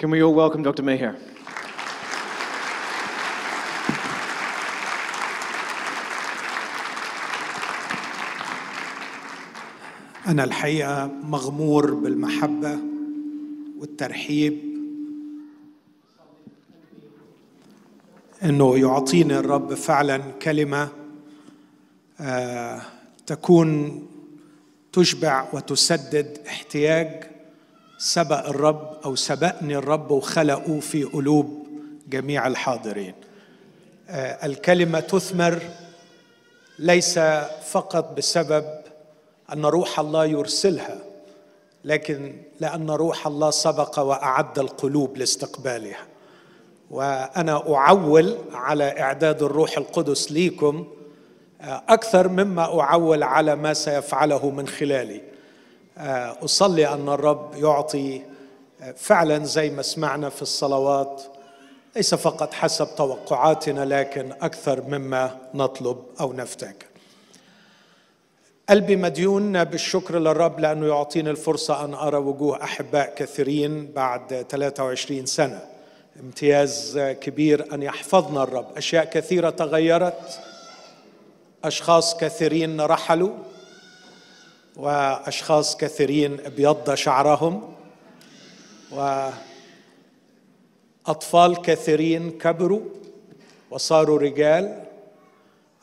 Can 0.00 0.10
we 0.10 0.22
all 0.22 0.32
welcome 0.32 0.62
Dr. 0.62 0.82
Meher? 0.82 1.14
أنا 10.26 10.44
الحقيقة 10.44 11.06
مغمور 11.06 11.94
بالمحبة 11.94 12.78
والترحيب 13.78 14.58
إنه 18.44 18.78
يعطيني 18.78 19.38
الرب 19.38 19.74
فعلا 19.74 20.18
كلمة 20.18 20.88
آه 22.20 22.82
تكون 23.26 24.02
تشبع 24.92 25.48
وتسدد 25.52 26.38
احتياج 26.46 27.39
سبق 28.02 28.48
الرب 28.48 28.96
أو 29.04 29.14
سبقني 29.16 29.76
الرب 29.76 30.10
وخلقه 30.10 30.80
في 30.80 31.04
قلوب 31.04 31.66
جميع 32.08 32.46
الحاضرين. 32.46 33.14
آه، 34.08 34.46
الكلمة 34.46 35.00
تثمر 35.00 35.62
ليس 36.78 37.18
فقط 37.70 38.16
بسبب 38.16 38.64
أن 39.52 39.64
روح 39.64 40.00
الله 40.00 40.24
يرسلها 40.24 40.98
لكن 41.84 42.42
لأن 42.60 42.90
روح 42.90 43.26
الله 43.26 43.50
سبق 43.50 43.98
وأعد 43.98 44.58
القلوب 44.58 45.16
لاستقبالها. 45.16 46.06
وأنا 46.90 47.74
أعول 47.74 48.38
على 48.52 49.00
إعداد 49.00 49.42
الروح 49.42 49.78
القدس 49.78 50.32
ليكم 50.32 50.88
آه، 51.60 51.82
أكثر 51.88 52.28
مما 52.28 52.80
أعول 52.80 53.22
على 53.22 53.56
ما 53.56 53.74
سيفعله 53.74 54.50
من 54.50 54.68
خلالي. 54.68 55.29
آه، 56.00 56.36
أصلي 56.44 56.88
أن 56.88 57.08
الرب 57.08 57.54
يعطي 57.54 58.22
آه، 58.82 58.92
فعلا 58.92 59.44
زي 59.44 59.70
ما 59.70 59.82
سمعنا 59.82 60.28
في 60.28 60.42
الصلوات 60.42 61.22
ليس 61.96 62.14
فقط 62.14 62.54
حسب 62.54 62.88
توقعاتنا 62.96 63.84
لكن 63.84 64.32
أكثر 64.32 64.82
مما 64.82 65.36
نطلب 65.54 65.98
أو 66.20 66.32
نفتكر 66.32 66.86
قلبي 68.70 68.96
مديون 68.96 69.64
بالشكر 69.64 70.18
للرب 70.18 70.60
لأنه 70.60 70.86
يعطيني 70.86 71.30
الفرصة 71.30 71.84
أن 71.84 71.94
أرى 71.94 72.16
وجوه 72.16 72.62
أحباء 72.62 73.14
كثيرين 73.14 73.86
بعد 73.86 74.46
23 74.48 75.26
سنة. 75.26 75.60
امتياز 76.20 76.98
كبير 76.98 77.74
أن 77.74 77.82
يحفظنا 77.82 78.42
الرب. 78.42 78.66
أشياء 78.76 79.04
كثيرة 79.04 79.50
تغيرت. 79.50 80.40
أشخاص 81.64 82.16
كثيرين 82.16 82.80
رحلوا. 82.80 83.30
وأشخاص 84.80 85.76
كثيرين 85.76 86.40
أبيض 86.46 86.94
شعرهم 86.94 87.74
وأطفال 91.06 91.62
كثيرين 91.62 92.30
كبروا 92.30 92.80
وصاروا 93.70 94.18
رجال. 94.18 94.84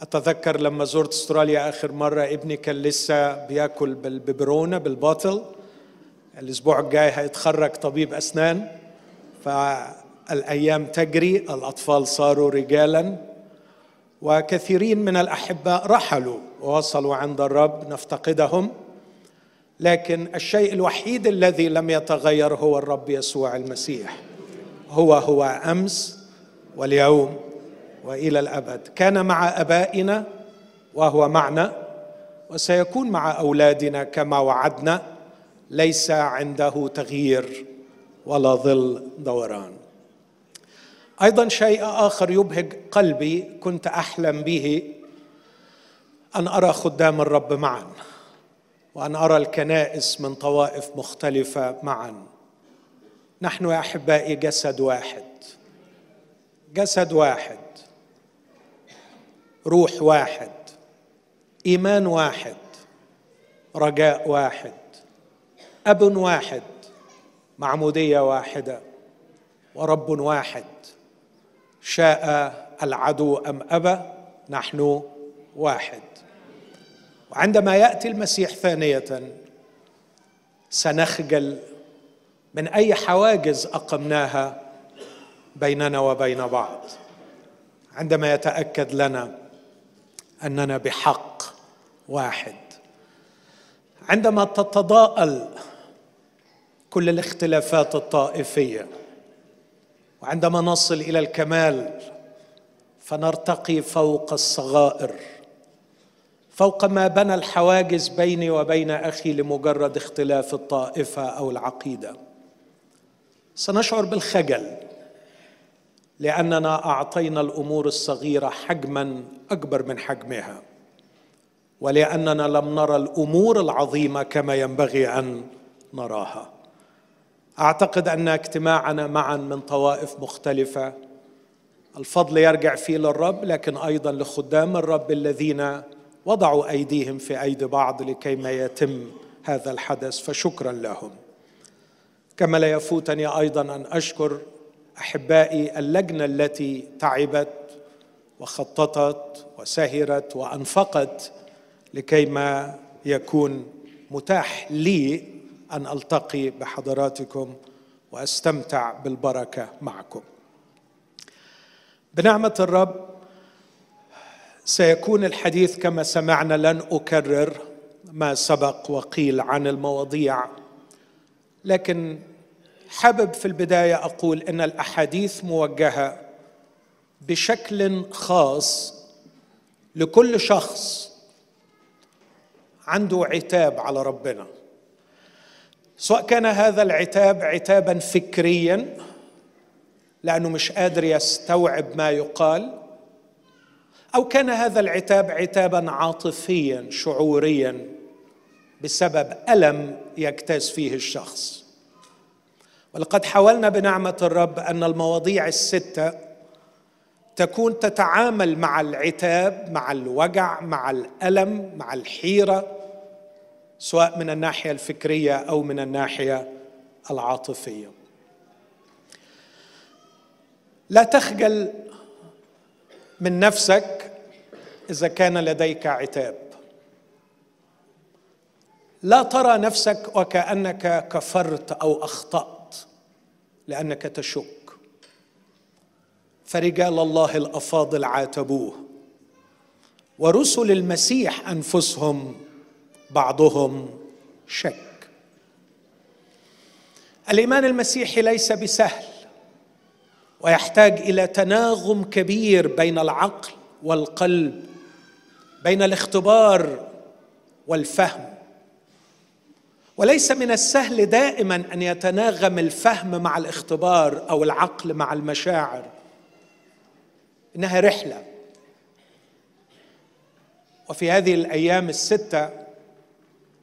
أتذكر 0.01 0.59
لما 0.59 0.85
زرت 0.85 1.13
أستراليا 1.13 1.69
آخر 1.69 1.91
مرة 1.91 2.23
ابني 2.23 2.57
كان 2.57 2.75
لسه 2.75 3.45
بيأكل 3.47 3.93
بالببرونه 3.93 4.77
بالباطل 4.77 5.45
الأسبوع 6.39 6.79
الجاي 6.79 7.11
هيتخرج 7.13 7.71
طبيب 7.71 8.13
أسنان. 8.13 8.67
فالأيام 9.45 10.85
تجري 10.85 11.37
الأطفال 11.37 12.07
صاروا 12.07 12.51
رجالا. 12.51 13.15
وكثيرين 14.21 14.97
من 14.97 15.17
الاحباء 15.17 15.87
رحلوا 15.87 16.39
ووصلوا 16.61 17.15
عند 17.15 17.41
الرب 17.41 17.89
نفتقدهم. 17.89 18.69
لكن 19.79 20.27
الشيء 20.35 20.73
الوحيد 20.73 21.27
الذي 21.27 21.69
لم 21.69 21.89
يتغير 21.89 22.55
هو 22.55 22.77
الرب 22.77 23.09
يسوع 23.09 23.55
المسيح. 23.55 24.17
هو 24.89 25.13
هو 25.13 25.43
أمس 25.43 26.19
واليوم 26.75 27.37
وإلى 28.03 28.39
الأبد. 28.39 28.87
كان 28.95 29.25
مع 29.25 29.61
أبائنا 29.61 30.23
وهو 30.93 31.29
معنا 31.29 31.87
وسيكون 32.49 33.09
مع 33.09 33.39
أولادنا 33.39 34.03
كما 34.03 34.39
وعدنا 34.39 35.01
ليس 35.69 36.11
عنده 36.11 36.87
تغيير 36.87 37.65
ولا 38.25 38.55
ظل 38.55 39.03
دوران. 39.17 39.71
أيضا 41.21 41.47
شيء 41.47 41.79
آخر 41.83 42.31
يبهج 42.31 42.73
قلبي 42.91 43.45
كنت 43.61 43.87
أحلم 43.87 44.41
به 44.41 44.93
أن 46.35 46.47
أرى 46.47 46.73
خدام 46.73 47.21
الرب 47.21 47.53
معا. 47.53 47.87
وأن 48.97 49.15
أرى 49.15 49.37
الكنائس 49.37 50.21
من 50.21 50.35
طوائف 50.35 50.91
مختلفة 50.95 51.75
معا. 51.83 52.25
نحن 53.41 53.69
يا 53.69 53.79
أحبائي 53.79 54.35
جسد 54.35 54.79
واحد. 54.79 55.23
جسد 56.73 57.13
واحد. 57.13 57.59
روح 59.67 60.01
واحد. 60.01 60.51
إيمان 61.65 62.07
واحد. 62.07 62.55
رجاء 63.75 64.29
واحد. 64.29 64.73
أب 65.87 66.17
واحد. 66.17 66.63
معمودية 67.59 68.29
واحدة. 68.29 68.79
ورب 69.75 70.09
واحد. 70.09 70.65
شاء 71.81 72.53
العدو 72.83 73.37
أم 73.37 73.59
ابى 73.69 73.99
نحن 74.49 75.01
واحد. 75.55 76.16
وعندما 77.31 77.75
يأتي 77.75 78.07
المسيح 78.07 78.49
ثانية 78.49 79.33
سنخجل 80.69 81.59
من 82.53 82.67
أي 82.67 82.95
حواجز 82.95 83.65
أقمناها 83.65 84.61
بيننا 85.55 85.99
وبين 85.99 86.47
بعض. 86.47 86.79
عندما 87.93 88.33
يتأكد 88.33 88.93
لنا 88.93 89.37
أننا 90.43 90.77
بحق 90.77 91.43
واحد. 92.09 92.55
عندما 94.09 94.45
تتضاءل 94.45 95.49
كل 96.89 97.09
الاختلافات 97.09 97.95
الطائفية 97.95 98.87
وعندما 100.21 100.61
نصل 100.61 100.93
إلى 100.93 101.19
الكمال 101.19 101.99
فنرتقي 102.99 103.81
فوق 103.81 104.33
الصغائر. 104.33 105.15
فوق 106.57 106.85
ما 106.85 107.07
بنى 107.07 107.33
الحواجز 107.33 108.07
بيني 108.07 108.49
وبين 108.49 108.91
أخي 108.91 109.33
لمجرد 109.33 109.97
اختلاف 109.97 110.53
الطائفة 110.53 111.25
أو 111.25 111.51
العقيدة. 111.51 112.15
سنشعر 113.55 114.05
بالخجل 114.05 114.77
لأننا 116.19 116.85
أعطينا 116.85 117.41
الأمور 117.41 117.85
الصغيرة 117.85 118.49
حجما 118.49 119.23
أكبر 119.51 119.83
من 119.83 119.99
حجمها 119.99 120.61
ولأننا 121.81 122.43
لم 122.43 122.75
نرى 122.75 122.95
الأمور 122.95 123.59
العظيمة 123.59 124.23
كما 124.23 124.55
ينبغي 124.55 125.07
أن 125.07 125.43
نراها. 125.93 126.49
أعتقد 127.59 128.07
أن 128.07 128.27
اجتماعنا 128.27 129.07
معا 129.07 129.37
من 129.37 129.59
طوائف 129.59 130.19
مختلفة. 130.19 130.93
الفضل 131.97 132.37
يرجع 132.37 132.75
فيه 132.75 132.97
للرب 132.97 133.43
لكن 133.45 133.77
أيضا 133.77 134.11
لخدام 134.11 134.77
الرب 134.77 135.11
الذين 135.11 135.81
وضعوا 136.27 136.69
أيديهم 136.69 137.17
في 137.17 137.41
أيدي 137.41 137.65
بعض 137.65 138.01
لكي 138.01 138.35
ما 138.35 138.51
يتم 138.51 139.11
هذا 139.43 139.71
الحدث 139.71 140.19
فشكرا 140.19 140.71
لهم. 140.71 141.11
كما 142.37 142.57
لا 142.57 142.71
يفوتني 142.71 143.27
أيضا 143.27 143.61
أن 143.61 143.85
أشكر 143.85 144.41
أحبائي 144.97 145.79
اللجنة 145.79 146.25
التي 146.25 146.87
تعبت 146.99 147.53
وخططت 148.39 149.45
وسهرت 149.59 150.35
وأنفقت 150.35 151.31
لكي 151.93 152.25
ما 152.25 152.79
يكون 153.05 153.65
متاح 154.11 154.71
لي 154.71 155.23
أن 155.71 155.87
ألتقي 155.87 156.49
بحضراتكم 156.49 157.53
وأستمتع 158.11 158.91
بالبركة 158.91 159.69
معكم. 159.81 160.21
بنعمة 162.13 162.53
الرب 162.59 163.16
سيكون 164.67 165.25
الحديث 165.25 165.77
كما 165.77 166.03
سمعنا 166.03 166.57
لن 166.57 166.81
أكرر 166.91 167.61
ما 168.11 168.35
سبق 168.35 168.91
وقيل 168.91 169.41
عن 169.41 169.67
المواضيع. 169.67 170.43
لكن 171.65 172.19
حابب 172.89 173.33
في 173.33 173.45
البداية 173.45 173.95
أقول 173.95 174.41
إن 174.41 174.61
الأحاديث 174.61 175.43
موجهة 175.43 176.19
بشكل 177.21 178.05
خاص 178.11 178.93
لكل 179.95 180.39
شخص 180.39 181.11
عنده 182.87 183.25
عتاب 183.31 183.79
على 183.79 184.03
ربنا. 184.03 184.47
سواء 185.97 186.25
كان 186.25 186.45
هذا 186.45 186.81
العتاب 186.81 187.41
عتابا 187.41 187.99
فكريا 187.99 188.97
لأنه 190.23 190.49
مش 190.49 190.71
قادر 190.71 191.03
يستوعب 191.03 191.85
ما 191.95 192.09
يقال 192.09 192.86
أو 194.15 194.27
كان 194.27 194.49
هذا 194.49 194.79
العتاب 194.79 195.31
عتابا 195.31 195.91
عاطفيا 195.91 196.87
شعوريا 196.89 197.85
بسبب 198.81 199.33
ألم 199.49 199.97
يجتاز 200.17 200.69
فيه 200.69 200.93
الشخص. 200.93 201.65
ولقد 202.93 203.25
حاولنا 203.25 203.69
بنعمة 203.69 204.17
الرب 204.21 204.59
أن 204.59 204.83
المواضيع 204.83 205.47
الستة 205.47 206.13
تكون 207.35 207.79
تتعامل 207.79 208.59
مع 208.59 208.81
العتاب 208.81 209.71
مع 209.71 209.91
الوجع 209.91 210.61
مع 210.61 210.91
الألم 210.91 211.71
مع 211.77 211.93
الحيرة 211.93 212.77
سواء 213.79 214.19
من 214.19 214.29
الناحية 214.29 214.71
الفكرية 214.71 215.35
أو 215.35 215.63
من 215.63 215.79
الناحية 215.79 216.49
العاطفية. 217.11 217.91
لا 220.89 221.03
تخجل 221.03 221.73
من 223.19 223.39
نفسك 223.39 224.11
إذا 224.89 225.07
كان 225.07 225.37
لديك 225.37 225.87
عتاب. 225.87 226.35
لا 229.03 229.23
ترى 229.23 229.57
نفسك 229.57 230.15
وكأنك 230.15 231.07
كفرت 231.07 231.71
أو 231.71 232.03
أخطأت 232.03 232.75
لأنك 233.67 234.01
تشك. 234.01 234.45
فرجال 236.45 236.99
الله 236.99 237.37
الأفاضل 237.37 238.03
عاتبوه 238.03 238.75
ورسل 240.19 240.71
المسيح 240.71 241.49
أنفسهم 241.49 242.35
بعضهم 243.09 243.99
شك. 244.47 245.09
الإيمان 247.29 247.65
المسيحي 247.65 248.21
ليس 248.21 248.51
بسهل. 248.51 249.06
ويحتاج 250.41 250.99
إلى 250.99 251.27
تناغم 251.27 252.03
كبير 252.03 252.67
بين 252.67 252.99
العقل 252.99 253.49
والقلب 253.83 254.65
بين 255.63 255.81
الاختبار 255.83 256.87
والفهم. 257.67 258.33
وليس 259.97 260.31
من 260.31 260.51
السهل 260.51 261.05
دائما 261.05 261.63
أن 261.73 261.81
يتناغم 261.81 262.59
الفهم 262.59 263.23
مع 263.23 263.37
الاختبار 263.37 264.29
أو 264.29 264.43
العقل 264.43 264.93
مع 264.93 265.13
المشاعر. 265.13 265.85
إنها 267.55 267.79
رحلة. 267.79 268.23
وفي 270.89 271.11
هذه 271.11 271.33
الأيام 271.33 271.89
الستة 271.89 272.49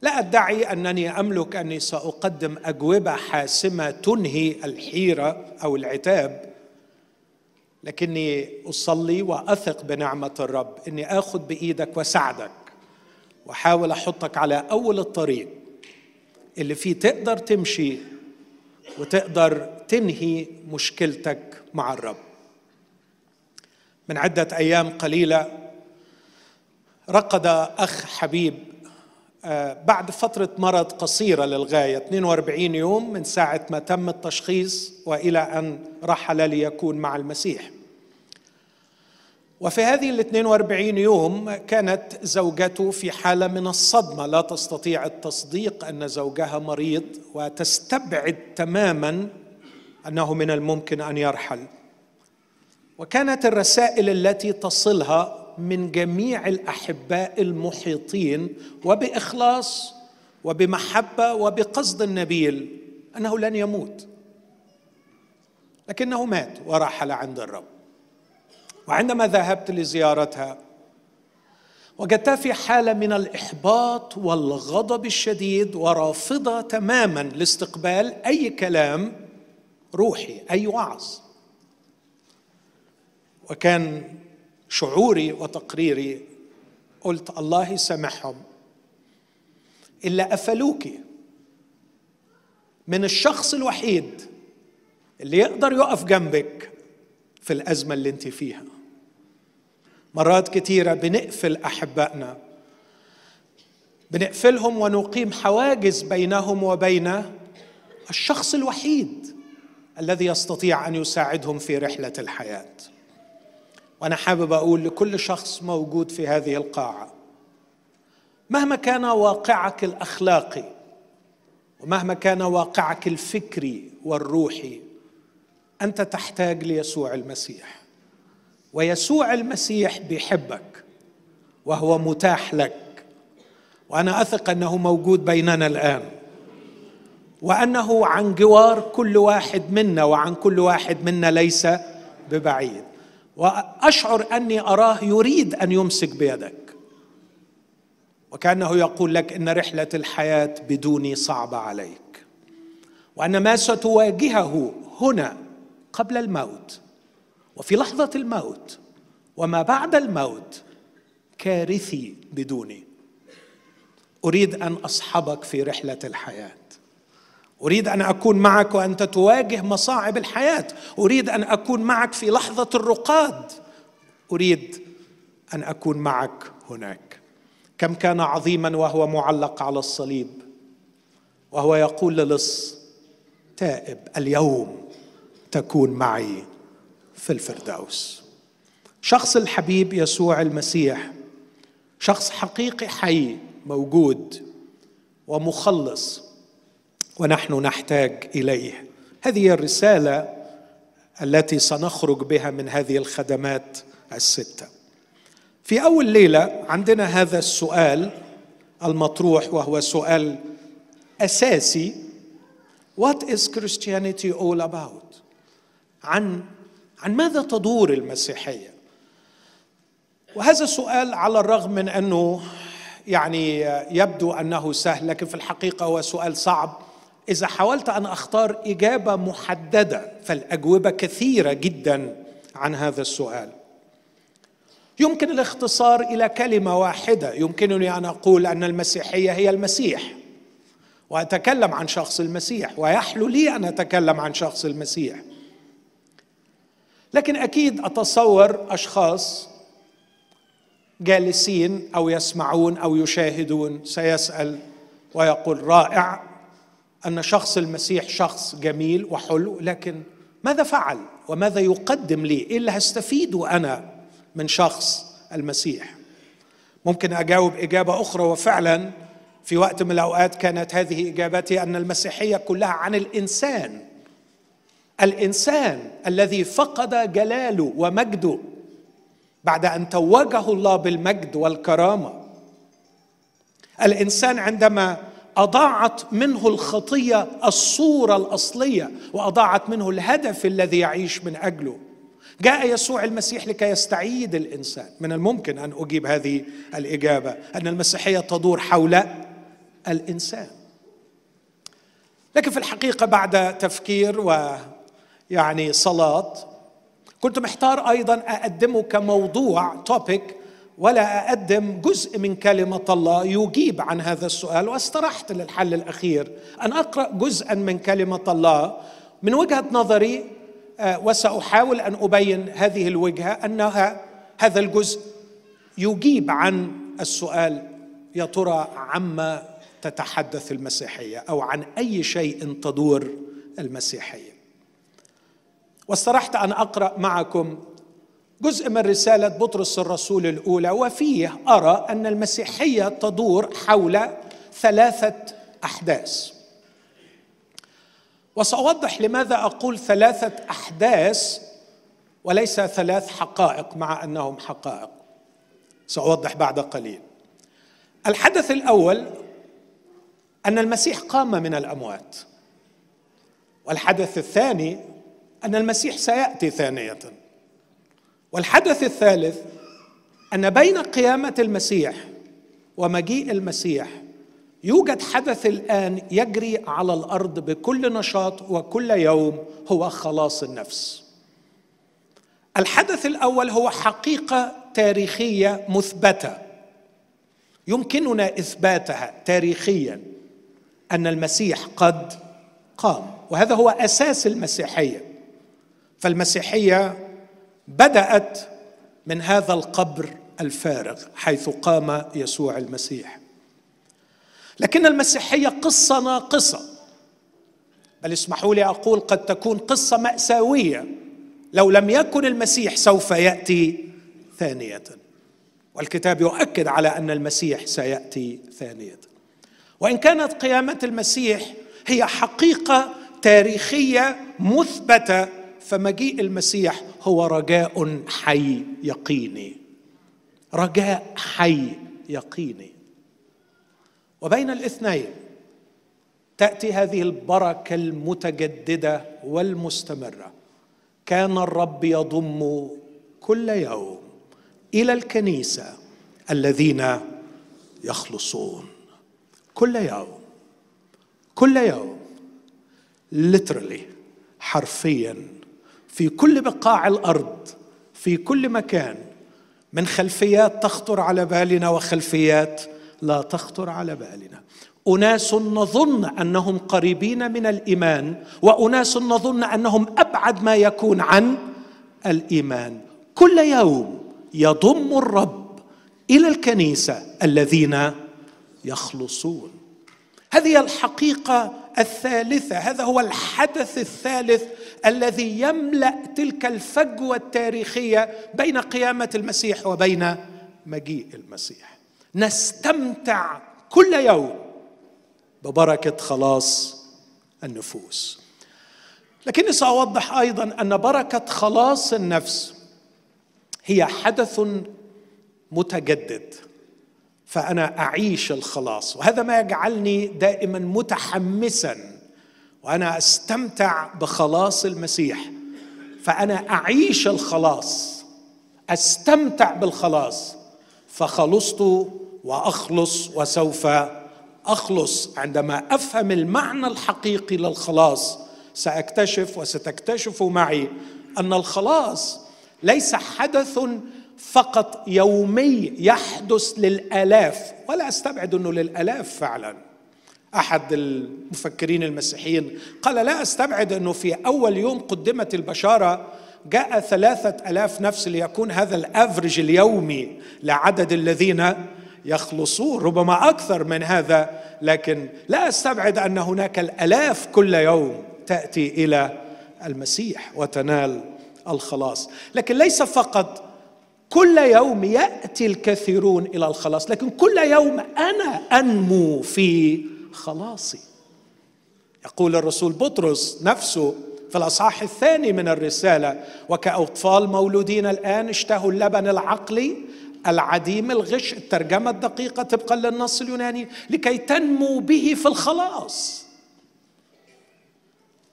لا 0.01 0.19
أدعي 0.19 0.63
أنني 0.63 1.19
أملك 1.19 1.55
أني 1.55 1.79
سأقدم 1.79 2.55
أجوبة 2.65 3.11
حاسمة 3.11 3.91
تنهي 3.91 4.55
الحيرة 4.63 5.45
أو 5.63 5.75
العتاب. 5.75 6.54
لكني 7.85 8.49
أصلي 8.69 9.21
وأثق 9.21 9.83
بنعمة 9.83 10.33
الرب 10.39 10.75
إني 10.87 11.19
آخذ 11.19 11.39
بإيدك 11.39 11.97
واساعدك 11.97 12.51
وأحاول 13.45 13.91
أحطك 13.91 14.37
على 14.37 14.65
أول 14.71 14.99
الطريق 14.99 15.47
اللي 16.57 16.75
فيه 16.75 16.93
تقدر 16.93 17.37
تمشي 17.37 17.97
وتقدر 18.97 19.69
تنهي 19.87 20.47
مشكلتك 20.71 21.61
مع 21.73 21.93
الرب. 21.93 22.17
من 24.09 24.17
عدة 24.17 24.57
أيام 24.57 24.89
قليلة 24.89 25.69
رقد 27.09 27.45
أخ 27.77 28.05
حبيب 28.05 28.53
آه، 29.45 29.77
بعد 29.83 30.11
فترة 30.11 30.49
مرض 30.57 30.91
قصيرة 30.91 31.45
للغاية 31.45 31.97
42 31.97 32.75
يوم 32.75 33.13
من 33.13 33.23
ساعة 33.23 33.65
ما 33.69 33.79
تم 33.79 34.09
التشخيص 34.09 34.93
وإلى 35.05 35.39
أن 35.39 35.79
رحل 36.03 36.49
ليكون 36.49 36.95
مع 36.95 37.15
المسيح. 37.15 37.74
وفي 39.59 39.83
هذه 39.83 40.09
ال 40.09 40.19
42 40.19 40.97
يوم 40.97 41.55
كانت 41.55 42.03
زوجته 42.21 42.91
في 42.91 43.11
حالة 43.11 43.47
من 43.47 43.67
الصدمة. 43.67 44.25
لا 44.25 44.41
تستطيع 44.41 45.05
التصديق 45.05 45.85
أن 45.85 46.07
زوجها 46.07 46.59
مريض 46.59 47.03
وتستبعد 47.33 48.37
تماما 48.55 49.27
أنه 50.07 50.33
من 50.33 50.51
الممكن 50.51 51.01
أن 51.01 51.17
يرحل. 51.17 51.59
وكانت 52.97 53.45
الرسائل 53.45 54.09
التي 54.09 54.53
تصلها 54.53 55.53
من 55.57 55.91
جميع 55.91 56.47
الأحباء 56.47 57.41
المحيطين 57.41 58.53
وبإخلاص 58.85 59.93
وبمحبة 60.43 61.33
وبقصد 61.33 62.09
نبيل 62.09 62.79
أنه 63.17 63.39
لن 63.39 63.55
يموت 63.55 64.07
لكنه 65.89 66.25
مات 66.25 66.57
ورحل 66.65 67.11
عند 67.11 67.39
الرب. 67.39 67.74
وعندما 68.87 69.27
ذهبت 69.27 69.71
لزيارتها 69.71 70.57
وجدتها 71.97 72.35
في 72.35 72.53
حالة 72.53 72.93
من 72.93 73.13
الإحباط 73.13 74.17
والغضب 74.17 75.05
الشديد 75.05 75.75
ورافضة 75.75 76.61
تماما 76.61 77.23
لاستقبال 77.23 78.13
أي 78.25 78.49
كلام 78.49 79.27
روحي 79.95 80.41
أي 80.51 80.67
وعظ. 80.67 81.03
وكان 83.49 84.03
شعوري 84.69 85.31
وتقريري 85.31 86.21
قلت 87.01 87.37
الله 87.37 87.71
يسامحهم 87.71 88.35
إلا 90.05 90.33
افلوك 90.33 90.87
من 92.87 93.03
الشخص 93.03 93.53
الوحيد 93.53 94.21
اللي 95.21 95.37
يقدر 95.37 95.73
يقف 95.73 96.03
جنبك 96.03 96.71
في 97.41 97.53
الأزمة 97.53 97.93
اللي 97.93 98.09
انت 98.09 98.27
فيها. 98.27 98.74
مرات 100.15 100.49
كثيره 100.49 100.93
بنقفل 100.93 101.57
أحبائنا. 101.63 102.37
بنقفلهم 104.11 104.77
ونقيم 104.77 105.31
حواجز 105.31 106.01
بينهم 106.01 106.63
وبين 106.63 107.23
الشخص 108.09 108.53
الوحيد 108.53 109.35
الذي 109.99 110.25
يستطيع 110.25 110.87
أن 110.87 110.95
يساعدهم 110.95 111.59
في 111.59 111.77
رحلة 111.77 112.13
الحياة. 112.19 112.75
وأنا 114.01 114.15
حابب 114.15 114.53
أقول 114.53 114.85
لكل 114.85 115.19
شخص 115.19 115.63
موجود 115.63 116.11
في 116.11 116.27
هذه 116.27 116.55
القاعة 116.55 117.13
مهما 118.49 118.75
كان 118.75 119.05
واقعك 119.05 119.83
الأخلاقي 119.83 120.63
ومهما 121.79 122.13
كان 122.13 122.41
واقعك 122.41 123.07
الفكري 123.07 123.91
والروحي 124.05 124.81
أنت 125.81 126.01
تحتاج 126.01 126.63
ليسوع 126.63 127.13
المسيح. 127.13 127.84
ويسوع 128.75 129.33
المسيح 129.33 129.99
بيحبك 129.99 130.83
وهو 131.65 131.97
متاح 131.97 132.53
لك. 132.53 133.05
وأنا 133.89 134.21
أثق 134.21 134.49
أنه 134.49 134.77
موجود 134.77 135.25
بيننا 135.25 135.67
الآن. 135.67 136.01
وأنه 137.41 138.05
عن 138.05 138.35
جوار 138.35 138.91
كل 138.95 139.17
واحد 139.17 139.71
منا 139.71 140.03
وعن 140.03 140.35
كل 140.35 140.59
واحد 140.59 140.97
منا 141.05 141.31
ليس 141.31 141.67
ببعيد. 142.31 142.83
وأشعر 143.37 144.25
أني 144.31 144.59
أراه 144.59 145.03
يريد 145.03 145.55
أن 145.55 145.71
يمسك 145.71 146.15
بيدك. 146.15 146.75
وكأنه 148.31 148.77
يقول 148.77 149.15
لك 149.15 149.33
إن 149.33 149.49
رحلة 149.49 149.89
الحياة 149.93 150.55
بدوني 150.69 151.15
صعبة 151.15 151.57
عليك. 151.57 152.25
وأن 153.15 153.37
ما 153.37 153.55
ستواجهه 153.55 154.73
هنا 155.01 155.37
قبل 155.93 156.17
الموت 156.17 156.79
وفي 157.55 157.75
لحظة 157.75 158.09
الموت 158.15 158.79
وما 159.37 159.61
بعد 159.61 159.95
الموت 159.95 160.61
كارثي 161.37 162.15
بدوني. 162.31 162.83
أريد 164.25 164.55
أن 164.55 164.73
أصحبك 164.73 165.43
في 165.43 165.63
رحلة 165.63 165.99
الحياة. 166.03 166.55
أريد 167.61 167.87
أن 167.87 168.01
أكون 168.01 168.37
معك 168.37 168.75
وأنت 168.75 169.03
تواجه 169.03 169.61
مصاعب 169.61 170.17
الحياة. 170.17 170.67
أريد 170.99 171.29
أن 171.29 171.43
أكون 171.43 171.81
معك 171.81 172.13
في 172.13 172.31
لحظة 172.31 172.69
الرقاد. 172.75 173.51
أريد 174.31 174.81
أن 175.53 175.63
أكون 175.63 175.97
معك 175.97 176.51
هناك. 176.69 177.19
كم 177.77 177.93
كان 177.93 178.19
عظيما 178.19 178.77
وهو 178.77 179.07
معلق 179.07 179.63
على 179.63 179.79
الصليب. 179.79 180.29
وهو 181.51 181.75
يقول 181.75 182.17
للص 182.17 182.75
تائب 183.57 183.99
اليوم 184.17 184.89
تكون 185.51 185.89
معي. 185.89 186.43
في 187.25 187.33
الفردوس. 187.33 188.23
شخص 189.01 189.35
الحبيب 189.35 189.93
يسوع 189.93 190.41
المسيح 190.41 191.11
شخص 191.99 192.29
حقيقي 192.29 192.87
حي 192.87 193.37
موجود 193.65 194.43
ومخلص 195.27 196.23
ونحن 197.17 197.53
نحتاج 197.53 198.29
إليه. 198.35 198.85
هذه 199.21 199.49
الرسالة 199.49 200.33
التي 201.21 201.59
سنخرج 201.59 202.23
بها 202.23 202.51
من 202.51 202.69
هذه 202.69 202.97
الخدمات 202.97 203.77
الستة. 204.13 204.67
في 205.63 205.83
أول 205.83 206.05
ليلة 206.05 206.65
عندنا 206.69 207.03
هذا 207.03 207.39
السؤال 207.39 208.11
المطروح 208.83 209.53
وهو 209.53 209.79
سؤال 209.79 210.39
أساسي. 211.21 211.95
What 213.01 213.23
is 213.23 213.47
Christianity 213.47 214.31
all 214.31 214.61
about؟ 214.61 215.21
عن 216.03 216.43
عن 217.03 217.15
ماذا 217.15 217.41
تدور 217.41 217.93
المسيحية؟ 217.93 218.73
وهذا 220.35 220.63
السؤال 220.63 221.13
على 221.13 221.39
الرغم 221.39 221.71
من 221.71 221.89
أنه 221.89 222.41
يعني 223.07 223.59
يبدو 223.91 224.31
أنه 224.31 224.73
سهل 224.73 225.07
لكن 225.07 225.25
في 225.25 225.35
الحقيقة 225.35 225.85
هو 225.85 226.01
سؤال 226.01 226.37
صعب. 226.37 226.81
إذا 227.29 227.47
حاولت 227.47 227.89
أن 227.89 228.05
أختار 228.05 228.61
إجابة 228.65 229.15
محددة 229.15 230.11
فالأجوبة 230.23 230.89
كثيرة 230.89 231.53
جدا 231.53 232.15
عن 232.55 232.75
هذا 232.75 233.01
السؤال. 233.01 233.49
يمكن 234.99 235.31
الاختصار 235.31 236.01
إلى 236.01 236.29
كلمة 236.29 236.79
واحدة. 236.79 237.33
يمكنني 237.33 237.97
أن 237.97 238.05
أقول 238.05 238.45
أن 238.45 238.63
المسيحية 238.63 239.31
هي 239.31 239.49
المسيح. 239.49 240.13
وأتكلم 241.09 241.73
عن 241.73 241.87
شخص 241.87 242.19
المسيح 242.19 242.79
ويحلو 242.79 243.27
لي 243.27 243.55
أن 243.55 243.65
أتكلم 243.65 244.19
عن 244.19 244.33
شخص 244.33 244.65
المسيح. 244.65 245.17
لكن 247.15 247.35
أكيد 247.35 247.85
أتصور 247.85 248.65
أشخاص 248.69 249.49
جالسين 251.01 251.89
أو 251.95 252.09
يسمعون 252.09 252.77
أو 252.77 252.95
يشاهدون 252.95 253.85
سيسأل 253.85 254.59
ويقول 255.13 255.63
رائع 255.63 256.23
أن 257.05 257.21
شخص 257.21 257.57
المسيح 257.57 258.09
شخص 258.09 258.55
جميل 258.55 259.05
وحلو 259.05 259.59
لكن 259.61 260.01
ماذا 260.43 260.63
فعل 260.63 260.97
وماذا 261.27 261.59
يقدم 261.59 262.25
لي؟ 262.25 262.33
إيه 262.37 262.57
اللي 262.57 262.71
هستفيده 262.71 263.51
أنا 263.51 263.91
من 264.35 264.47
شخص 264.47 265.05
المسيح؟ 265.33 265.95
ممكن 266.85 267.13
أجاوب 267.13 267.55
إجابة 267.55 268.01
أخرى 268.01 268.23
وفعلا 268.23 268.91
في 269.45 269.57
وقت 269.57 269.83
من 269.83 269.91
الأوقات 269.91 270.35
كانت 270.35 270.75
هذه 270.75 271.09
إجابتي 271.09 271.63
أن 271.63 271.75
المسيحية 271.75 272.37
كلها 272.37 272.69
عن 272.69 272.95
الإنسان. 272.95 273.94
الإنسان 275.01 275.91
الذي 276.07 276.43
فقد 276.43 277.13
جلاله 277.13 277.73
ومجده 277.77 278.39
بعد 279.43 279.65
أن 279.65 279.89
توجه 279.89 280.51
الله 280.51 280.75
بالمجد 280.75 281.35
والكرامة. 281.35 282.13
الإنسان 283.81 284.39
عندما 284.39 284.97
أضاعت 285.37 286.13
منه 286.13 286.47
الخطية 286.47 287.27
الصورة 287.45 288.15
الأصلية 288.15 288.91
وأضاعت 289.13 289.69
منه 289.69 289.89
الهدف 289.89 290.45
الذي 290.45 290.79
يعيش 290.79 291.23
من 291.23 291.35
أجله 291.35 291.77
جاء 292.41 292.67
يسوع 292.67 293.03
المسيح 293.03 293.47
لكي 293.47 293.65
يستعيد 293.65 294.35
الإنسان. 294.35 294.89
من 294.99 295.11
الممكن 295.11 295.57
أن 295.57 295.73
أجيب 295.77 296.05
هذه 296.05 296.43
الإجابة 296.75 297.35
أن 297.55 297.67
المسيحية 297.67 298.19
تدور 298.19 298.59
حول 298.59 299.03
الإنسان. 299.87 300.47
لكن 302.35 302.51
في 302.51 302.57
الحقيقة 302.57 303.05
بعد 303.05 303.57
تفكير 303.57 304.21
ويعني 305.31 305.73
صلاة. 305.73 306.33
كنت 307.21 307.39
محتار 307.39 307.89
أيضا 307.89 308.23
أقدمه 308.27 308.81
كموضوع 308.81 309.75
توبيك 309.75 310.35
ولا 310.77 311.29
أقدم 311.29 311.81
جزء 311.81 312.19
من 312.19 312.35
كلمة 312.35 312.85
الله 312.89 313.25
يجيب 313.25 313.81
عن 313.81 314.01
هذا 314.01 314.25
السؤال 314.25 314.69
واسترحت 314.69 315.31
للحل 315.31 315.73
الأخير. 315.73 316.31
أن 316.61 316.73
أقرأ 316.73 317.11
جزءا 317.11 317.53
من 317.53 317.79
كلمة 317.79 318.23
الله 318.27 318.77
من 319.23 319.33
وجهة 319.33 319.65
نظري 319.71 320.25
آه، 320.79 320.99
وسأحاول 320.99 321.81
أن 321.81 321.95
أبين 322.01 322.49
هذه 322.49 322.87
الوجهة 322.87 323.31
أنها 323.31 324.01
هذا 324.37 324.59
الجزء 324.59 324.99
يجيب 325.77 326.31
عن 326.31 326.71
السؤال 326.99 327.67
يا 328.15 328.25
ترى 328.25 328.67
عما 328.75 329.43
تتحدث 329.81 330.51
المسيحية 330.51 331.17
أو 331.17 331.41
عن 331.41 331.63
أي 331.77 332.03
شيء 332.03 332.53
تدور 332.53 333.09
المسيحية؟ 333.59 334.34
واسترحت 335.87 336.35
أن 336.35 336.51
أقرأ 336.51 336.93
معكم 336.97 337.63
جزء 338.41 338.69
من 338.69 338.77
رسالة 338.77 339.27
بطرس 339.27 339.79
الرسول 339.79 340.25
الأولى 340.25 340.69
وفيه 340.71 341.37
أرى 341.47 341.85
أن 341.89 342.05
المسيحية 342.05 342.89
تدور 342.89 343.55
حول 343.55 343.99
ثلاثة 344.53 345.15
أحداث. 345.63 346.31
وسأوضح 348.35 349.01
لماذا 349.01 349.35
أقول 349.35 349.79
ثلاثة 349.79 350.31
أحداث 350.49 351.41
وليس 352.23 352.61
ثلاث 352.61 353.09
حقائق 353.09 353.77
مع 353.77 354.03
أنهم 354.03 354.39
حقائق. 354.39 354.89
سأوضح 355.87 356.35
بعد 356.35 356.59
قليل. 356.59 357.01
الحدث 358.07 358.51
الأول 358.51 359.05
أن 360.45 360.59
المسيح 360.59 360.99
قام 360.99 361.31
من 361.31 361.55
الأموات 361.55 362.15
والحدث 363.65 364.17
الثاني 364.17 364.79
أن 365.45 365.55
المسيح 365.55 365.97
سيأتي 365.97 366.49
ثانية. 366.49 366.99
والحدث 368.31 368.83
الثالث 368.83 369.37
أن 370.33 370.49
بين 370.49 370.77
قيامة 370.77 371.33
المسيح 371.39 371.95
ومجيء 372.77 373.31
المسيح 373.31 373.87
يوجد 374.63 375.01
حدث 375.01 375.45
الآن 375.45 376.01
يجري 376.11 376.61
على 376.67 376.93
الأرض 376.93 377.39
بكل 377.39 377.93
نشاط 377.93 378.41
وكل 378.41 378.91
يوم 378.91 379.45
هو 379.67 379.89
خلاص 379.89 380.43
النفس. 380.43 381.03
الحدث 382.57 383.05
الأول 383.05 383.49
هو 383.49 383.69
حقيقة 383.69 384.55
تاريخية 384.73 385.65
مثبتة. 385.69 386.37
يمكننا 387.67 388.39
إثباتها 388.39 389.13
تاريخيا 389.25 390.01
أن 390.91 391.07
المسيح 391.07 391.59
قد 391.75 392.13
قام 392.77 393.11
وهذا 393.29 393.55
هو 393.55 393.69
أساس 393.69 394.27
المسيحية. 394.27 395.14
فالمسيحيه 396.05 397.07
بدأت 397.67 398.39
من 399.05 399.21
هذا 399.21 399.53
القبر 399.53 400.09
الفارغ 400.41 401.01
حيث 401.15 401.49
قام 401.49 402.05
يسوع 402.15 402.57
المسيح. 402.57 403.19
لكن 404.59 404.85
المسيحية 404.85 405.47
قصة 405.47 405.99
ناقصة. 405.99 406.59
بل 408.03 408.13
اسمحوا 408.13 408.55
لي 408.55 408.65
أقول 408.65 408.99
قد 408.99 409.25
تكون 409.25 409.57
قصة 409.57 409.97
مأساوية. 409.97 410.85
لو 411.53 411.69
لم 411.69 411.89
يكن 411.89 412.25
المسيح 412.25 412.75
سوف 412.75 413.11
يأتي 413.11 413.89
ثانية. 414.37 414.83
والكتاب 415.75 416.21
يؤكد 416.21 416.67
على 416.67 416.87
أن 416.87 417.11
المسيح 417.11 417.65
سيأتي 417.65 418.39
ثانية. 418.59 418.99
وإن 419.79 419.97
كانت 419.97 420.33
قيامة 420.33 420.79
المسيح 420.83 421.53
هي 421.87 422.05
حقيقة 422.05 422.93
تاريخية 423.21 424.17
مثبتة 424.39 425.44
فمجيء 425.65 426.21
المسيح 426.21 426.81
هو 427.01 427.25
رجاء 427.25 428.01
حي 428.07 428.63
يقيني. 428.83 429.57
رجاء 430.53 431.13
حي 431.17 431.69
يقيني. 432.09 432.71
وبين 434.21 434.49
الاثنين 434.49 435.05
تأتي 436.37 436.73
هذه 436.73 437.01
البركة 437.01 437.75
المتجددة 437.75 439.05
والمستمرة. 439.23 440.31
كان 441.05 441.37
الرب 441.37 441.83
يضم 441.83 442.67
كل 443.21 443.49
يوم 443.49 443.99
إلى 444.73 444.93
الكنيسة 444.93 445.77
الذين 446.31 446.99
يخلصون. 447.83 448.65
كل 449.53 449.75
يوم 449.75 450.19
كل 451.35 451.57
يوم 451.57 451.99
literally 453.13 453.81
حرفيا 454.39 455.27
في 455.95 456.09
كل 456.09 456.41
بقاع 456.41 456.87
الأرض 456.87 457.47
في 457.93 458.17
كل 458.17 458.49
مكان 458.49 458.95
من 459.73 459.87
خلفيات 459.87 460.63
تخطر 460.63 460.99
على 460.99 461.25
بالنا 461.25 461.69
وخلفيات 461.69 462.61
لا 463.01 463.21
تخطر 463.21 463.69
على 463.69 463.95
بالنا. 463.95 464.41
أناس 464.87 465.33
نظن 465.33 466.05
أنهم 466.05 466.57
قريبين 466.57 467.31
من 467.31 467.45
الإيمان 467.45 468.23
وأناس 468.41 468.97
نظن 468.97 469.43
أنهم 469.43 469.85
أبعد 469.97 470.43
ما 470.43 470.55
يكون 470.55 471.01
عن 471.01 471.37
الإيمان. 472.05 472.81
كل 473.15 473.37
يوم 473.37 473.99
يضم 474.33 474.97
الرب 474.97 475.59
إلى 476.09 476.27
الكنيسة 476.27 477.03
الذين 477.23 477.91
يخلصون. 478.65 479.51
هذه 480.31 480.59
الحقيقة 480.59 481.53
الثالثة 481.79 482.57
هذا 482.57 482.83
هو 482.83 482.99
الحدث 482.99 483.77
الثالث 483.77 484.43
الذي 484.85 485.39
يملأ 485.41 485.93
تلك 486.15 486.45
الفجوة 486.45 487.15
التاريخية 487.15 488.09
بين 488.33 488.57
قيامة 488.57 489.09
المسيح 489.15 489.67
وبين 489.67 490.15
مجيء 490.65 491.07
المسيح. 491.13 491.77
نستمتع 492.15 493.39
كل 493.69 493.93
يوم 493.93 494.39
ببركة 495.43 495.97
خلاص 495.97 496.81
النفوس. 497.43 498.19
لكني 499.25 499.51
سأوضح 499.51 500.17
أيضا 500.17 500.55
أن 500.61 500.77
بركة 500.77 501.25
خلاص 501.25 501.93
النفس 501.93 502.53
هي 503.65 503.85
حدث 503.85 504.41
متجدد 505.51 506.33
فأنا 507.25 507.79
أعيش 507.79 508.31
الخلاص 508.31 508.95
وهذا 508.95 509.23
ما 509.23 509.39
يجعلني 509.39 510.07
دائما 510.07 510.59
متحمسا 510.59 511.94
وأنا 512.65 512.97
أستمتع 512.97 513.93
بخلاص 513.93 514.65
المسيح. 514.65 515.19
فأنا 516.03 516.49
أعيش 516.49 517.07
الخلاص 517.07 518.03
أستمتع 518.69 519.53
بالخلاص. 519.53 520.35
فخلصت 520.87 521.87
وأخلص 522.23 523.09
وسوف 523.15 523.67
أخلص. 524.45 525.17
عندما 525.17 525.63
أفهم 525.71 526.11
المعنى 526.11 526.67
الحقيقي 526.67 527.37
للخلاص 527.37 528.19
سأكتشف 528.53 529.37
وستكتشف 529.37 530.23
معي 530.23 530.69
أن 531.17 531.33
الخلاص 531.33 532.19
ليس 532.63 532.95
حدث 532.95 533.59
فقط 534.17 534.83
يومي 534.87 535.73
يحدث 535.77 536.53
للآلاف 536.57 537.53
ولا 537.69 537.87
أستبعد 537.87 538.33
أنه 538.33 538.53
للآلاف 538.53 539.19
فعلا. 539.19 539.64
أحد 540.35 540.73
المفكرين 540.73 541.83
المسيحيين 541.83 542.59
قال 542.81 542.95
لا 542.95 543.21
أستبعد 543.21 543.73
أنه 543.73 543.91
في 543.91 544.13
أول 544.25 544.57
يوم 544.57 544.79
قدمت 544.79 545.33
البشارة 545.33 546.07
جاء 546.51 546.79
ثلاثة 546.79 547.49
ألاف 547.49 547.81
نفس 547.81 548.07
ليكون 548.07 548.51
هذا 548.51 548.75
الأفرج 548.75 549.39
اليومي 549.39 550.11
لعدد 550.43 550.91
الذين 550.91 551.53
يخلصون 552.05 552.83
ربما 552.83 553.29
أكثر 553.29 553.63
من 553.63 553.83
هذا 553.83 554.29
لكن 554.61 555.07
لا 555.27 555.47
أستبعد 555.47 555.97
أن 555.97 556.17
هناك 556.17 556.59
الألاف 556.59 557.27
كل 557.27 557.53
يوم 557.53 558.03
تأتي 558.27 558.67
إلى 558.85 559.17
المسيح 559.65 560.31
وتنال 560.35 561.01
الخلاص. 561.47 562.09
لكن 562.35 562.57
ليس 562.57 562.83
فقط 562.83 563.43
كل 564.09 564.37
يوم 564.37 564.83
يأتي 564.83 565.45
الكثيرون 565.45 566.25
إلى 566.25 566.47
الخلاص 566.47 566.91
لكن 566.91 567.09
كل 567.09 567.37
يوم 567.37 567.79
أنا 567.97 568.59
أنمو 568.59 569.21
في 569.21 569.81
خلاصي. 570.15 570.79
يقول 572.05 572.35
الرسول 572.35 572.73
بطرس 572.73 573.39
نفسه 573.43 573.95
في 574.29 574.37
الأصحاح 574.37 574.81
الثاني 574.81 575.33
من 575.33 575.47
الرسالة 575.47 576.23
وكأطفال 576.49 577.27
مولودين 577.27 577.85
الآن 577.85 578.29
اشتهوا 578.29 578.71
اللبن 578.71 579.07
العقلي 579.07 579.77
العديم 580.27 580.91
الغش 580.91 581.33
الترجمة 581.33 581.89
الدقيقة 581.89 582.43
طبقا 582.43 582.75
للنص 582.75 583.21
اليوناني 583.21 583.67
لكي 583.89 584.17
تنمو 584.17 584.79
به 584.79 585.13
في 585.13 585.25
الخلاص. 585.25 586.25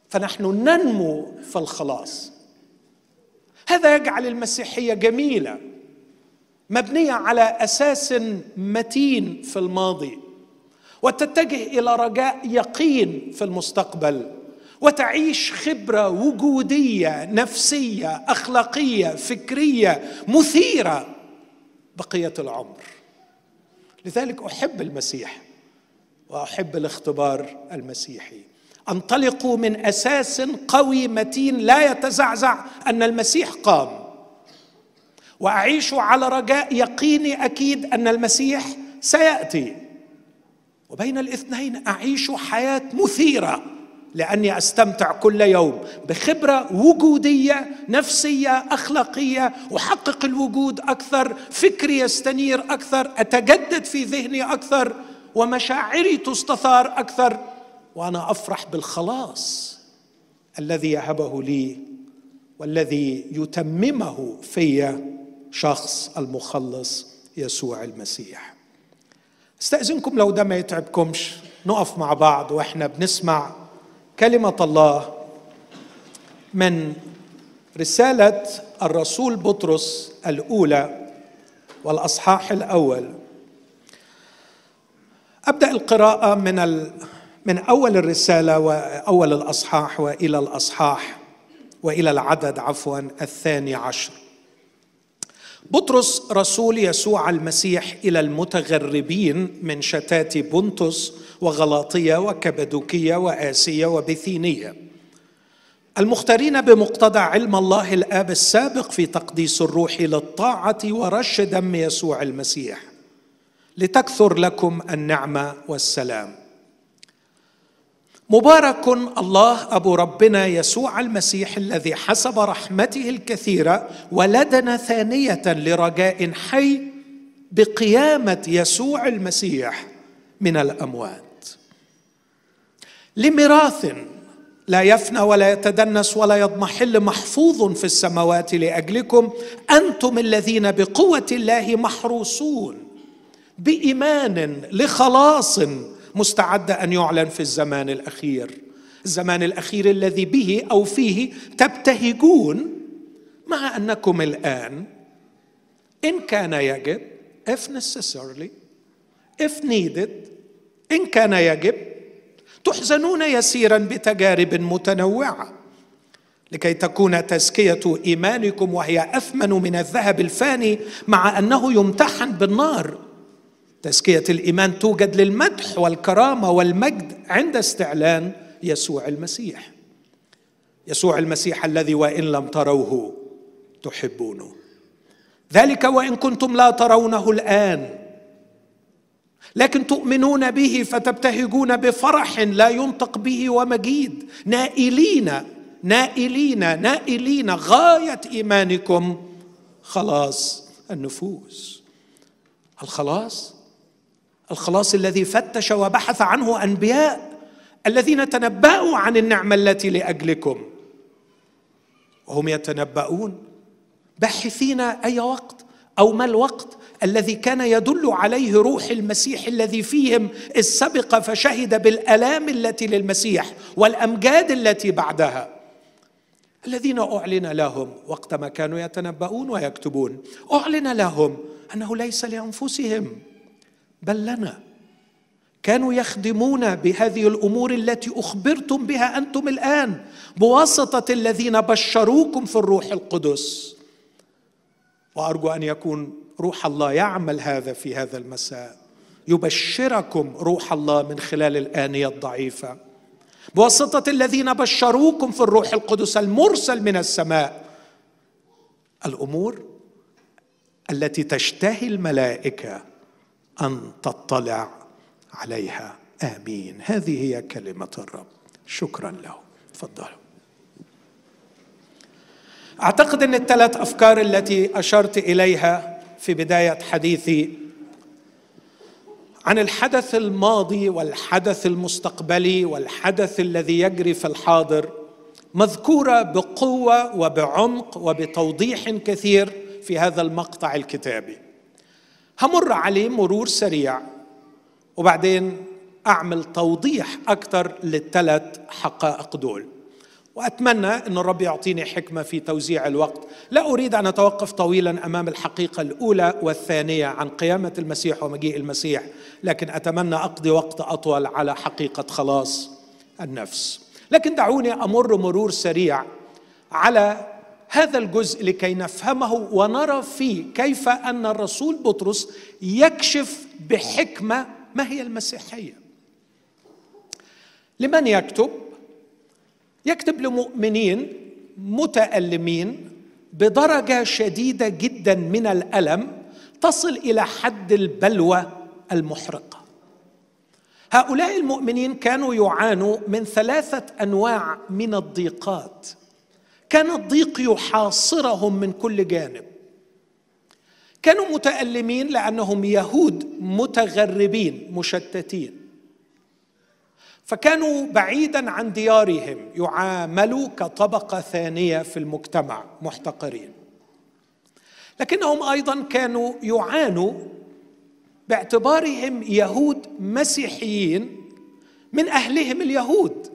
فنحن 0.08 0.44
ننمو 0.44 1.34
في 1.50 1.56
الخلاص. 1.56 2.32
هذا 3.68 3.96
يجعل 3.96 4.26
المسيحية 4.26 4.94
جميلة 4.94 5.58
مبنية 6.70 7.12
على 7.12 7.42
أساس 7.42 8.14
متين 8.56 9.42
في 9.42 9.58
الماضي. 9.58 10.21
وتتجه 11.02 11.78
إلى 11.78 11.96
رجاء 11.96 12.40
يقين 12.44 13.30
في 13.34 13.44
المستقبل 13.44 14.30
وتعيش 14.80 15.52
خبرة 15.52 16.08
وجودية 16.08 17.24
نفسية 17.24 18.24
أخلاقية 18.28 19.08
فكرية 19.08 20.12
مثيرة 20.28 21.06
بقية 21.96 22.34
العمر. 22.38 22.76
لذلك 24.04 24.42
أحب 24.42 24.80
المسيح 24.80 25.40
وأحب 26.28 26.76
الاختبار 26.76 27.56
المسيحي. 27.72 28.40
انطلقوا 28.88 29.56
من 29.56 29.86
أساس 29.86 30.42
قوي 30.68 31.08
متين 31.08 31.58
لا 31.58 31.92
يتزعزع 31.92 32.64
أن 32.86 33.02
المسيح 33.02 33.50
قام. 33.50 34.04
وأعيش 35.40 35.94
على 35.94 36.28
رجاء 36.28 36.74
يقيني 36.74 37.44
أكيد 37.44 37.84
أن 37.94 38.08
المسيح 38.08 38.64
سيأتي. 39.00 39.81
وبين 40.92 41.18
الاثنين 41.18 41.86
أعيش 41.86 42.30
حياة 42.30 42.82
مثيرة 42.92 43.62
لأني 44.14 44.58
أستمتع 44.58 45.12
كل 45.12 45.40
يوم 45.40 45.78
بخبرة 46.08 46.72
وجودية 46.72 47.66
نفسية 47.88 48.50
أخلاقية 48.50 49.52
أحقق 49.76 50.24
الوجود 50.24 50.80
أكثر 50.80 51.34
فكري 51.50 51.98
يستنير 51.98 52.60
أكثر 52.60 53.10
أتجدد 53.16 53.84
في 53.84 54.04
ذهني 54.04 54.42
أكثر 54.52 54.94
ومشاعري 55.34 56.16
تستثار 56.16 56.86
أكثر 56.86 57.38
وأنا 57.96 58.30
أفرح 58.30 58.66
بالخلاص 58.72 59.72
الذي 60.58 60.90
يهبه 60.90 61.42
لي 61.42 61.78
والذي 62.58 63.26
يتممه 63.30 64.36
في 64.42 64.98
شخص 65.50 66.10
المخلص 66.18 67.06
يسوع 67.36 67.84
المسيح. 67.84 68.51
استأذنكم 69.62 70.18
لو 70.18 70.30
ده 70.30 70.44
ما 70.44 70.56
يتعبكمش. 70.56 71.34
نقف 71.66 71.98
مع 71.98 72.12
بعض 72.12 72.50
وإحنا 72.50 72.86
بنسمع 72.86 73.50
كلمة 74.18 74.56
الله 74.60 75.14
من 76.54 76.94
رسالة 77.80 78.42
الرسول 78.82 79.36
بطرس 79.36 80.12
الأولى 80.26 81.08
والأصحاح 81.84 82.52
الأول. 82.52 83.10
أبدأ 85.44 85.70
القراءة 85.70 86.34
من 86.34 86.58
ال... 86.58 86.92
من 87.46 87.58
أول 87.58 87.96
الرسالة 87.96 88.58
وأول 88.58 89.32
الأصحاح 89.32 90.00
وإلى 90.00 90.38
الأصحاح 90.38 91.18
وإلى 91.82 92.10
العدد 92.10 92.58
عفوا 92.58 92.98
الثاني 92.98 93.74
عشر. 93.74 94.12
بطرس 95.72 96.22
رسول 96.32 96.78
يسوع 96.78 97.30
المسيح 97.30 97.96
إلى 98.04 98.20
المتغربين 98.20 99.58
من 99.62 99.82
شتات 99.82 100.38
بنطس 100.38 101.12
وغلاطية 101.40 102.16
وكبدوكية 102.16 103.16
وآسية 103.16 103.86
وبثينيه 103.86 104.74
المختارين 105.98 106.60
بمقتضى 106.60 107.18
علم 107.18 107.56
الله 107.56 107.94
الآب 107.94 108.30
السابق 108.30 108.90
في 108.90 109.06
تقديس 109.06 109.62
الروح 109.62 110.00
للطاعة 110.00 110.78
ورش 110.84 111.40
دم 111.40 111.74
يسوع 111.74 112.22
المسيح. 112.22 112.80
لتكثر 113.78 114.34
لكم 114.34 114.80
النعمة 114.90 115.54
والسلام. 115.68 116.41
مبارك 118.30 118.88
الله 119.18 119.76
أبو 119.76 119.94
ربنا 119.94 120.46
يسوع 120.46 121.00
المسيح 121.00 121.56
الذي 121.56 121.94
حسب 121.94 122.38
رحمته 122.38 123.08
الكثيرة 123.08 123.88
ولدنا 124.12 124.76
ثانية 124.76 125.42
لرجاء 125.46 126.32
حي 126.32 126.80
بقيامة 127.52 128.42
يسوع 128.48 129.08
المسيح 129.08 129.86
من 130.40 130.56
الأموات. 130.56 131.22
لميراث 133.16 133.92
لا 134.68 134.82
يفنى 134.82 135.20
ولا 135.20 135.52
يتدنس 135.52 136.16
ولا 136.16 136.36
يضمحل 136.36 137.00
محفوظ 137.00 137.72
في 137.72 137.84
السماوات 137.84 138.54
لأجلكم 138.54 139.32
أنتم 139.70 140.18
الذين 140.18 140.70
بقوة 140.70 141.26
الله 141.32 141.76
محروسون 141.76 142.78
بإيمان 143.58 144.62
لخلاص 144.72 145.60
مستعد 146.14 146.70
أن 146.70 146.92
يعلن 146.92 147.28
في 147.28 147.40
الزمان 147.40 147.90
الأخير. 147.90 148.50
الزمان 149.04 149.42
الأخير 149.42 149.90
الذي 149.90 150.24
به 150.24 150.62
أو 150.70 150.84
فيه 150.84 151.32
تبتهجون 151.58 152.72
مع 153.46 153.76
أنكم 153.76 154.20
الآن 154.20 154.84
إن 156.04 156.20
كان 156.20 156.52
يجب 156.52 157.00
if 157.50 157.68
necessarily 157.68 158.50
if 159.42 159.64
needed 159.64 160.10
إن 160.92 161.06
كان 161.06 161.32
يجب 161.32 161.74
تحزنون 162.64 163.22
يسيرا 163.22 163.78
بتجارب 163.78 164.54
متنوعة. 164.54 165.52
لكي 166.52 166.74
تكون 166.74 167.26
تزكية 167.26 167.80
إيمانكم 168.06 168.74
وهي 168.74 169.10
أثمن 169.16 169.50
من 169.50 169.76
الذهب 169.76 170.20
الفاني 170.20 170.78
مع 171.08 171.38
أنه 171.38 171.72
يمتحن 171.72 172.32
بالنار. 172.32 172.98
تزكية 173.82 174.24
الإيمان 174.28 174.78
توجد 174.78 175.20
للمدح 175.20 175.78
والكرامة 175.78 176.50
والمجد 176.50 177.18
عند 177.28 177.56
استعلان 177.56 178.32
يسوع 178.62 179.08
المسيح. 179.08 179.70
يسوع 180.86 181.18
المسيح 181.18 181.64
الذي 181.64 181.94
وإن 181.94 182.24
لم 182.32 182.48
تروه 182.48 183.16
تحبونه. 183.82 184.54
ذلك 185.52 185.84
وإن 185.84 186.16
كنتم 186.16 186.56
لا 186.56 186.70
ترونه 186.70 187.30
الآن. 187.30 187.98
لكن 189.56 189.86
تؤمنون 189.86 190.50
به 190.50 190.82
فتبتهجون 190.82 191.76
بفرح 191.76 192.40
لا 192.40 192.68
ينطق 192.68 193.18
به 193.18 193.50
ومجيد. 193.50 194.28
نائلين 194.46 195.32
نائلين 195.82 196.58
نائلين 196.58 197.50
غاية 197.50 198.20
إيمانكم 198.32 199.28
خلاص 199.82 200.68
النفوس. 200.90 201.82
الخلاص 202.82 203.61
الخلاص 204.52 204.94
الذي 204.94 205.24
فتش 205.24 205.70
وبحث 205.70 206.22
عنه 206.22 206.64
أنبياء 206.64 207.32
الذين 207.86 208.28
تنبأوا 208.28 208.96
عن 208.96 209.16
النعمة 209.16 209.54
التي 209.54 209.90
لأجلكم. 209.90 210.62
وهم 212.26 212.48
يتنبؤون. 212.48 213.44
باحثين 214.18 214.80
أي 214.80 215.20
وقت؟ 215.20 215.64
أو 215.98 216.12
ما 216.12 216.24
الوقت 216.24 216.68
الذي 217.02 217.34
كان 217.34 217.60
يدل 217.60 218.10
عليه 218.10 218.54
روح 218.54 218.84
المسيح 218.84 219.46
الذي 219.46 219.82
فيهم 219.82 220.28
إذ 220.56 220.60
سبق 220.60 221.18
فشهد 221.18 221.82
بالألام 221.82 222.48
التي 222.48 222.86
للمسيح 222.86 223.52
والأمجاد 223.76 224.50
التي 224.50 224.90
بعدها. 224.90 225.48
الذين 226.66 226.98
أعلن 226.98 227.46
لهم 227.46 227.90
وقتما 228.06 228.48
كانوا 228.48 228.80
يتنبؤون 228.80 229.50
ويكتبون. 229.50 230.22
أعلن 230.52 230.92
لهم 230.92 231.36
أنه 231.74 231.96
ليس 231.96 232.24
لأنفسهم. 232.24 233.18
بل 234.02 234.26
لنا. 234.26 234.60
كانوا 235.62 235.94
يخدمون 235.94 236.74
بهذه 236.74 237.28
الأمور 237.28 237.74
التي 237.74 238.12
أخبرتم 238.16 238.86
بها 238.86 239.18
أنتم 239.18 239.48
الآن 239.48 240.04
بواسطة 240.36 241.12
الذين 241.12 241.60
بشروكم 241.60 242.44
في 242.44 242.56
الروح 242.56 242.84
القدس. 242.84 243.76
وأرجو 245.14 245.48
أن 245.48 245.62
يكون 245.62 246.14
روح 246.40 246.66
الله 246.66 246.92
يعمل 246.92 247.40
هذا 247.40 247.72
في 247.72 247.96
هذا 247.96 248.18
المساء. 248.18 248.76
يبشركم 249.28 250.36
روح 250.36 250.72
الله 250.72 251.02
من 251.02 251.18
خلال 251.18 251.56
الآنية 251.56 252.08
الضعيفة. 252.08 252.76
بواسطة 253.54 254.10
الذين 254.10 254.52
بشروكم 254.52 255.30
في 255.30 255.40
الروح 255.40 255.72
القدس 255.72 256.16
المرسل 256.16 256.82
من 256.82 256.96
السماء. 256.96 257.64
الأمور 259.06 259.64
التي 260.90 261.22
تشتهي 261.22 261.86
الملائكة 261.86 262.91
أن 263.60 263.92
تطلع 264.02 264.70
عليها. 265.34 265.96
آمين. 266.22 266.78
هذه 266.84 267.22
هي 267.22 267.42
كلمة 267.42 267.90
الرب. 267.98 268.26
شكرا 268.66 269.10
له. 269.10 269.34
تفضلوا. 269.74 270.22
أعتقد 272.82 273.22
أن 273.22 273.34
الثلاث 273.34 273.76
أفكار 273.76 274.20
التي 274.20 274.78
أشرت 274.78 275.18
إليها 275.18 276.02
في 276.18 276.34
بداية 276.34 276.78
حديثي 276.90 277.50
عن 279.44 279.58
الحدث 279.58 280.14
الماضي 280.14 280.88
والحدث 280.88 281.66
المستقبلي 281.66 282.64
والحدث 282.64 283.40
الذي 283.40 283.80
يجري 283.80 284.14
في 284.14 284.26
الحاضر 284.26 284.90
مذكورة 285.54 286.22
بقوة 286.22 287.16
وبعمق 287.16 287.96
وبتوضيح 287.96 288.90
كثير 288.90 289.52
في 289.82 289.98
هذا 289.98 290.22
المقطع 290.22 290.74
الكتابي. 290.74 291.38
همر 292.42 292.72
عليه 292.72 293.08
مرور 293.08 293.46
سريع. 293.46 294.00
وبعدين 294.96 295.56
أعمل 296.06 296.44
توضيح 296.44 297.18
أكثر 297.28 297.72
للثلاث 297.82 298.60
حقائق 298.68 299.36
دول. 299.36 299.66
وأتمنى 300.34 300.86
إن 300.86 301.18
الرب 301.18 301.42
يعطيني 301.42 301.84
حكمة 301.84 302.22
في 302.22 302.40
توزيع 302.40 302.86
الوقت. 302.86 303.20
لا 303.50 303.70
أريد 303.70 303.94
أن 303.94 304.06
أتوقف 304.06 304.52
طويلا 304.52 305.06
أمام 305.06 305.28
الحقيقة 305.28 305.80
الأولى 305.80 306.34
والثانية 306.42 307.06
عن 307.06 307.28
قيامة 307.28 307.72
المسيح 307.78 308.22
ومجيء 308.22 308.56
المسيح 308.56 309.02
لكن 309.42 309.70
أتمنى 309.70 310.14
أقضي 310.14 310.50
وقت 310.50 310.80
أطول 310.80 311.26
على 311.26 311.54
حقيقة 311.54 312.04
خلاص 312.08 312.70
النفس. 313.20 313.80
لكن 314.10 314.34
دعوني 314.34 314.72
أمر 314.72 315.16
مرور 315.16 315.50
سريع 315.50 316.04
على 316.72 317.31
هذا 317.72 317.98
الجزء 317.98 318.44
لكي 318.44 318.74
نفهمه 318.74 319.32
ونرى 319.32 320.02
فيه 320.02 320.44
كيف 320.54 320.88
أن 320.88 321.26
الرسول 321.26 321.76
بطرس 321.76 322.28
يكشف 322.62 323.46
بحكمة 323.70 324.46
ما 324.74 324.88
هي 324.88 325.02
المسيحية. 325.02 325.74
لمن 327.80 328.06
يكتب؟ 328.06 328.50
يكتب 329.86 330.20
لمؤمنين 330.20 331.12
متألمين 331.58 332.90
بدرجة 333.32 334.04
شديدة 334.04 334.68
جدا 334.68 335.14
من 335.14 335.46
الألم 335.46 336.22
تصل 336.60 336.88
إلى 336.88 337.22
حد 337.22 337.72
البلوى 337.72 338.50
المحرقة. 338.92 339.64
هؤلاء 340.92 341.36
المؤمنين 341.36 341.94
كانوا 341.94 342.34
يعانوا 342.34 342.96
من 343.08 343.24
ثلاثة 343.24 343.86
أنواع 344.00 344.58
من 344.70 344.94
الضيقات. 344.94 345.88
كان 346.72 346.90
الضيق 346.90 347.52
يحاصرهم 347.52 348.60
من 348.60 348.72
كل 348.72 349.08
جانب. 349.08 349.44
كانوا 351.02 351.28
متألمين 351.28 352.06
لأنهم 352.06 352.64
يهود 352.64 353.36
متغربين 353.40 354.72
مشتتين. 354.74 355.56
فكانوا 357.24 357.86
بعيدا 357.86 358.50
عن 358.50 358.72
ديارهم 358.72 359.38
يعاملوا 359.56 360.48
كطبقة 360.48 361.20
ثانية 361.20 361.78
في 361.82 361.96
المجتمع 361.96 362.64
محتقرين. 362.82 363.52
لكنهم 365.00 365.42
أيضا 365.42 365.82
كانوا 365.82 366.34
يعانوا 366.42 367.12
باعتبارهم 368.28 369.22
يهود 369.22 369.86
مسيحيين 370.00 371.16
من 371.92 372.08
أهلهم 372.08 372.62
اليهود. 372.62 373.31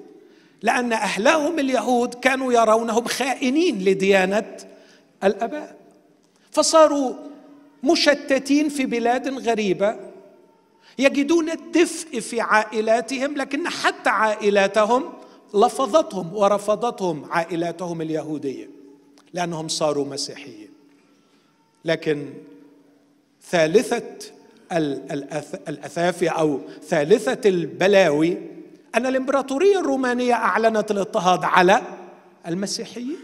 لأن 0.62 0.94
أهلهم 0.94 1.60
اليهود 1.60 2.14
كانوا 2.14 2.54
يرونهم 2.54 3.06
خائنين 3.06 3.80
لديانة 3.80 4.58
الأباء. 5.24 5.78
فصاروا 6.52 7.14
مشتتين 7.84 8.70
في 8.70 8.86
بلاد 8.86 9.50
غريبة 9.50 9.96
يجدون 11.00 11.50
الدفء 11.50 12.20
في 12.20 12.42
عائلاتهم 12.42 13.36
لكن 13.36 13.70
حتى 13.70 14.10
عائلاتهم 14.10 15.14
لفظتهم 15.54 16.36
ورفضتهم 16.36 17.26
عائلاتهم 17.32 18.02
اليهودية 18.02 18.70
لأنهم 19.34 19.68
صاروا 19.68 20.06
مسيحيين. 20.06 20.70
لكن 21.86 22.34
ثالثة 23.50 24.04
الاثافي 25.68 26.28
أو 26.28 26.60
ثالثة 26.88 27.50
البلاوي 27.50 28.38
أن 28.96 29.06
الإمبراطورية 29.06 29.80
الرومانية 29.80 30.34
أعلنت 30.34 30.92
الاضطهاد 30.92 31.44
على 31.44 31.82
المسيحيين. 32.48 33.18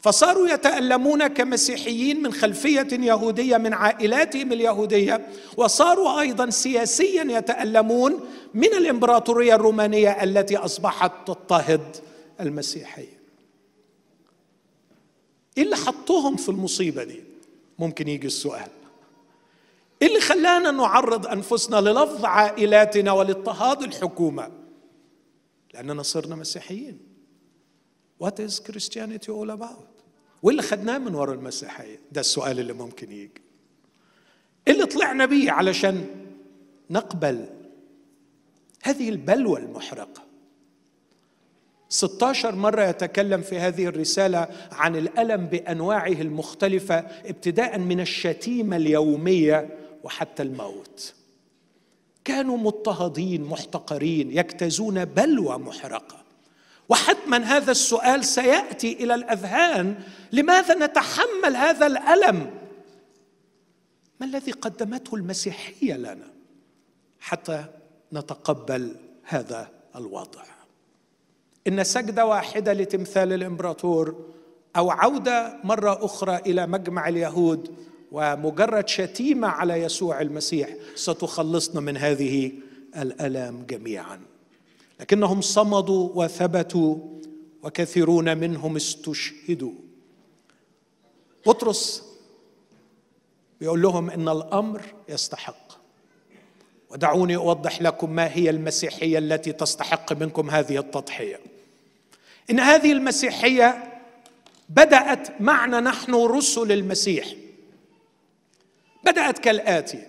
فصاروا 0.00 0.48
يتألمون 0.48 1.26
كمسيحيين 1.26 2.22
من 2.22 2.32
خلفية 2.32 2.88
يهودية 2.92 3.56
من 3.56 3.74
عائلاتهم 3.74 4.52
اليهودية. 4.52 5.26
وصاروا 5.56 6.20
أيضا 6.20 6.50
سياسيا 6.50 7.24
يتألمون 7.38 8.20
من 8.54 8.74
الإمبراطورية 8.74 9.54
الرومانية 9.54 10.10
التي 10.24 10.56
أصبحت 10.56 11.12
تضطهد 11.26 11.96
المسيحية 12.40 13.14
إيه 15.58 15.64
اللي 15.64 15.76
حطوهم 15.76 16.36
في 16.36 16.48
المصيبة 16.48 17.04
دي 17.04 17.22
ممكن 17.78 18.08
يجي 18.08 18.26
السؤال. 18.26 18.68
إيه 20.02 20.08
اللي 20.08 20.20
خلانا 20.20 20.70
نعرض 20.70 21.26
أنفسنا 21.26 21.76
للفظ 21.76 22.24
عائلاتنا 22.24 23.12
ولاضطهاد 23.12 23.82
الحكومة 23.82 24.50
لأننا 25.74 26.02
صرنا 26.02 26.36
مسيحيين 26.36 26.98
What 28.24 28.38
is 28.40 28.60
Christianity 28.60 29.28
all 29.28 29.50
about? 29.50 30.02
واللي 30.42 30.62
خدناه 30.62 30.98
من 30.98 31.14
وراء 31.14 31.34
المسيحية 31.34 32.00
ده 32.12 32.20
السؤال 32.20 32.60
اللي 32.60 32.72
ممكن 32.72 33.12
يجي 33.12 33.42
اللي 34.68 34.86
طلعنا 34.86 35.26
بيه 35.26 35.50
علشان 35.50 36.06
نقبل 36.90 37.46
هذه 38.82 39.08
البلوى 39.08 39.60
المحرقة 39.60 40.22
16 41.88 42.54
مرة 42.54 42.82
يتكلم 42.82 43.42
في 43.42 43.58
هذه 43.58 43.86
الرسالة 43.86 44.48
عن 44.72 44.96
الألم 44.96 45.46
بأنواعه 45.46 46.06
المختلفة 46.12 46.94
ابتداء 47.24 47.78
من 47.78 48.00
الشتيمة 48.00 48.76
اليومية 48.76 49.78
وحتى 50.04 50.42
الموت. 50.42 51.14
كانوا 52.24 52.58
مضطهدين 52.58 53.42
محتقرين 53.42 54.30
يجتازون 54.30 55.04
بلوى 55.04 55.58
محرقة. 55.58 56.16
وحتما 56.88 57.36
هذا 57.36 57.70
السؤال 57.70 58.24
سيأتي 58.24 58.92
إلى 58.92 59.14
الأذهان. 59.14 59.94
لماذا 60.32 60.74
نتحمل 60.86 61.56
هذا 61.56 61.86
الألم؟ 61.86 62.50
ما 64.20 64.26
الذي 64.26 64.52
قدمته 64.52 65.14
المسيحية 65.14 65.94
لنا 65.94 66.28
حتى 67.20 67.64
نتقبل 68.12 68.96
هذا 69.22 69.68
الوضع؟ 69.96 70.42
إن 71.66 71.84
سجدة 71.84 72.26
واحدة 72.26 72.72
لتمثال 72.72 73.32
الإمبراطور 73.32 74.34
أو 74.76 74.90
عودة 74.90 75.60
مرة 75.64 76.04
أخرى 76.04 76.36
إلى 76.36 76.66
مجمع 76.66 77.08
اليهود 77.08 77.74
ومجرد 78.14 78.88
شتيمة 78.88 79.48
على 79.48 79.74
يسوع 79.74 80.20
المسيح 80.20 80.68
ستخلصنا 80.94 81.80
من 81.80 81.96
هذه 81.96 82.52
الالام 82.96 83.66
جميعا. 83.66 84.20
لكنهم 85.00 85.40
صمدوا 85.40 86.10
وثبتوا 86.14 86.96
وكثيرون 87.62 88.38
منهم 88.38 88.76
استشهدوا. 88.76 89.72
بطرس 91.46 92.02
بيقول 93.60 93.82
لهم 93.82 94.10
إن 94.10 94.28
الأمر 94.28 94.82
يستحق. 95.08 95.72
ودعوني 96.90 97.36
أوضح 97.36 97.82
لكم 97.82 98.10
ما 98.10 98.34
هي 98.34 98.50
المسيحية 98.50 99.18
التي 99.18 99.52
تستحق 99.52 100.12
منكم 100.12 100.50
هذه 100.50 100.78
التضحية. 100.78 101.40
إن 102.50 102.60
هذه 102.60 102.92
المسيحية 102.92 104.00
بدأت 104.68 105.40
معنا 105.40 105.80
نحن 105.80 106.14
رسل 106.14 106.72
المسيح. 106.72 107.43
بدأت 109.04 109.38
كالآتي. 109.38 110.02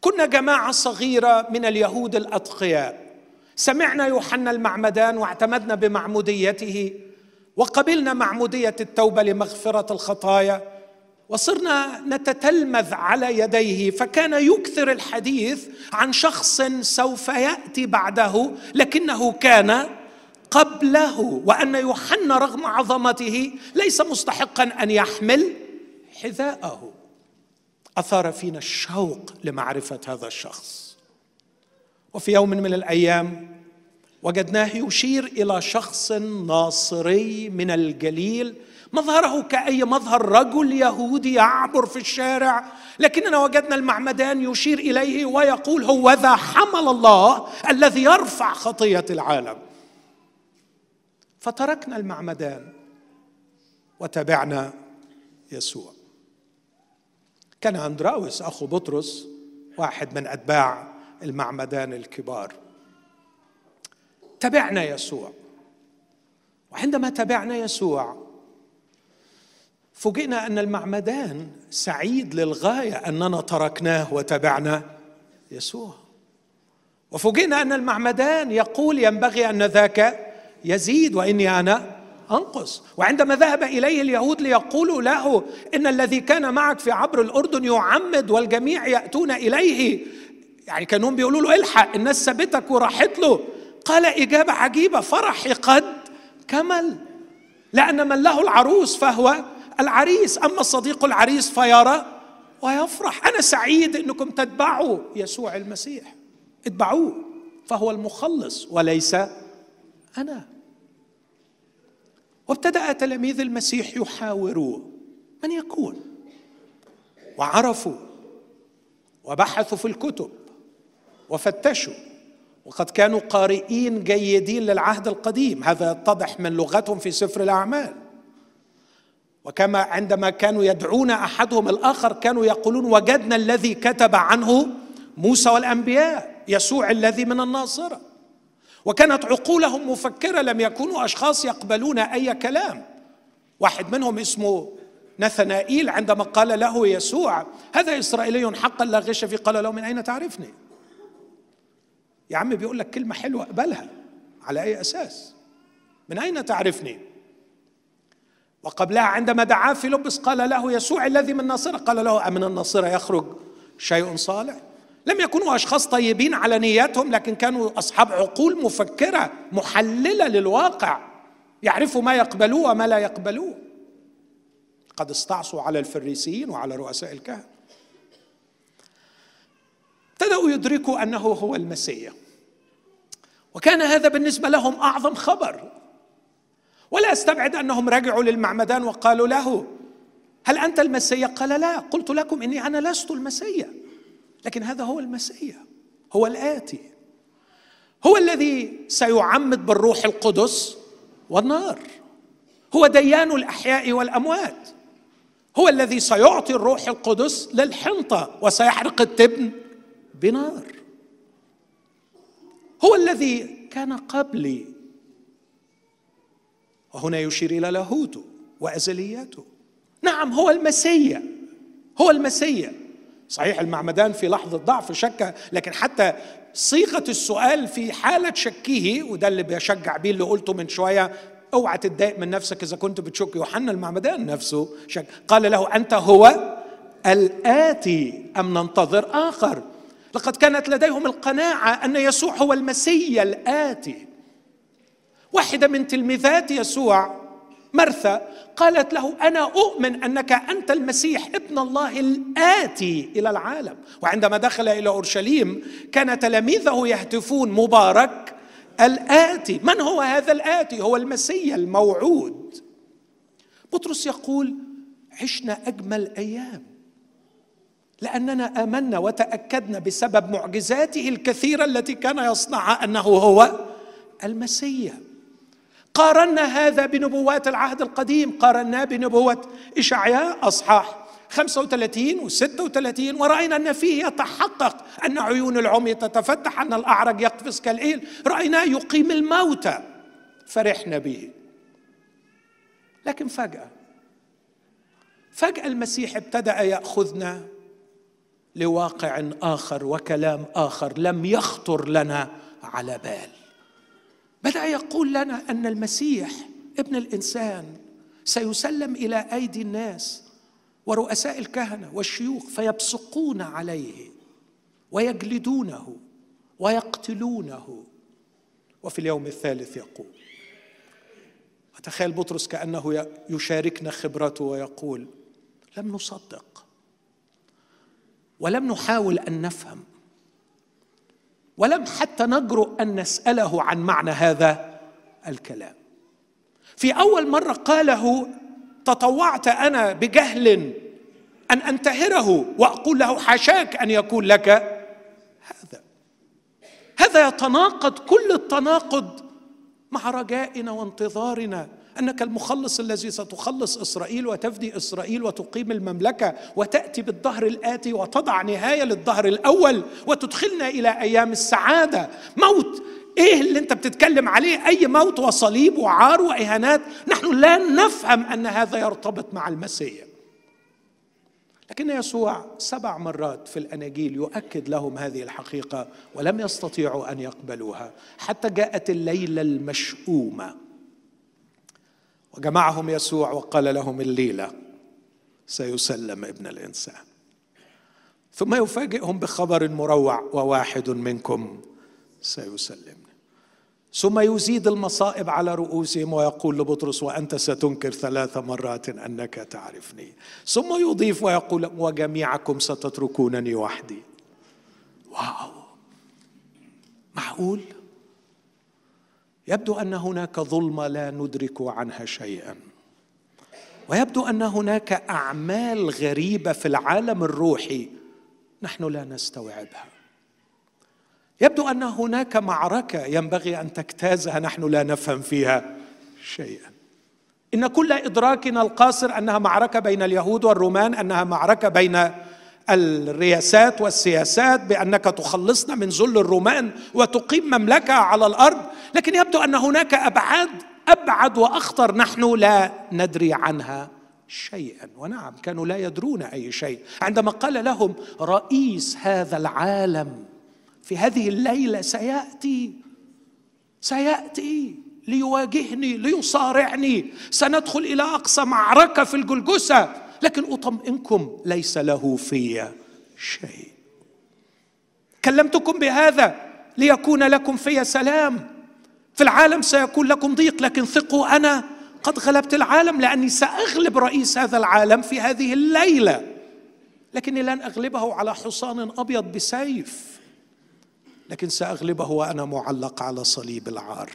كنا 0.00 0.26
جماعة 0.26 0.72
صغيرة 0.72 1.46
من 1.50 1.64
اليهود 1.64 2.16
الأتقياء. 2.16 3.02
سمعنا 3.56 4.06
يوحنا 4.06 4.50
المعمدان 4.50 5.16
واعتمدنا 5.16 5.74
بمعموديته 5.74 6.92
وقبلنا 7.56 8.14
معمودية 8.14 8.76
التوبة 8.80 9.22
لمغفرة 9.22 9.92
الخطايا 9.92 10.72
وصرنا 11.28 12.00
نتتلمذ 12.08 12.94
على 12.94 13.38
يديه 13.38 13.90
فكان 13.90 14.32
يكثر 14.32 14.92
الحديث 14.92 15.66
عن 15.92 16.12
شخص 16.12 16.62
سوف 16.80 17.28
يأتي 17.28 17.86
بعده 17.86 18.50
لكنه 18.74 19.32
كان 19.32 19.88
قبله 20.50 21.42
وأن 21.44 21.74
يوحنا 21.74 22.38
رغم 22.38 22.66
عظمته 22.66 23.52
ليس 23.74 24.00
مستحقا 24.00 24.62
أن 24.62 24.90
يحمل 24.90 25.52
حذاءه. 26.22 26.92
أثار 27.98 28.32
فينا 28.32 28.58
الشوق 28.58 29.32
لمعرفة 29.44 30.00
هذا 30.08 30.26
الشخص. 30.26 30.96
وفي 32.14 32.32
يوم 32.32 32.50
من 32.50 32.74
الأيام 32.74 33.48
وجدناه 34.22 34.76
يشير 34.76 35.24
إلى 35.24 35.62
شخص 35.62 36.12
ناصري 36.46 37.50
من 37.50 37.70
الجليل 37.70 38.54
مظهره 38.92 39.42
كأي 39.42 39.84
مظهر 39.84 40.28
رجل 40.28 40.72
يهودي 40.72 41.34
يعبر 41.34 41.86
في 41.86 41.98
الشارع 41.98 42.64
لكننا 42.98 43.38
وجدنا 43.38 43.74
المعمدان 43.74 44.50
يشير 44.50 44.78
إليه 44.78 45.24
ويقول 45.24 45.84
هو 45.84 46.10
ذا 46.10 46.36
حمل 46.36 46.88
الله 46.88 47.46
الذي 47.68 48.02
يرفع 48.02 48.52
خطية 48.52 49.04
العالم. 49.10 49.58
فتركنا 51.40 51.96
المعمدان 51.96 52.72
وتبعنا 54.00 54.72
يسوع. 55.52 55.92
كان 57.62 57.76
أندراوس 57.76 58.42
أخو 58.42 58.66
بطرس 58.66 59.26
واحد 59.78 60.18
من 60.18 60.26
أتباع 60.26 60.92
المعمدان 61.22 61.92
الكبار. 61.92 62.52
تبعنا 64.40 64.84
يسوع. 64.84 65.32
وعندما 66.72 67.10
تبعنا 67.10 67.56
يسوع 67.56 68.26
فوجئنا 69.94 70.46
أن 70.46 70.58
المعمدان 70.58 71.50
سعيد 71.70 72.34
للغاية 72.34 72.94
أننا 72.94 73.40
تركناه 73.40 74.14
وتبعنا 74.14 74.82
يسوع. 75.50 75.94
وفوجئنا 77.10 77.62
أن 77.62 77.72
المعمدان 77.72 78.50
يقول 78.50 78.98
ينبغي 78.98 79.50
أن 79.50 79.62
ذاك 79.62 80.28
يزيد 80.64 81.14
وإني 81.14 81.60
أنا 81.60 81.91
أنقص. 82.32 82.82
وعندما 82.96 83.36
ذهب 83.36 83.62
إليه 83.62 84.02
اليهود 84.02 84.40
ليقولوا 84.40 85.02
له 85.02 85.44
إن 85.74 85.86
الذي 85.86 86.20
كان 86.20 86.54
معك 86.54 86.78
في 86.78 86.90
عبر 86.90 87.20
الأردن 87.20 87.64
يعمد 87.64 88.30
والجميع 88.30 88.86
يأتون 88.86 89.30
إليه. 89.30 90.06
يعني 90.66 90.84
كانوا 90.84 91.10
بيقولوا 91.10 91.40
له 91.40 91.54
إلحق 91.54 91.94
الناس 91.94 92.24
سابتك 92.24 92.70
وراحت 92.70 93.18
له. 93.18 93.40
قال 93.84 94.06
إجابة 94.06 94.52
عجيبة 94.52 95.00
فرحي 95.00 95.52
قد 95.52 95.84
كمل. 96.48 96.96
لأن 97.72 98.08
من 98.08 98.22
له 98.22 98.40
العروس 98.40 98.96
فهو 98.96 99.34
العريس. 99.80 100.38
أما 100.38 100.60
الصديق 100.60 101.04
العريس 101.04 101.50
فيرى 101.50 102.06
ويفرح. 102.62 103.26
أنا 103.26 103.40
سعيد 103.40 103.96
إنكم 103.96 104.30
تتبعوا 104.30 104.98
يسوع 105.16 105.56
المسيح. 105.56 106.14
اتبعوه 106.66 107.14
فهو 107.66 107.90
المخلص 107.90 108.68
وليس 108.70 109.16
أنا. 110.18 110.51
وابتدأ 112.52 112.92
تلاميذ 112.92 113.40
المسيح 113.40 113.96
يحاوروه 113.96 114.90
من 115.44 115.52
يكون 115.52 116.00
وعرفوا 117.38 117.96
وبحثوا 119.24 119.78
في 119.78 119.84
الكتب 119.84 120.30
وفتشوا 121.28 121.92
وقد 122.64 122.90
كانوا 122.90 123.20
قارئين 123.20 124.04
جيدين 124.04 124.62
للعهد 124.62 125.08
القديم. 125.08 125.64
هذا 125.64 125.90
يتضح 125.90 126.40
من 126.40 126.52
لغتهم 126.52 126.98
في 126.98 127.10
سفر 127.10 127.42
الأعمال. 127.42 127.94
وكما 129.44 129.78
عندما 129.78 130.30
كانوا 130.30 130.64
يدعون 130.64 131.10
أحدهم 131.10 131.68
الآخر 131.68 132.12
كانوا 132.12 132.44
يقولون 132.44 132.84
وجدنا 132.84 133.36
الذي 133.36 133.74
كتب 133.74 134.14
عنه 134.14 134.66
موسى 135.16 135.50
والأنبياء 135.50 136.42
يسوع 136.48 136.90
الذي 136.90 137.24
من 137.24 137.40
الناصرة. 137.40 138.11
وكانت 138.84 139.24
عقولهم 139.24 139.90
مفكرة 139.90 140.40
لم 140.40 140.60
يكونوا 140.60 141.04
أشخاص 141.04 141.44
يقبلون 141.44 141.98
أي 141.98 142.34
كلام. 142.34 142.84
واحد 143.60 143.92
منهم 143.92 144.18
اسمه 144.18 144.72
نثنائيل 145.18 145.88
عندما 145.88 146.24
قال 146.24 146.60
له 146.60 146.88
يسوع 146.88 147.46
هذا 147.74 147.98
إسرائيلي 147.98 148.56
حقا 148.56 148.84
لا 148.84 148.98
غش 148.98 149.24
فيه. 149.24 149.36
قال 149.36 149.62
له 149.64 149.72
من 149.72 149.84
أين 149.84 150.04
تعرفني؟ 150.04 150.54
يا 152.30 152.36
عم 152.36 152.48
بيقول 152.48 152.78
لك 152.78 152.90
كلمة 152.90 153.14
حلوة 153.14 153.42
اقبلها 153.42 153.88
على 154.42 154.62
أي 154.62 154.80
أساس؟ 154.80 155.34
من 156.08 156.18
أين 156.18 156.44
تعرفني؟ 156.44 156.98
وقبلها 158.62 159.02
عندما 159.02 159.44
دعاه 159.44 159.72
فيلبس 159.72 160.18
قال 160.18 160.50
له 160.50 160.72
يسوع 160.72 161.06
الذي 161.06 161.32
من 161.32 161.46
ناصرة 161.46 161.76
قال 161.76 162.04
له 162.04 162.28
أمن 162.28 162.44
الناصرة 162.44 162.86
يخرج 162.86 163.24
شيء 163.78 164.16
صالح؟ 164.16 164.60
لم 165.06 165.20
يكونوا 165.20 165.54
أشخاص 165.54 165.86
طيبين 165.86 166.34
على 166.34 166.58
نياتهم 166.58 167.10
لكن 167.10 167.34
كانوا 167.34 167.78
أصحاب 167.78 168.12
عقول 168.12 168.62
مفكرة 168.62 169.32
محللة 169.52 170.28
للواقع 170.28 171.00
يعرفوا 171.62 172.02
ما 172.02 172.14
يقبلوه 172.14 172.70
وما 172.70 172.86
لا 172.86 172.98
يقبلوه. 172.98 173.54
قد 174.96 175.10
استعصوا 175.10 175.62
على 175.62 175.78
الفريسيين 175.78 176.50
وعلى 176.50 176.76
رؤساء 176.76 177.12
الكهنة 177.12 177.44
ابتدأوا 180.12 180.50
يدركوا 180.50 181.02
أنه 181.02 181.18
هو 181.18 181.54
المسيح. 181.54 182.12
وكان 183.54 183.82
هذا 183.82 184.08
بالنسبة 184.08 184.48
لهم 184.48 184.80
أعظم 184.80 185.14
خبر. 185.14 185.72
ولا 186.90 187.12
أستبعد 187.12 187.56
أنهم 187.56 187.88
رجعوا 187.88 188.22
للمعمدان 188.22 188.84
وقالوا 188.84 189.28
له 189.28 189.66
هل 190.44 190.58
أنت 190.58 190.80
المسيا 190.80 191.26
قال 191.26 191.48
لا. 191.48 191.78
قلت 191.78 192.10
لكم 192.10 192.42
إني 192.42 192.66
أنا 192.66 192.90
لست 192.90 193.10
المسيا 193.10 193.81
لكن 194.44 194.62
هذا 194.62 194.84
هو 194.84 195.00
المسيا 195.00 195.66
هو 196.12 196.26
الآتي 196.26 196.80
هو 198.06 198.16
الذي 198.16 198.80
سيعمد 198.88 199.66
بالروح 199.66 200.04
القدس 200.04 200.76
والنار 201.30 201.78
هو 202.74 202.86
ديان 202.86 203.32
الأحياء 203.32 203.92
والأموات 203.92 204.68
هو 205.56 205.68
الذي 205.68 206.00
سيعطي 206.00 206.52
الروح 206.54 206.88
القدس 206.88 207.48
للحنطة 207.54 208.38
وسيحرق 208.42 209.00
التبن 209.00 209.50
بنار 210.14 210.66
هو 212.84 212.94
الذي 212.94 213.66
كان 213.70 213.92
قبلي 213.92 214.66
وهنا 216.94 217.20
يشير 217.20 217.50
إلى 217.50 217.70
لاهوته 217.70 218.24
وأزلياته 218.60 219.44
نعم 220.02 220.32
هو 220.32 220.50
المسيا 220.50 221.22
هو 222.00 222.10
المسيا 222.10 222.81
صحيح 223.32 223.60
المعمدان 223.60 224.12
في 224.12 224.28
لحظة 224.28 224.58
ضعف 224.58 224.92
شك 224.92 225.34
لكن 225.52 225.74
حتى 225.74 226.12
صيغة 226.54 227.04
السؤال 227.08 227.68
في 227.68 227.92
حالة 227.92 228.34
شكه 228.34 229.02
وده 229.02 229.28
اللي 229.28 229.42
بيشجع 229.42 229.96
بيه 229.96 230.10
اللي 230.10 230.24
قلته 230.24 230.52
من 230.52 230.68
شوية 230.68 231.12
اوعى 231.54 231.78
تتضايق 231.78 232.18
من 232.18 232.30
نفسك 232.30 232.62
إذا 232.62 232.76
كنت 232.76 233.00
بتشك. 233.00 233.36
يوحنا 233.36 233.72
المعمدان 233.72 234.26
نفسه 234.26 234.68
شك. 234.88 235.06
قال 235.28 235.50
له 235.50 235.74
أنت 235.74 235.94
هو 235.94 236.54
الآتي 237.06 238.26
أم 238.36 238.58
ننتظر 238.58 239.28
آخر؟ 239.28 239.62
لقد 240.14 240.36
كانت 240.36 240.68
لديهم 240.68 241.06
القناعة 241.06 241.84
أن 241.84 241.96
يسوع 241.96 242.36
هو 242.36 242.52
المسيا 242.52 243.22
الآتي. 243.22 244.06
واحدة 245.32 245.68
من 245.68 245.86
تلميذات 245.86 246.50
يسوع 246.50 247.21
مرثا 247.72 248.28
قالت 248.56 248.92
له 248.92 249.14
أنا 249.28 249.40
أؤمن 249.40 250.04
أنك 250.04 250.32
أنت 250.32 250.70
المسيح 250.70 251.30
ابن 251.34 251.58
الله 251.58 252.00
الآتي 252.00 253.10
إلى 253.16 253.30
العالم. 253.30 253.76
وعندما 254.02 254.36
دخل 254.36 254.68
إلى 254.68 254.88
أورشليم 254.88 255.62
كان 255.92 256.18
تلاميذه 256.18 256.86
يهتفون 256.86 257.52
مبارك 257.52 258.34
الآتي. 258.80 259.60
من 259.62 259.80
هو 259.80 260.00
هذا 260.00 260.32
الآتي؟ 260.32 260.80
هو 260.80 260.96
المسيا 260.96 261.54
الموعود. 261.54 262.54
بطرس 263.72 264.06
يقول 264.06 264.54
عشنا 265.22 265.58
أجمل 265.66 266.12
أيام 266.16 266.62
لأننا 268.00 268.62
آمنا 268.64 268.98
وتأكدنا 268.98 269.78
بسبب 269.78 270.30
معجزاته 270.30 271.08
الكثيرة 271.08 271.64
التي 271.64 271.94
كان 271.94 272.18
يصنعها 272.18 272.84
أنه 272.84 273.00
هو 273.00 273.66
المسيح. 274.24 274.92
قارنا 275.94 276.42
هذا 276.42 276.86
بنبوات 276.86 277.48
العهد 277.48 277.82
القديم 277.82 278.38
قارناه 278.38 278.84
بنبوة 278.84 279.42
إشعياء 279.78 280.48
أصحاح 280.48 281.02
35 281.30 282.18
و 282.18 282.28
36 282.28 283.20
ورأينا 283.20 283.56
أن 283.56 283.72
فيه 283.72 284.06
يتحقق 284.06 284.76
أن 285.04 285.18
عيون 285.18 285.58
العمي 285.58 285.94
تتفتح 285.94 286.60
أن 286.60 286.72
الأعرج 286.72 287.20
يقفز 287.20 287.60
كالإيل. 287.60 288.08
رأيناه 288.26 288.64
يقيم 288.64 289.10
الموتى 289.10 289.78
فرحنا 290.46 290.98
به. 290.98 291.30
لكن 293.06 293.28
فجأة 293.28 293.68
فجأة 295.32 295.66
المسيح 295.66 296.16
ابتدأ 296.16 296.60
يأخذنا 296.60 297.40
لواقع 298.56 299.24
آخر 299.42 299.84
وكلام 299.84 300.44
آخر 300.54 300.98
لم 300.98 301.24
يخطر 301.24 301.88
لنا 301.88 302.30
على 302.62 302.98
بال. 303.04 303.41
بدأ 304.44 304.64
يقول 304.64 305.08
لنا 305.08 305.50
أن 305.50 305.66
المسيح 305.66 306.30
ابن 306.78 306.96
الإنسان 306.96 307.76
سيسلم 308.24 308.94
إلى 308.94 309.16
أيدي 309.32 309.62
الناس 309.62 310.22
ورؤساء 310.86 311.38
الكهنة 311.38 311.90
والشيوخ 311.94 312.46
فيبصقون 312.46 313.40
عليه 313.40 314.10
ويجلدونه 314.90 315.96
ويقتلونه. 316.58 317.84
وفي 318.82 318.98
اليوم 318.98 319.26
الثالث 319.26 319.76
يقول 319.76 320.06
وتخيل 321.76 322.12
بطرس 322.12 322.48
كأنه 322.48 323.06
يشاركنا 323.30 323.90
خبرته 323.90 324.44
ويقول 324.44 325.06
لم 325.76 325.88
نصدق 325.88 326.64
ولم 328.40 328.72
نحاول 328.72 329.18
أن 329.18 329.42
نفهم 329.42 329.84
ولم 331.58 331.86
حتى 331.86 332.24
نجرؤ 332.24 332.82
أن 332.82 333.00
نسأله 333.00 333.62
عن 333.62 333.78
معنى 333.78 334.10
هذا 334.10 334.80
الكلام. 335.28 335.74
في 336.76 336.92
أول 336.92 337.28
مرة 337.28 337.52
قاله 337.52 338.28
تطوعت 338.84 339.48
أنا 339.48 339.92
بجهل 339.92 340.72
أن 341.50 341.58
أنتهره 341.58 342.54
وأقول 342.58 342.98
له 342.98 343.18
حاشاك 343.18 343.76
أن 343.76 343.90
يكون 343.90 344.24
لك 344.24 344.48
هذا. 345.40 345.82
هذا 346.98 347.28
يتناقض 347.28 347.98
كل 347.98 348.32
التناقض 348.32 349.20
مع 349.90 350.10
رجائنا 350.10 350.70
وانتظارنا. 350.70 351.68
أنك 351.98 352.22
المخلص 352.22 352.80
الذي 352.80 353.10
ستخلص 353.10 353.78
إسرائيل 353.78 354.26
وتفدي 354.26 354.76
إسرائيل 354.76 355.22
وتقيم 355.22 355.72
المملكة 355.72 356.34
وتأتي 356.56 357.02
بالظهر 357.02 357.46
الآتي 357.46 357.92
وتضع 357.92 358.42
نهاية 358.42 358.84
للظهر 358.84 359.24
الأول 359.24 359.82
وتدخلنا 360.06 360.68
إلى 360.68 361.00
أيام 361.00 361.32
السعادة. 361.32 362.08
موت. 362.36 362.82
إيه 363.18 363.40
اللي 363.40 363.58
أنت 363.58 363.72
بتتكلم 363.72 364.28
عليه؟ 364.28 364.66
أي 364.66 364.86
موت 364.86 365.18
وصليب 365.18 365.78
وعار 365.78 366.22
وإهانات. 366.22 366.80
نحن 367.08 367.40
لا 367.40 367.58
نفهم 367.58 368.22
أن 368.24 368.46
هذا 368.46 368.78
يرتبط 368.78 369.34
مع 369.34 369.48
المسيح. 369.48 370.04
لكن 371.70 371.90
يسوع 371.90 372.46
سبع 372.58 372.98
مرات 372.98 373.48
في 373.48 373.58
الأناجيل 373.58 374.14
يؤكد 374.14 374.68
لهم 374.68 374.98
هذه 374.98 375.22
الحقيقة 375.22 375.88
ولم 376.14 376.40
يستطيعوا 376.40 377.12
أن 377.12 377.20
يقبلوها. 377.20 377.92
حتى 378.18 378.50
جاءت 378.50 378.90
الليلة 378.90 379.42
المشؤومة. 379.42 380.54
وجمعهم 382.36 382.90
يسوع 382.90 383.30
وقال 383.30 383.74
لهم 383.74 384.00
الليلة 384.00 384.50
سيسلم 385.46 386.24
ابن 386.24 386.46
الإنسان. 386.46 387.04
ثم 388.34 388.54
يفاجئهم 388.54 389.18
بخبر 389.18 389.68
مروع 389.68 390.20
وواحد 390.20 390.90
منكم 390.90 391.60
سيسلم 392.22 393.02
ثم 393.94 394.20
يزيد 394.20 394.68
المصائب 394.68 395.30
على 395.30 395.54
رؤوسهم 395.54 396.12
ويقول 396.12 396.58
لبطرس 396.58 397.02
وأنت 397.02 397.34
ستنكر 397.34 397.90
ثلاث 397.90 398.36
مرات 398.36 398.88
أنك 398.88 399.34
تعرفني. 399.34 400.12
ثم 400.46 400.90
يضيف 400.90 401.22
ويقول 401.22 401.70
وجميعكم 401.76 402.58
ستتركونني 402.58 403.54
وحدي. 403.54 404.02
واو! 405.10 405.50
معقول؟ 407.14 407.60
يبدو 409.48 409.74
أن 409.74 409.94
هناك 409.94 410.40
ظلمه 410.40 410.86
لا 410.86 411.10
ندرك 411.10 411.60
عنها 411.60 412.04
شيئا. 412.04 412.54
ويبدو 413.88 414.26
أن 414.26 414.42
هناك 414.42 414.92
أعمال 414.92 415.90
غريبة 415.90 416.52
في 416.52 416.68
العالم 416.68 417.24
الروحي 417.24 417.88
نحن 418.62 418.84
لا 418.84 419.04
نستوعبها. 419.04 419.84
يبدو 421.40 421.68
أن 421.68 421.82
هناك 421.82 422.36
معركة 422.36 423.04
ينبغي 423.04 423.60
أن 423.60 423.72
تجتازها 423.72 424.38
نحن 424.38 424.64
لا 424.64 424.82
نفهم 424.82 425.20
فيها 425.20 425.76
شيئا. 426.24 426.70
إن 427.54 427.66
كل 427.66 427.92
إدراكنا 427.92 428.62
القاصر 428.62 429.18
أنها 429.18 429.38
معركة 429.38 429.78
بين 429.78 430.02
اليهود 430.02 430.44
والرومان 430.44 430.94
أنها 430.94 431.24
معركة 431.24 431.68
بين 431.68 432.10
الرياسات 432.74 433.80
والسياسات 433.80 434.60
بأنك 434.60 435.04
تخلصنا 435.04 435.74
من 435.74 435.88
ذل 435.88 436.18
الرومان 436.18 436.70
وتقيم 436.94 437.44
مملكة 437.44 437.92
على 437.92 438.26
الأرض 438.26 438.60
لكن 438.94 439.14
يبدو 439.14 439.38
أن 439.38 439.54
هناك 439.54 439.94
أبعاد 439.94 440.50
أبعد 440.88 441.38
وأخطر 441.38 441.94
نحن 441.94 442.34
لا 442.34 442.72
ندري 442.92 443.32
عنها 443.32 443.90
شيئا. 444.28 444.88
ونعم 444.96 445.34
كانوا 445.42 445.66
لا 445.66 445.76
يدرون 445.76 446.22
أي 446.22 446.52
شيء. 446.52 446.78
عندما 447.02 447.30
قال 447.30 447.64
لهم 447.64 447.94
رئيس 448.20 448.96
هذا 449.02 449.36
العالم 449.36 450.24
في 450.82 450.98
هذه 450.98 451.28
الليلة 451.28 451.80
سيأتي 451.80 452.72
سيأتي 453.80 454.76
ليواجهني 455.08 455.96
ليصارعني 455.96 457.12
سندخل 457.30 457.80
إلى 457.80 458.02
أقصى 458.02 458.44
معركة 458.44 459.04
في 459.04 459.14
الجلجسه 459.14 460.01
لكن 460.22 460.52
أطمئنكم 460.52 461.36
ليس 461.44 461.78
له 461.78 462.16
في 462.16 462.68
شيء. 463.18 463.68
كلمتكم 465.24 465.78
بهذا 465.78 466.52
ليكون 466.78 467.22
لكم 467.22 467.56
في 467.56 467.84
سلام. 467.84 468.50
في 469.14 469.22
العالم 469.22 469.62
سيكون 469.62 470.06
لكم 470.06 470.34
ضيق 470.34 470.62
لكن 470.62 470.84
ثقوا 470.84 471.36
أنا 471.36 471.64
قد 472.02 472.18
غلبت 472.18 472.54
العالم 472.54 473.00
لأني 473.00 473.28
سأغلب 473.28 473.98
رئيس 473.98 474.38
هذا 474.38 474.58
العالم 474.58 475.02
في 475.02 475.20
هذه 475.20 475.52
الليلة. 475.52 476.32
لكني 477.14 477.42
لن 477.42 477.62
أغلبه 477.62 478.14
على 478.14 478.34
حصان 478.34 478.92
أبيض 478.98 479.24
بسيف. 479.24 480.20
لكن 481.30 481.48
سأغلبه 481.48 482.10
وأنا 482.10 482.44
معلق 482.44 483.02
على 483.02 483.24
صليب 483.24 483.68
العار 483.68 484.10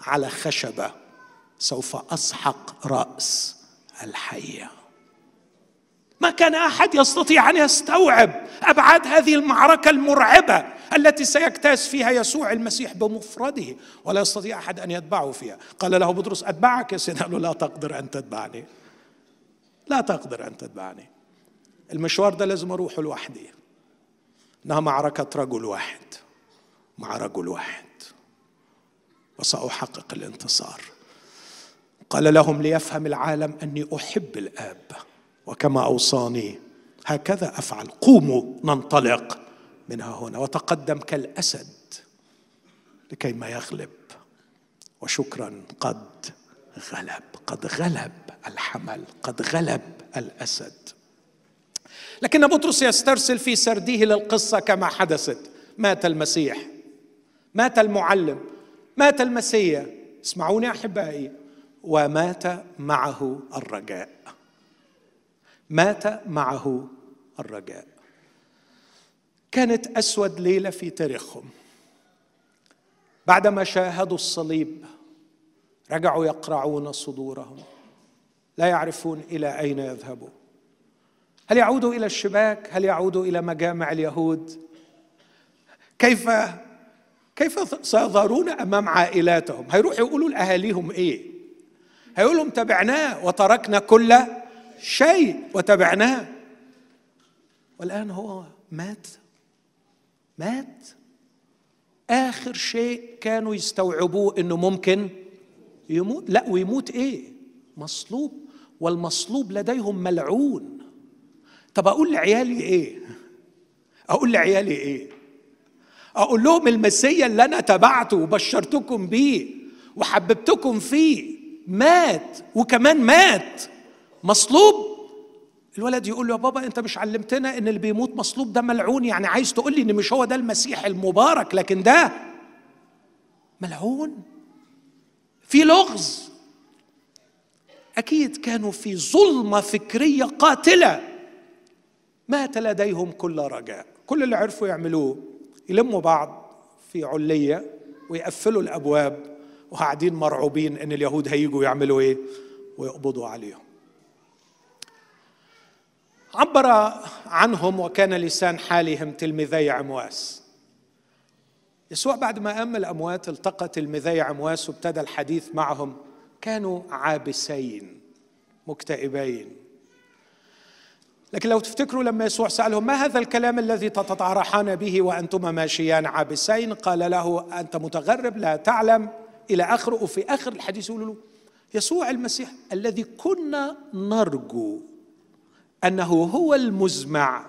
على 0.00 0.28
خشبة 0.28 0.90
سوف 1.58 2.12
أسحق 2.12 2.86
رأس 2.86 3.56
الحية. 4.02 4.79
ما 6.20 6.30
كان 6.30 6.54
أحد 6.54 6.94
يستطيع 6.94 7.50
أن 7.50 7.56
يستوعب 7.56 8.46
أبعاد 8.62 9.06
هذه 9.06 9.34
المعركة 9.34 9.90
المرعبة 9.90 10.64
التي 10.96 11.24
سيجتاز 11.24 11.86
فيها 11.86 12.10
يسوع 12.10 12.52
المسيح 12.52 12.92
بمفرده 12.92 13.76
ولا 14.04 14.20
يستطيع 14.20 14.58
أحد 14.58 14.80
أن 14.80 14.90
يتبعه 14.90 15.32
فيها. 15.32 15.58
قال 15.78 16.00
له 16.00 16.10
بطرس 16.10 16.42
أتبعك 16.42 16.92
يا 16.92 16.98
سيدنا؟ 16.98 17.22
قال 17.22 17.32
له 17.32 17.38
لا 17.38 17.52
تقدر 17.52 17.98
أن 17.98 18.10
تتبعني. 18.10 18.64
لا 19.86 20.00
تقدر 20.00 20.46
أن 20.46 20.56
تتبعني. 20.56 21.08
المشوار 21.92 22.34
ده 22.34 22.44
لازم 22.44 22.72
أروحه 22.72 23.02
لوحدي. 23.02 23.50
إنها 24.66 24.80
معركة 24.80 25.40
رجل 25.40 25.64
واحد. 25.64 26.00
مع 26.98 27.16
رجل 27.16 27.48
واحد. 27.48 27.84
وسأحقق 29.38 30.06
الانتصار. 30.12 30.80
قال 32.10 32.34
لهم 32.34 32.62
ليفهم 32.62 33.06
العالم 33.06 33.58
أني 33.62 33.86
أحب 33.94 34.36
الآب. 34.36 35.09
وكما 35.50 35.84
أوصاني 35.84 36.58
هكذا 37.06 37.48
أفعل. 37.48 37.86
قوموا 37.86 38.42
ننطلق 38.64 39.38
منها 39.88 40.18
هنا. 40.18 40.38
وتقدم 40.38 40.98
كالأسد 40.98 41.94
لكي 43.12 43.32
ما 43.32 43.48
يغلب. 43.48 43.90
وشكرا 45.00 45.62
قد 45.80 46.06
غلب 46.92 47.22
قد 47.46 47.66
غلب 47.66 48.12
الحمل 48.46 49.04
قد 49.22 49.42
غلب 49.42 49.80
الأسد. 50.16 50.88
لكن 52.22 52.46
بطرس 52.46 52.82
يسترسل 52.82 53.38
في 53.38 53.56
سرده 53.56 53.92
للقصة 53.92 54.60
كما 54.60 54.86
حدثت. 54.86 55.50
مات 55.78 56.06
المسيح 56.06 56.58
مات 57.54 57.78
المعلم 57.78 58.40
مات 58.96 59.20
المسيح. 59.20 59.84
اسمعوني 60.24 60.70
أحبائي 60.70 61.32
ومات 61.82 62.44
معه 62.78 63.40
الرجاء. 63.56 64.08
مات 65.70 66.28
معه 66.28 66.86
الرجاء. 67.40 67.86
كانت 69.52 69.86
أسود 69.86 70.40
ليلة 70.40 70.70
في 70.70 70.90
تاريخهم. 70.90 71.44
بعدما 73.26 73.64
شاهدوا 73.64 74.14
الصليب 74.14 74.84
رجعوا 75.90 76.26
يقرعون 76.26 76.92
صدورهم. 76.92 77.56
لا 78.58 78.66
يعرفون 78.66 79.24
إلى 79.30 79.60
أين 79.60 79.78
يذهبوا. 79.78 80.28
هل 81.46 81.56
يعودوا 81.56 81.94
إلى 81.94 82.06
الشباك؟ 82.06 82.68
هل 82.72 82.84
يعودوا 82.84 83.24
إلى 83.24 83.40
مجامع 83.40 83.92
اليهود؟ 83.92 84.60
كيف 85.98 86.30
كيف 87.36 87.86
سيظهرون 87.86 88.48
أمام 88.48 88.88
عائلاتهم؟ 88.88 89.66
هيروحوا 89.70 89.98
يقولوا 89.98 90.28
لأهاليهم 90.28 90.90
إيه؟ 90.90 91.30
هيقولوا 92.16 92.40
لهم 92.40 92.50
تبعناه 92.50 93.24
وتركنا 93.24 93.78
كل 93.78 94.14
شيء 94.82 95.44
وتبعناه. 95.54 96.26
والآن 97.78 98.10
هو 98.10 98.44
مات. 98.72 99.06
مات. 100.38 100.88
آخر 102.10 102.52
شيء 102.52 103.18
كانوا 103.20 103.54
يستوعبوه 103.54 104.34
إنه 104.38 104.56
ممكن 104.56 105.08
يموت. 105.90 106.30
لا 106.30 106.44
ويموت 106.48 106.90
إيه؟ 106.90 107.32
مصلوب. 107.76 108.32
والمصلوب 108.80 109.52
لديهم 109.52 110.02
ملعون. 110.02 110.78
طب 111.74 111.88
أقول 111.88 112.12
لعيالي 112.12 112.60
إيه؟ 112.60 112.98
أقول 114.08 114.32
لعيالي 114.32 114.72
إيه؟ 114.72 115.08
أقول 116.16 116.42
لهم 116.42 116.68
المسيا 116.68 117.26
اللي 117.26 117.44
أنا 117.44 117.60
تبعته 117.60 118.16
وبشرتكم 118.16 119.06
بيه 119.06 119.54
وحببتكم 119.96 120.80
فيه 120.80 121.38
مات 121.66 122.38
وكمان 122.54 123.00
مات. 123.00 123.62
مصلوب. 124.24 124.90
الولد 125.78 126.06
يقول 126.06 126.26
له 126.28 126.34
يا 126.34 126.38
بابا 126.38 126.66
انت 126.66 126.78
مش 126.78 126.98
علمتنا 126.98 127.58
ان 127.58 127.68
اللي 127.68 127.78
بيموت 127.78 128.16
مصلوب 128.16 128.52
ده 128.52 128.60
ملعون 128.60 129.04
يعني 129.04 129.26
عايز 129.26 129.52
تقول 129.52 129.74
لي 129.74 129.82
ان 129.82 129.94
مش 129.94 130.12
هو 130.12 130.24
ده 130.24 130.34
المسيح 130.34 130.84
المبارك 130.84 131.54
لكن 131.54 131.82
ده 131.82 132.12
ملعون؟ 133.60 134.22
في 135.42 135.64
لغز. 135.64 136.30
أكيد 137.98 138.36
كانوا 138.36 138.70
في 138.72 138.96
ظلمة 138.96 139.60
فكرية 139.60 140.24
قاتلة. 140.24 141.02
مات 142.28 142.58
لديهم 142.58 143.10
كل 143.12 143.38
رجاء. 143.38 143.86
كل 144.06 144.22
اللي 144.22 144.36
عرفوا 144.36 144.68
يعملوه 144.68 145.16
يلموا 145.68 146.00
بعض 146.00 146.52
في 146.92 147.04
علية 147.04 147.70
ويقفلوا 148.10 148.62
الأبواب 148.62 149.38
وقاعدين 149.70 150.14
مرعوبين 150.14 150.76
إن 150.76 150.92
اليهود 150.92 151.28
هيجوا 151.28 151.64
يعملوا 151.64 152.00
إيه؟ 152.00 152.16
ويقبضوا 152.78 153.26
عليهم. 153.28 153.69
عبر 156.34 156.92
عنهم 157.26 157.80
وكان 157.80 158.14
لسان 158.14 158.58
حالهم 158.58 159.12
تلميذي 159.12 159.70
عمواس. 159.70 160.42
يسوع 161.90 162.16
بعد 162.16 162.38
ما 162.38 162.52
قام 162.52 162.76
الأموات 162.76 163.28
التقى 163.28 163.68
تلميذي 163.68 164.20
عمواس 164.20 164.68
وابتدى 164.68 165.00
الحديث 165.00 165.54
معهم 165.54 165.96
كانوا 166.40 166.82
عابسين 166.90 168.00
مكتئبين. 168.66 169.56
لكن 171.32 171.48
لو 171.48 171.60
تفتكروا 171.60 172.02
لما 172.02 172.24
يسوع 172.24 172.48
سألهم 172.48 172.86
ما 172.86 172.94
هذا 172.94 173.18
الكلام 173.18 173.58
الذي 173.58 173.90
تتطارحان 173.90 174.76
به 174.76 175.02
وأنتما 175.02 175.50
ماشيان 175.50 176.06
عابسين؟ 176.06 176.74
قال 176.74 176.98
له 176.98 177.60
أنت 177.60 177.76
متغرب 177.76 178.36
لا 178.36 178.56
تعلم 178.56 179.08
إلى 179.50 179.62
آخره. 179.62 180.02
وفي 180.02 180.34
آخر 180.34 180.52
الحديث 180.52 180.90
يقولوا 180.90 181.14
له 181.14 181.16
يسوع 181.74 182.10
المسيح 182.10 182.50
الذي 182.72 183.02
كنا 183.02 183.76
نرجو 183.94 184.89
أنه 185.84 186.24
هو 186.24 186.54
المزمع. 186.54 187.46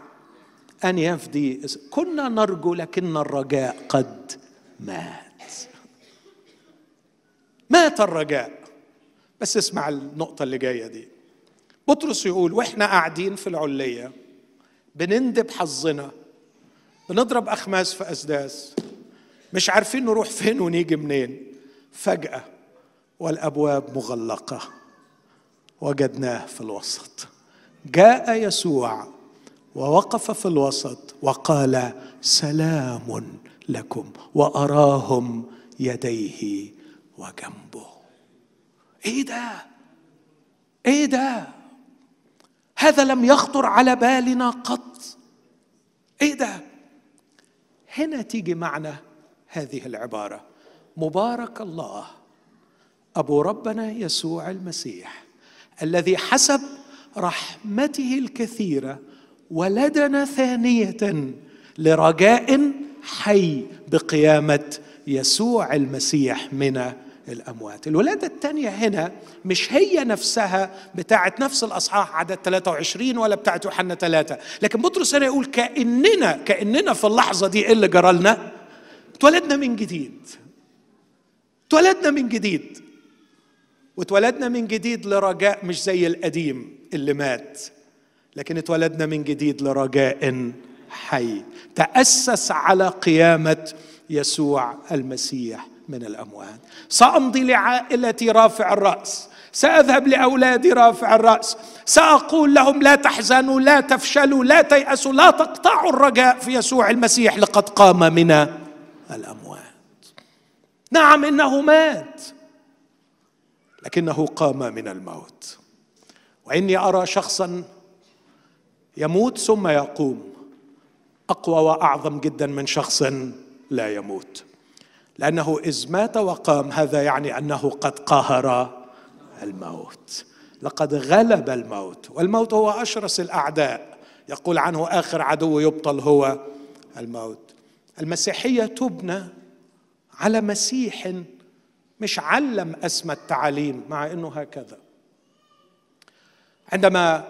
أن 0.84 1.00
يفدي. 1.00 1.62
كنا 1.90 2.30
نرجو 2.30 2.74
لكن 2.74 3.18
الرجاء 3.18 3.86
قد 3.90 4.32
مات. 4.80 5.54
مات 7.70 8.02
الرجاء. 8.02 8.60
بس 9.42 9.58
اسمع 9.58 9.90
النقطة 9.90 10.44
اللي 10.44 10.58
جاية 10.58 10.88
دي. 10.88 11.08
بطرس 11.88 12.26
يقول 12.26 12.54
وإحنا 12.54 12.86
قاعدين 12.86 13.36
في 13.36 13.48
العليه 13.48 14.12
بنندب 14.96 15.52
حظنا. 15.52 16.12
بنضرب 17.10 17.50
أخماس 17.50 17.94
في 17.94 18.12
أسداس. 18.12 18.76
مش 19.54 19.70
عارفين 19.70 20.06
نروح 20.06 20.30
فين 20.30 20.60
ونيجي 20.62 20.96
منين. 20.96 21.48
فجأة 21.92 22.44
والأبواب 23.20 23.98
مغلقة. 23.98 24.62
وجدناه 25.82 26.46
في 26.46 26.62
الوسط. 26.62 27.28
جاء 27.86 28.34
يسوع 28.34 29.08
ووقف 29.76 30.32
في 30.32 30.46
الوسط 30.46 31.16
وقال 31.22 31.94
سلام 32.22 33.38
لكم 33.70 34.12
وأراهم 34.36 35.46
يديه 35.80 36.72
وجنبه. 37.18 37.86
إيه 39.06 39.26
ده؟ 39.26 39.52
إيه 40.86 41.06
ده؟ 41.06 41.48
هذا 42.78 43.04
لم 43.04 43.26
يخطر 43.26 43.66
على 43.66 43.96
بالنا 43.96 44.50
قط. 44.50 44.98
إيه 46.22 46.34
ده؟ 46.34 46.60
هنا 47.96 48.22
تيجي 48.22 48.56
معنى 48.56 48.94
هذه 49.48 49.86
العبارة. 49.86 50.44
مبارك 50.98 51.62
الله 51.62 52.08
أبو 53.16 53.42
ربنا 53.42 53.92
يسوع 53.92 54.50
المسيح 54.50 55.24
الذي 55.82 56.18
حسب 56.18 56.62
رحمته 57.18 58.18
الكثيرة 58.18 59.00
ولدنا 59.52 60.26
ثانية 60.26 61.24
لرجاء 61.78 62.72
حي 63.04 63.64
بقيامة 63.92 64.78
يسوع 65.08 65.76
المسيح 65.76 66.54
من 66.54 66.92
الأموات. 67.30 67.88
الولادة 67.88 68.28
الثانية 68.28 68.70
هنا 68.70 69.12
مش 69.46 69.74
هي 69.74 70.04
نفسها 70.04 70.72
بتاعت 70.96 71.40
نفس 71.40 71.64
الأصحاح 71.64 72.16
عدد 72.16 72.38
23 72.44 73.18
ولا 73.18 73.36
بتاعت 73.36 73.66
يوحنا 73.66 73.96
3 73.96 74.38
لكن 74.62 74.82
بطرس 74.82 75.16
هنا 75.16 75.26
يقول 75.26 75.46
كأننا 75.46 76.32
كأننا 76.32 76.94
في 76.94 77.08
اللحظة 77.08 77.48
دي 77.48 77.66
إيه 77.66 77.72
اللي 77.74 77.88
جرى 77.88 78.12
لنا 78.14 78.52
اتولدنا 79.16 79.56
من 79.56 79.76
جديد. 79.76 80.28
اتولدنا 81.68 82.12
من 82.12 82.30
جديد. 82.30 82.78
واتولدنا 83.98 84.50
من 84.50 84.68
جديد 84.68 85.06
لرجاء 85.06 85.66
مش 85.66 85.84
زي 85.84 86.08
القديم 86.08 86.80
اللي 86.94 87.14
مات 87.14 87.62
لكن 88.36 88.58
اتولدنا 88.58 89.06
من 89.06 89.24
جديد 89.24 89.62
لرجاء 89.62 90.52
حي. 90.90 91.44
تأسس 91.76 92.52
على 92.52 92.88
قيامة 92.88 93.74
يسوع 94.10 94.76
المسيح 94.92 95.68
من 95.90 96.04
الأموات. 96.04 96.60
سأمضي 96.90 97.44
لعائلتي 97.44 98.32
رافع 98.32 98.74
الرأس. 98.74 99.30
سأذهب 99.52 100.08
لأولادي 100.08 100.74
رافع 100.74 101.16
الرأس. 101.16 101.58
سأقول 101.86 102.54
لهم 102.54 102.82
لا 102.82 102.96
تحزنوا 102.96 103.62
لا 103.62 103.80
تفشلوا 103.80 104.44
لا 104.44 104.62
تيأسوا 104.62 105.14
لا 105.14 105.32
تقطعوا 105.32 105.90
الرجاء 105.90 106.40
في 106.40 106.54
يسوع 106.54 106.90
المسيح 106.90 107.38
لقد 107.38 107.70
قام 107.70 108.14
من 108.14 108.32
الأموات. 109.12 109.62
نعم 110.92 111.26
إنه 111.26 111.62
مات. 111.62 112.22
لكنه 113.84 114.26
قام 114.26 114.74
من 114.74 114.88
الموت. 114.88 115.58
وإني 116.46 116.78
أرى 116.78 117.06
شخصا 117.06 117.64
يموت 118.98 119.38
ثم 119.38 119.68
يقوم 119.68 120.34
أقوى 121.30 121.62
وأعظم 121.62 122.20
جدا 122.20 122.48
من 122.48 122.66
شخص 122.66 123.04
لا 123.70 123.96
يموت. 123.96 124.44
لأنه 125.18 125.60
إذ 125.60 125.92
مات 125.92 126.18
وقام 126.18 126.72
هذا 126.72 127.04
يعني 127.04 127.38
أنه 127.38 127.70
قد 127.70 128.00
قهر 128.00 128.78
الموت. 129.44 130.26
لقد 130.62 130.94
غلب 130.94 131.50
الموت 131.50 132.12
والموت 132.12 132.54
هو 132.54 132.70
أشرس 132.70 133.20
الأعداء. 133.20 133.98
يقول 134.30 134.58
عنه 134.58 134.88
آخر 134.88 135.22
عدو 135.22 135.60
يبطل 135.60 136.00
هو 136.00 136.40
الموت. 136.98 137.54
المسيحية 138.00 138.66
تبنى 138.66 139.24
على 140.20 140.42
مسيح 140.42 141.14
مش 142.02 142.20
علم 142.20 142.76
اسمى 142.84 143.14
التعاليم 143.14 143.86
مع 143.90 144.06
انه 144.12 144.28
هكذا. 144.36 144.78
عندما 146.74 147.28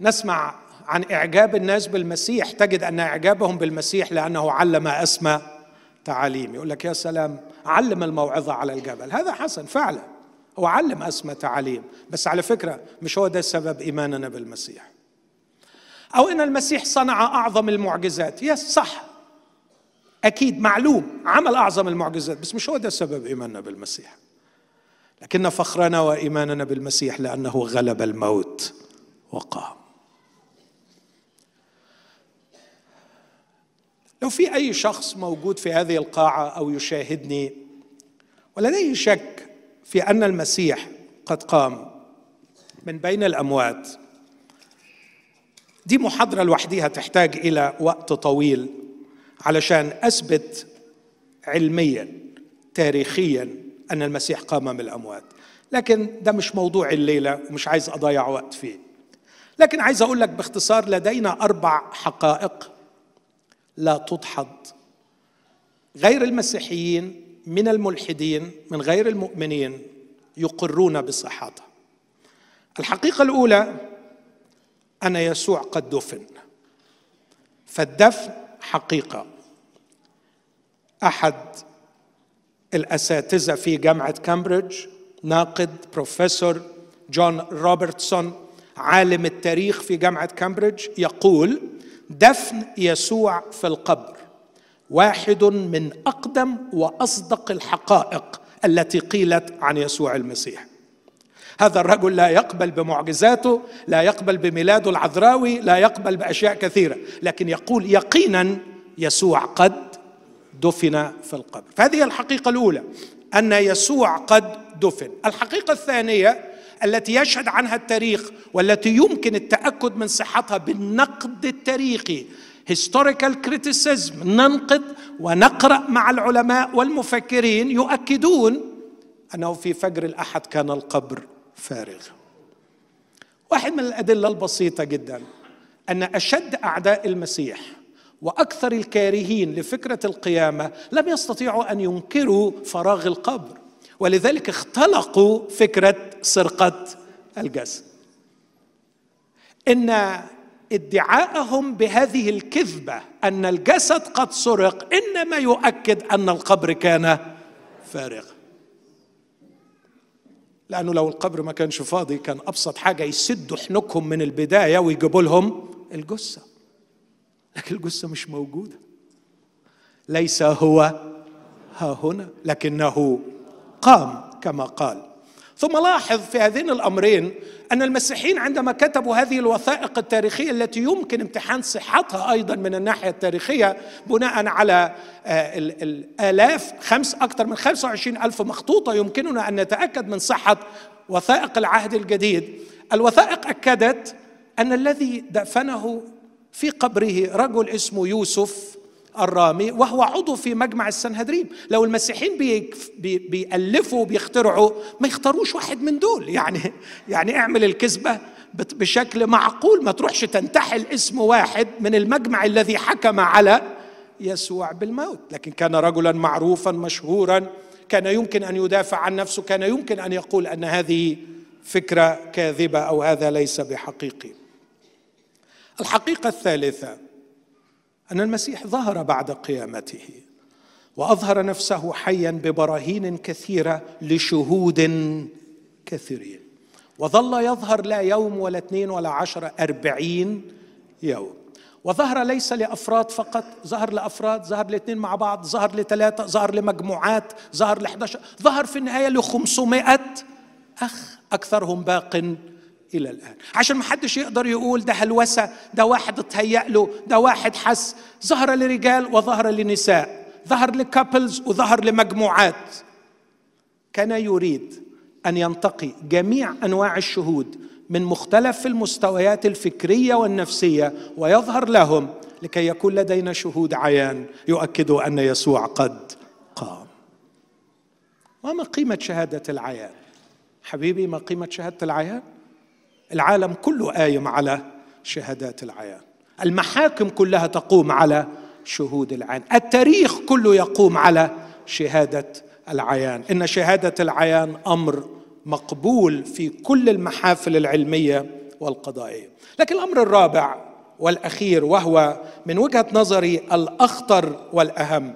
نسمع 0.00 0.54
عن 0.86 1.04
اعجاب 1.12 1.56
الناس 1.56 1.86
بالمسيح 1.86 2.50
تجد 2.50 2.82
ان 2.82 3.00
اعجابهم 3.00 3.58
بالمسيح 3.58 4.12
لأنه 4.12 4.52
علم 4.52 4.86
اسمى 4.86 5.40
تعاليم 6.04 6.54
يقول 6.54 6.70
لك 6.70 6.84
يا 6.84 6.92
سلام 6.92 7.40
علم 7.66 8.02
الموعظة 8.02 8.52
على 8.52 8.72
الجبل. 8.72 9.12
هذا 9.12 9.32
حسن 9.32 9.66
فعلا. 9.66 10.02
هو 10.58 10.66
علم 10.66 11.02
اسمى 11.02 11.34
تعاليم 11.34 11.82
بس 12.10 12.26
على 12.28 12.42
فكرة 12.42 12.80
مش 13.02 13.18
هو 13.18 13.28
ده 13.28 13.40
سبب 13.40 13.80
إيماننا 13.80 14.28
بالمسيح. 14.28 14.90
أو 16.16 16.28
إن 16.28 16.40
المسيح 16.40 16.84
صنع 16.84 17.22
أعظم 17.22 17.68
المعجزات. 17.68 18.42
يس 18.42 18.72
صح. 18.72 19.11
أكيد 20.24 20.60
معلوم 20.60 21.22
عمل 21.26 21.54
أعظم 21.54 21.88
المعجزات 21.88 22.38
بس 22.38 22.54
مش 22.54 22.68
هو 22.70 22.76
ده 22.76 22.90
سبب 22.90 23.26
إيماننا 23.26 23.60
بالمسيح. 23.60 24.16
لكن 25.22 25.48
فخرنا 25.48 26.00
وإيماننا 26.00 26.64
بالمسيح 26.64 27.20
لأنه 27.20 27.50
غلب 27.50 28.02
الموت 28.02 28.74
وقام. 29.32 29.76
لو 34.22 34.30
في 34.30 34.54
أي 34.54 34.72
شخص 34.72 35.16
موجود 35.16 35.58
في 35.58 35.72
هذه 35.72 35.96
القاعة 35.96 36.48
أو 36.48 36.70
يشاهدني 36.70 37.52
ولديه 38.56 38.94
شك 38.94 39.50
في 39.84 40.00
أن 40.02 40.22
المسيح 40.22 40.88
قد 41.26 41.42
قام 41.42 41.90
من 42.86 42.98
بين 42.98 43.24
الأموات 43.24 43.88
دي 45.86 45.98
محاضرة 45.98 46.42
لوحدها 46.42 46.88
تحتاج 46.88 47.36
إلى 47.36 47.76
وقت 47.80 48.12
طويل. 48.12 48.81
علشان 49.46 49.92
أثبت 50.02 50.66
علميا 51.44 52.08
تاريخيا 52.74 53.54
أن 53.90 54.02
المسيح 54.02 54.40
قام 54.40 54.64
من 54.64 54.80
الاموات 54.80 55.24
لكن 55.72 56.10
ده 56.22 56.32
مش 56.32 56.54
موضوع 56.54 56.90
الليلة 56.90 57.40
ومش 57.50 57.68
عايز 57.68 57.88
أضيع 57.88 58.28
وقت 58.28 58.54
فيه. 58.54 58.78
لكن 59.58 59.80
عايز 59.80 60.02
أقول 60.02 60.20
لك 60.20 60.28
باختصار 60.28 60.88
لدينا 60.88 61.32
أربع 61.42 61.92
حقائق 61.92 62.72
لا 63.76 63.96
تدحض. 64.08 64.66
غير 65.96 66.24
المسيحيين 66.24 67.24
من 67.46 67.68
الملحدين 67.68 68.50
من 68.70 68.80
غير 68.82 69.08
المؤمنين 69.08 69.82
يقرون 70.36 71.00
بصحتها 71.02 71.66
الحقيقة 72.78 73.22
الأولى 73.22 73.74
أن 75.02 75.16
يسوع 75.16 75.60
قد 75.60 75.90
دفن. 75.90 76.26
فالدفن 77.66 78.30
حقيقة. 78.60 79.26
أحد 81.02 81.34
الأساتذة 82.74 83.54
في 83.54 83.76
جامعة 83.76 84.12
كامبريدج 84.12 84.76
ناقد 85.22 85.70
بروفيسور 85.92 86.60
جون 87.10 87.40
روبرتسون 87.40 88.32
عالم 88.76 89.26
التاريخ 89.26 89.80
في 89.80 89.96
جامعة 89.96 90.26
كامبريدج 90.26 90.86
يقول 90.98 91.60
دفن 92.10 92.62
يسوع 92.78 93.44
في 93.50 93.66
القبر 93.66 94.16
واحد 94.90 95.44
من 95.44 95.90
أقدم 96.06 96.56
وأصدق 96.72 97.50
الحقائق 97.50 98.40
التي 98.64 98.98
قيلت 98.98 99.54
عن 99.60 99.76
يسوع 99.76 100.16
المسيح. 100.16 100.66
هذا 101.60 101.80
الرجل 101.80 102.16
لا 102.16 102.28
يقبل 102.28 102.70
بمعجزاته 102.70 103.60
لا 103.86 104.02
يقبل 104.02 104.36
بميلاده 104.36 104.90
العذراوي 104.90 105.60
لا 105.60 105.76
يقبل 105.76 106.16
بأشياء 106.16 106.54
كثيرة 106.54 106.96
لكن 107.22 107.48
يقول 107.48 107.90
يقينا 107.90 108.56
يسوع 108.98 109.40
قد 109.44 109.91
دفن 110.62 111.12
في 111.22 111.34
القبر. 111.34 111.64
فهذه 111.76 112.04
الحقيقة 112.04 112.48
الأولى 112.48 112.82
أن 113.34 113.52
يسوع 113.52 114.16
قد 114.16 114.78
دفن. 114.80 115.10
الحقيقة 115.26 115.72
الثانية 115.72 116.52
التي 116.84 117.14
يشهد 117.14 117.48
عنها 117.48 117.74
التاريخ 117.74 118.30
والتي 118.54 118.88
يمكن 118.88 119.34
التأكد 119.34 119.96
من 119.96 120.06
صحتها 120.06 120.56
بالنقد 120.56 121.44
التاريخي 121.44 122.26
historical 122.72 123.32
criticism 123.46 124.14
ننقد 124.24 124.82
ونقرأ 125.20 125.78
مع 125.88 126.10
العلماء 126.10 126.76
والمفكرين 126.76 127.70
يؤكدون 127.70 128.60
أنه 129.34 129.52
في 129.52 129.74
فجر 129.74 130.04
الأحد 130.04 130.46
كان 130.46 130.70
القبر 130.70 131.22
فارغ. 131.54 132.00
واحد 133.50 133.72
من 133.72 133.80
الأدلة 133.80 134.28
البسيطة 134.28 134.84
جدا 134.84 135.22
أن 135.88 136.02
أشد 136.02 136.54
أعداء 136.54 137.08
المسيح 137.08 137.60
وأكثر 138.22 138.72
الكارهين 138.72 139.54
لفكرة 139.54 139.98
القيامة 140.04 140.72
لم 140.92 141.08
يستطيعوا 141.08 141.72
أن 141.72 141.80
ينكروا 141.80 142.52
فراغ 142.64 143.06
القبر 143.06 143.58
ولذلك 144.00 144.48
اختلقوا 144.48 145.48
فكرة 145.48 145.96
سرقة 146.22 146.84
الجسد 147.38 147.84
إن 149.68 149.90
ادعاءهم 150.72 151.74
بهذه 151.74 152.30
الكذبة 152.30 153.00
أن 153.24 153.44
الجسد 153.44 154.00
قد 154.00 154.32
سرق 154.32 154.88
إنما 154.94 155.36
يؤكد 155.36 156.02
أن 156.02 156.28
القبر 156.28 156.72
كان 156.72 157.18
فارغا 157.92 158.32
لأنه 160.68 160.94
لو 160.94 161.08
القبر 161.08 161.42
ما 161.42 161.52
كانش 161.52 161.82
فاضي 161.82 162.18
كان 162.18 162.38
أبسط 162.46 162.76
حاجة 162.78 163.02
يسدوا 163.02 163.56
حنكهم 163.56 164.08
من 164.08 164.22
البداية 164.22 164.78
ويجيبوا 164.78 165.22
لهم 165.22 165.70
الجثة. 165.94 166.51
لكن 167.56 167.74
الجثة 167.74 168.08
مش 168.08 168.28
موجودة. 168.28 168.78
ليس 170.08 170.42
هو 170.42 170.80
ها 171.78 171.98
هنا 172.02 172.28
لكنه 172.44 173.20
قام 173.82 174.30
كما 174.40 174.64
قال. 174.64 175.02
ثم 175.56 175.78
لاحظ 175.82 176.20
في 176.20 176.38
هذين 176.38 176.70
الأمرين 176.70 177.34
أن 177.72 177.82
المسيحيين 177.82 178.38
عندما 178.38 178.72
كتبوا 178.72 179.16
هذه 179.16 179.38
الوثائق 179.38 179.98
التاريخية 179.98 180.50
التي 180.50 180.80
يمكن 180.80 181.20
امتحان 181.20 181.62
صحتها 181.62 182.32
أيضا 182.32 182.56
من 182.56 182.74
الناحية 182.74 183.08
التاريخية 183.10 183.76
بناء 184.06 184.46
على 184.46 184.94
آه، 185.26 185.58
الالاف 185.58 186.72
خمس 186.80 187.14
أكثر 187.14 187.46
من 187.46 187.56
25 187.56 188.16
ألف 188.16 188.42
مخطوطة 188.42 188.94
يمكننا 188.94 189.48
أن 189.48 189.60
نتأكد 189.60 190.08
من 190.08 190.18
صحة 190.18 190.56
وثائق 191.08 191.58
العهد 191.58 191.94
الجديد. 191.94 192.58
الوثائق 192.92 193.46
أكدت 193.46 194.14
أن 194.58 194.72
الذي 194.72 195.24
دفنه 195.30 196.02
في 196.52 196.70
قبره 196.70 197.36
رجل 197.36 197.68
اسمه 197.68 198.08
يوسف 198.08 198.76
الرامي 199.18 199.70
وهو 199.70 200.02
عضو 200.02 200.36
في 200.36 200.54
مجمع 200.54 200.88
السنهدريم 200.88 201.48
لو 201.70 201.84
المسيحيين 201.84 202.38
بي 202.38 202.70
بي 202.98 203.18
بيألفوا 203.18 204.00
وبيخترعوا 204.00 204.70
ما 205.00 205.08
يختاروش 205.08 205.54
واحد 205.54 205.82
من 205.82 205.98
دول. 205.98 206.28
يعني 206.28 206.72
يعني 207.08 207.36
اعمل 207.36 207.64
الكذبة 207.64 208.20
بشكل 208.54 209.26
معقول 209.26 209.84
ما 209.84 209.92
تروحش 209.92 210.20
تنتحل 210.20 210.86
اسم 210.94 211.20
واحد 211.20 211.68
من 211.80 211.94
المجمع 211.94 212.44
الذي 212.44 212.78
حكم 212.78 213.20
على 213.20 213.62
يسوع 214.20 214.72
بالموت. 214.72 215.18
لكن 215.32 215.52
كان 215.52 215.74
رجلا 215.74 216.12
معروفا 216.12 216.70
مشهورا 216.70 217.46
كان 217.88 218.06
يمكن 218.06 218.42
أن 218.42 218.56
يدافع 218.56 218.96
عن 218.96 219.16
نفسه 219.16 219.42
كان 219.42 219.62
يمكن 219.62 220.00
أن 220.00 220.12
يقول 220.12 220.46
أن 220.46 220.64
هذه 220.64 221.16
فكرة 221.64 222.18
كاذبة 222.32 222.78
أو 222.78 223.02
هذا 223.02 223.30
ليس 223.30 223.60
بحقيقي. 223.60 224.41
الحقيقة 225.80 226.28
الثالثة 226.28 226.96
أن 228.12 228.20
المسيح 228.20 228.66
ظهر 228.66 229.02
بعد 229.02 229.30
قيامته 229.30 230.08
وأظهر 230.96 231.46
نفسه 231.46 231.92
حيا 231.92 232.30
ببراهين 232.30 233.16
كثيرة 233.16 233.82
لشهود 234.02 234.80
كثيرين. 235.86 236.40
وظل 236.98 237.44
يظهر 237.44 237.86
لا 237.86 237.98
يوم 237.98 238.38
ولا 238.38 238.58
اثنين 238.58 238.90
ولا 238.90 239.08
عشرة 239.08 239.52
أربعين 239.60 240.52
يوم. 241.02 241.34
وظهر 241.84 242.22
ليس 242.22 242.52
لأفراد 242.52 243.10
فقط 243.10 243.44
ظهر 243.66 243.92
لأفراد 243.92 244.44
ظهر 244.44 244.70
لاثنين 244.70 244.98
مع 244.98 245.14
بعض 245.14 245.46
ظهر 245.46 245.76
لثلاثة 245.76 246.26
ظهر 246.26 246.54
لمجموعات 246.54 247.32
ظهر 247.56 247.86
ل11 247.86 248.16
ظهر 248.42 248.66
في 248.66 248.78
النهاية 248.78 249.08
لخمسمائة 249.08 250.00
أخ 250.82 251.18
أكثرهم 251.32 251.82
باق 251.82 252.36
إلى 252.94 253.10
الآن. 253.10 253.34
عشان 253.54 253.76
ما 253.76 253.82
حدش 253.82 254.16
يقدر 254.16 254.46
يقول 254.46 254.84
ده 254.84 254.92
هلوسة 254.92 255.50
ده 255.74 255.84
واحد 255.84 256.18
اتهيأ 256.18 256.64
له 256.68 256.90
ده 257.06 257.18
واحد 257.18 257.56
حس. 257.56 257.96
ظهر 258.26 258.54
لرجال 258.54 259.14
وظهر 259.14 259.48
لنساء. 259.48 260.32
ظهر 260.48 260.76
لكابلز 260.76 261.40
وظهر 261.46 261.84
لمجموعات. 261.84 262.76
كان 263.92 264.10
يريد 264.10 264.82
أن 265.26 265.36
ينتقي 265.36 265.90
جميع 266.08 266.54
أنواع 266.64 266.96
الشهود 266.96 267.60
من 267.90 268.02
مختلف 268.02 268.66
المستويات 268.66 269.46
الفكرية 269.46 270.14
والنفسية 270.14 270.92
ويظهر 271.16 271.68
لهم 271.68 272.08
لكي 272.42 272.66
يكون 272.66 272.94
لدينا 272.94 273.32
شهود 273.32 273.74
عيان 273.74 274.26
يؤكدوا 274.48 275.06
أن 275.06 275.18
يسوع 275.18 275.66
قد 275.66 276.12
قام. 276.56 276.86
وما 278.42 278.64
قيمة 278.64 278.98
شهادة 279.00 279.42
العيان؟ 279.48 279.90
حبيبي 280.62 281.06
ما 281.06 281.18
قيمة 281.18 281.48
شهادة 281.50 281.76
العيان؟ 281.82 282.22
العالم 283.12 283.54
كله 283.62 283.92
قايم 283.92 284.28
على 284.28 284.60
شهادات 285.02 285.62
العيان. 285.62 286.00
المحاكم 286.44 287.08
كلها 287.08 287.46
تقوم 287.46 287.92
على 287.92 288.26
شهود 288.64 289.12
العيان. 289.12 289.42
التاريخ 289.54 290.18
كله 290.18 290.54
يقوم 290.54 290.98
على 290.98 291.30
شهادة 291.66 292.26
العيان. 292.68 293.22
إن 293.30 293.46
شهادة 293.46 293.94
العيان 294.00 294.56
أمر 294.66 295.08
مقبول 295.46 296.24
في 296.24 296.48
كل 296.48 296.88
المحافل 296.88 297.56
العلمية 297.56 298.26
والقضائية. 298.60 299.28
لكن 299.58 299.74
الأمر 299.74 300.02
الرابع 300.02 300.56
والأخير 300.98 301.64
وهو 301.64 302.20
من 302.46 302.58
وجهة 302.58 302.86
نظري 302.92 303.36
الأخطر 303.52 304.48
والأهم 304.52 305.14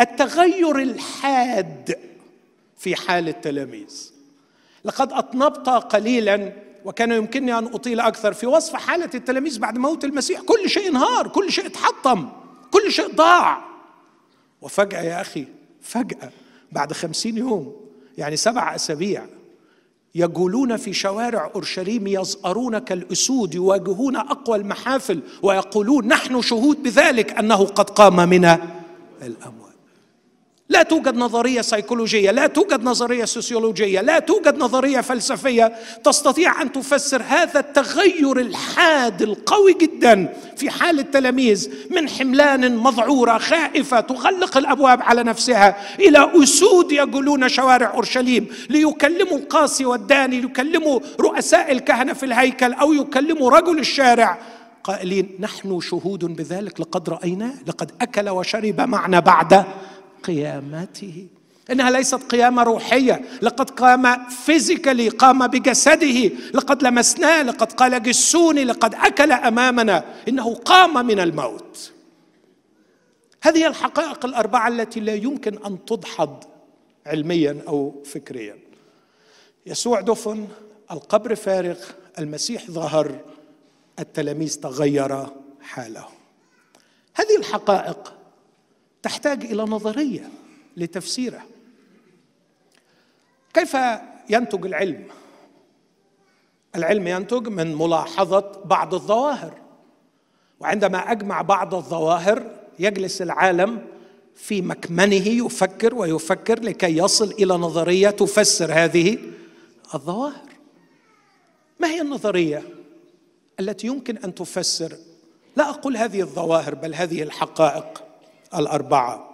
التغير 0.00 0.78
الحاد 0.78 1.98
في 2.76 2.96
حال 2.96 3.28
التلاميذ. 3.28 4.10
لقد 4.84 5.12
أطنبت 5.12 5.68
قليلا 5.68 6.52
وكان 6.86 7.12
يمكنني 7.12 7.58
أن 7.58 7.64
أطيل 7.66 8.00
أكثر 8.00 8.32
في 8.32 8.46
وصف 8.46 8.74
حالة 8.74 9.10
التلاميذ 9.14 9.58
بعد 9.58 9.78
موت 9.78 10.04
المسيح. 10.04 10.40
كل 10.40 10.70
شيء 10.70 10.88
انهار 10.88 11.28
كل 11.28 11.52
شيء 11.52 11.66
اتحطم 11.66 12.28
كل 12.70 12.92
شيء 12.92 13.14
ضاع. 13.14 13.64
وفجأة 14.62 15.02
يا 15.02 15.20
أخي 15.20 15.46
فجأة 15.82 16.30
بعد 16.72 16.92
خمسين 16.92 17.36
يوم 17.38 17.76
يعني 18.18 18.36
سبع 18.36 18.74
أسابيع 18.74 19.26
يجولون 20.14 20.76
في 20.76 20.92
شوارع 20.92 21.50
أورشليم 21.54 22.06
يزأرون 22.06 22.78
كالأسود 22.78 23.54
يواجهون 23.54 24.16
أقوى 24.16 24.58
المحافل 24.58 25.22
ويقولون 25.42 26.08
نحن 26.08 26.42
شهود 26.42 26.82
بذلك 26.82 27.38
أنه 27.38 27.64
قد 27.64 27.90
قام 27.90 28.28
من 28.28 28.44
الاموات 29.22 29.65
لا 30.68 30.82
توجد 30.82 31.16
نظرية 31.16 31.60
سيكولوجية 31.60 32.30
لا 32.30 32.46
توجد 32.46 32.84
نظرية 32.84 33.24
سوسيولوجية 33.24 34.00
لا 34.00 34.18
توجد 34.18 34.58
نظرية 34.58 35.00
فلسفية 35.00 35.72
تستطيع 36.04 36.62
أن 36.62 36.72
تفسر 36.72 37.22
هذا 37.28 37.60
التغير 37.60 38.40
الحاد 38.40 39.22
القوي 39.22 39.74
جدا 39.80 40.34
في 40.56 40.70
حال 40.70 40.98
التلاميذ 40.98 41.70
من 41.90 42.08
حملان 42.08 42.76
مذعورة 42.76 43.38
خائفة 43.38 44.00
تغلق 44.00 44.56
الأبواب 44.56 45.02
على 45.02 45.22
نفسها 45.22 45.76
إلى 46.00 46.30
أسود 46.42 46.92
يجولون 46.92 47.48
شوارع 47.48 47.94
أورشليم 47.94 48.48
ليكلموا 48.70 49.38
القاسي 49.38 49.84
والداني 49.84 50.40
ليكلموا 50.40 51.00
رؤساء 51.20 51.72
الكهنة 51.72 52.12
في 52.12 52.26
الهيكل 52.26 52.72
أو 52.72 52.92
يكلموا 52.92 53.50
رجل 53.50 53.78
الشارع. 53.78 54.38
قائلين 54.84 55.36
نحن 55.40 55.80
شهود 55.80 56.24
بذلك 56.24 56.80
لقد 56.80 57.08
رايناه 57.08 57.52
لقد 57.66 57.90
أكل 58.00 58.28
وشرب 58.28 58.80
معنا 58.80 59.20
بعد 59.20 59.64
قيامته. 60.26 61.26
إنها 61.70 61.90
ليست 61.90 62.14
قيامة 62.14 62.62
روحية. 62.62 63.22
لقد 63.42 63.70
قام 63.70 64.28
فيزيكالي 64.28 65.08
قام 65.08 65.46
بجسده. 65.46 66.30
لقد 66.54 66.82
لمسناه 66.82 67.42
لقد 67.42 67.72
قال 67.72 68.02
جسوني 68.02 68.64
لقد 68.64 68.94
أكل 68.94 69.32
أمامنا. 69.32 70.04
إنه 70.28 70.54
قام 70.54 71.06
من 71.06 71.20
الموت. 71.20 71.92
هذه 73.42 73.66
الحقائق 73.66 74.26
الأربعة 74.26 74.68
التي 74.68 75.00
لا 75.00 75.14
يمكن 75.14 75.58
أن 75.66 75.84
تدحض 75.84 76.44
علميا 77.06 77.58
أو 77.68 78.02
فكريا. 78.04 78.58
يسوع 79.66 80.00
دفن 80.00 80.46
القبر 80.90 81.34
فارغ 81.34 81.76
المسيح 82.18 82.70
ظهر 82.70 83.18
التلاميذ 83.98 84.60
تغير 84.60 85.26
حالهم 85.60 86.14
هذه 87.14 87.36
الحقائق 87.38 88.15
تحتاج 89.06 89.44
إلى 89.44 89.62
نظرية 89.62 90.30
لتفسيرها 90.76 91.46
كيف 93.54 93.76
ينتج 94.30 94.66
العلم؟ 94.66 95.04
العلم 96.76 97.06
ينتج 97.06 97.48
من 97.48 97.74
ملاحظة 97.74 98.62
بعض 98.64 98.94
الظواهر. 98.94 99.54
وعندما 100.60 101.12
أجمع 101.12 101.42
بعض 101.42 101.74
الظواهر 101.74 102.50
يجلس 102.78 103.22
العالم 103.22 103.86
في 104.34 104.62
مكمنه 104.62 105.28
يفكر 105.28 105.94
ويفكر 105.94 106.62
لكي 106.62 106.96
يصل 106.96 107.30
إلى 107.30 107.54
نظرية 107.54 108.10
تفسر 108.10 108.72
هذه 108.72 109.18
الظواهر. 109.94 110.48
ما 111.80 111.88
هي 111.88 112.00
النظرية 112.00 112.62
التي 113.60 113.86
يمكن 113.86 114.16
أن 114.16 114.34
تفسر؟ 114.34 114.96
لا 115.56 115.70
أقول 115.70 115.96
هذه 115.96 116.20
الظواهر 116.20 116.74
بل 116.74 116.94
هذه 116.94 117.22
الحقائق. 117.22 118.05
الأربعة. 118.54 119.30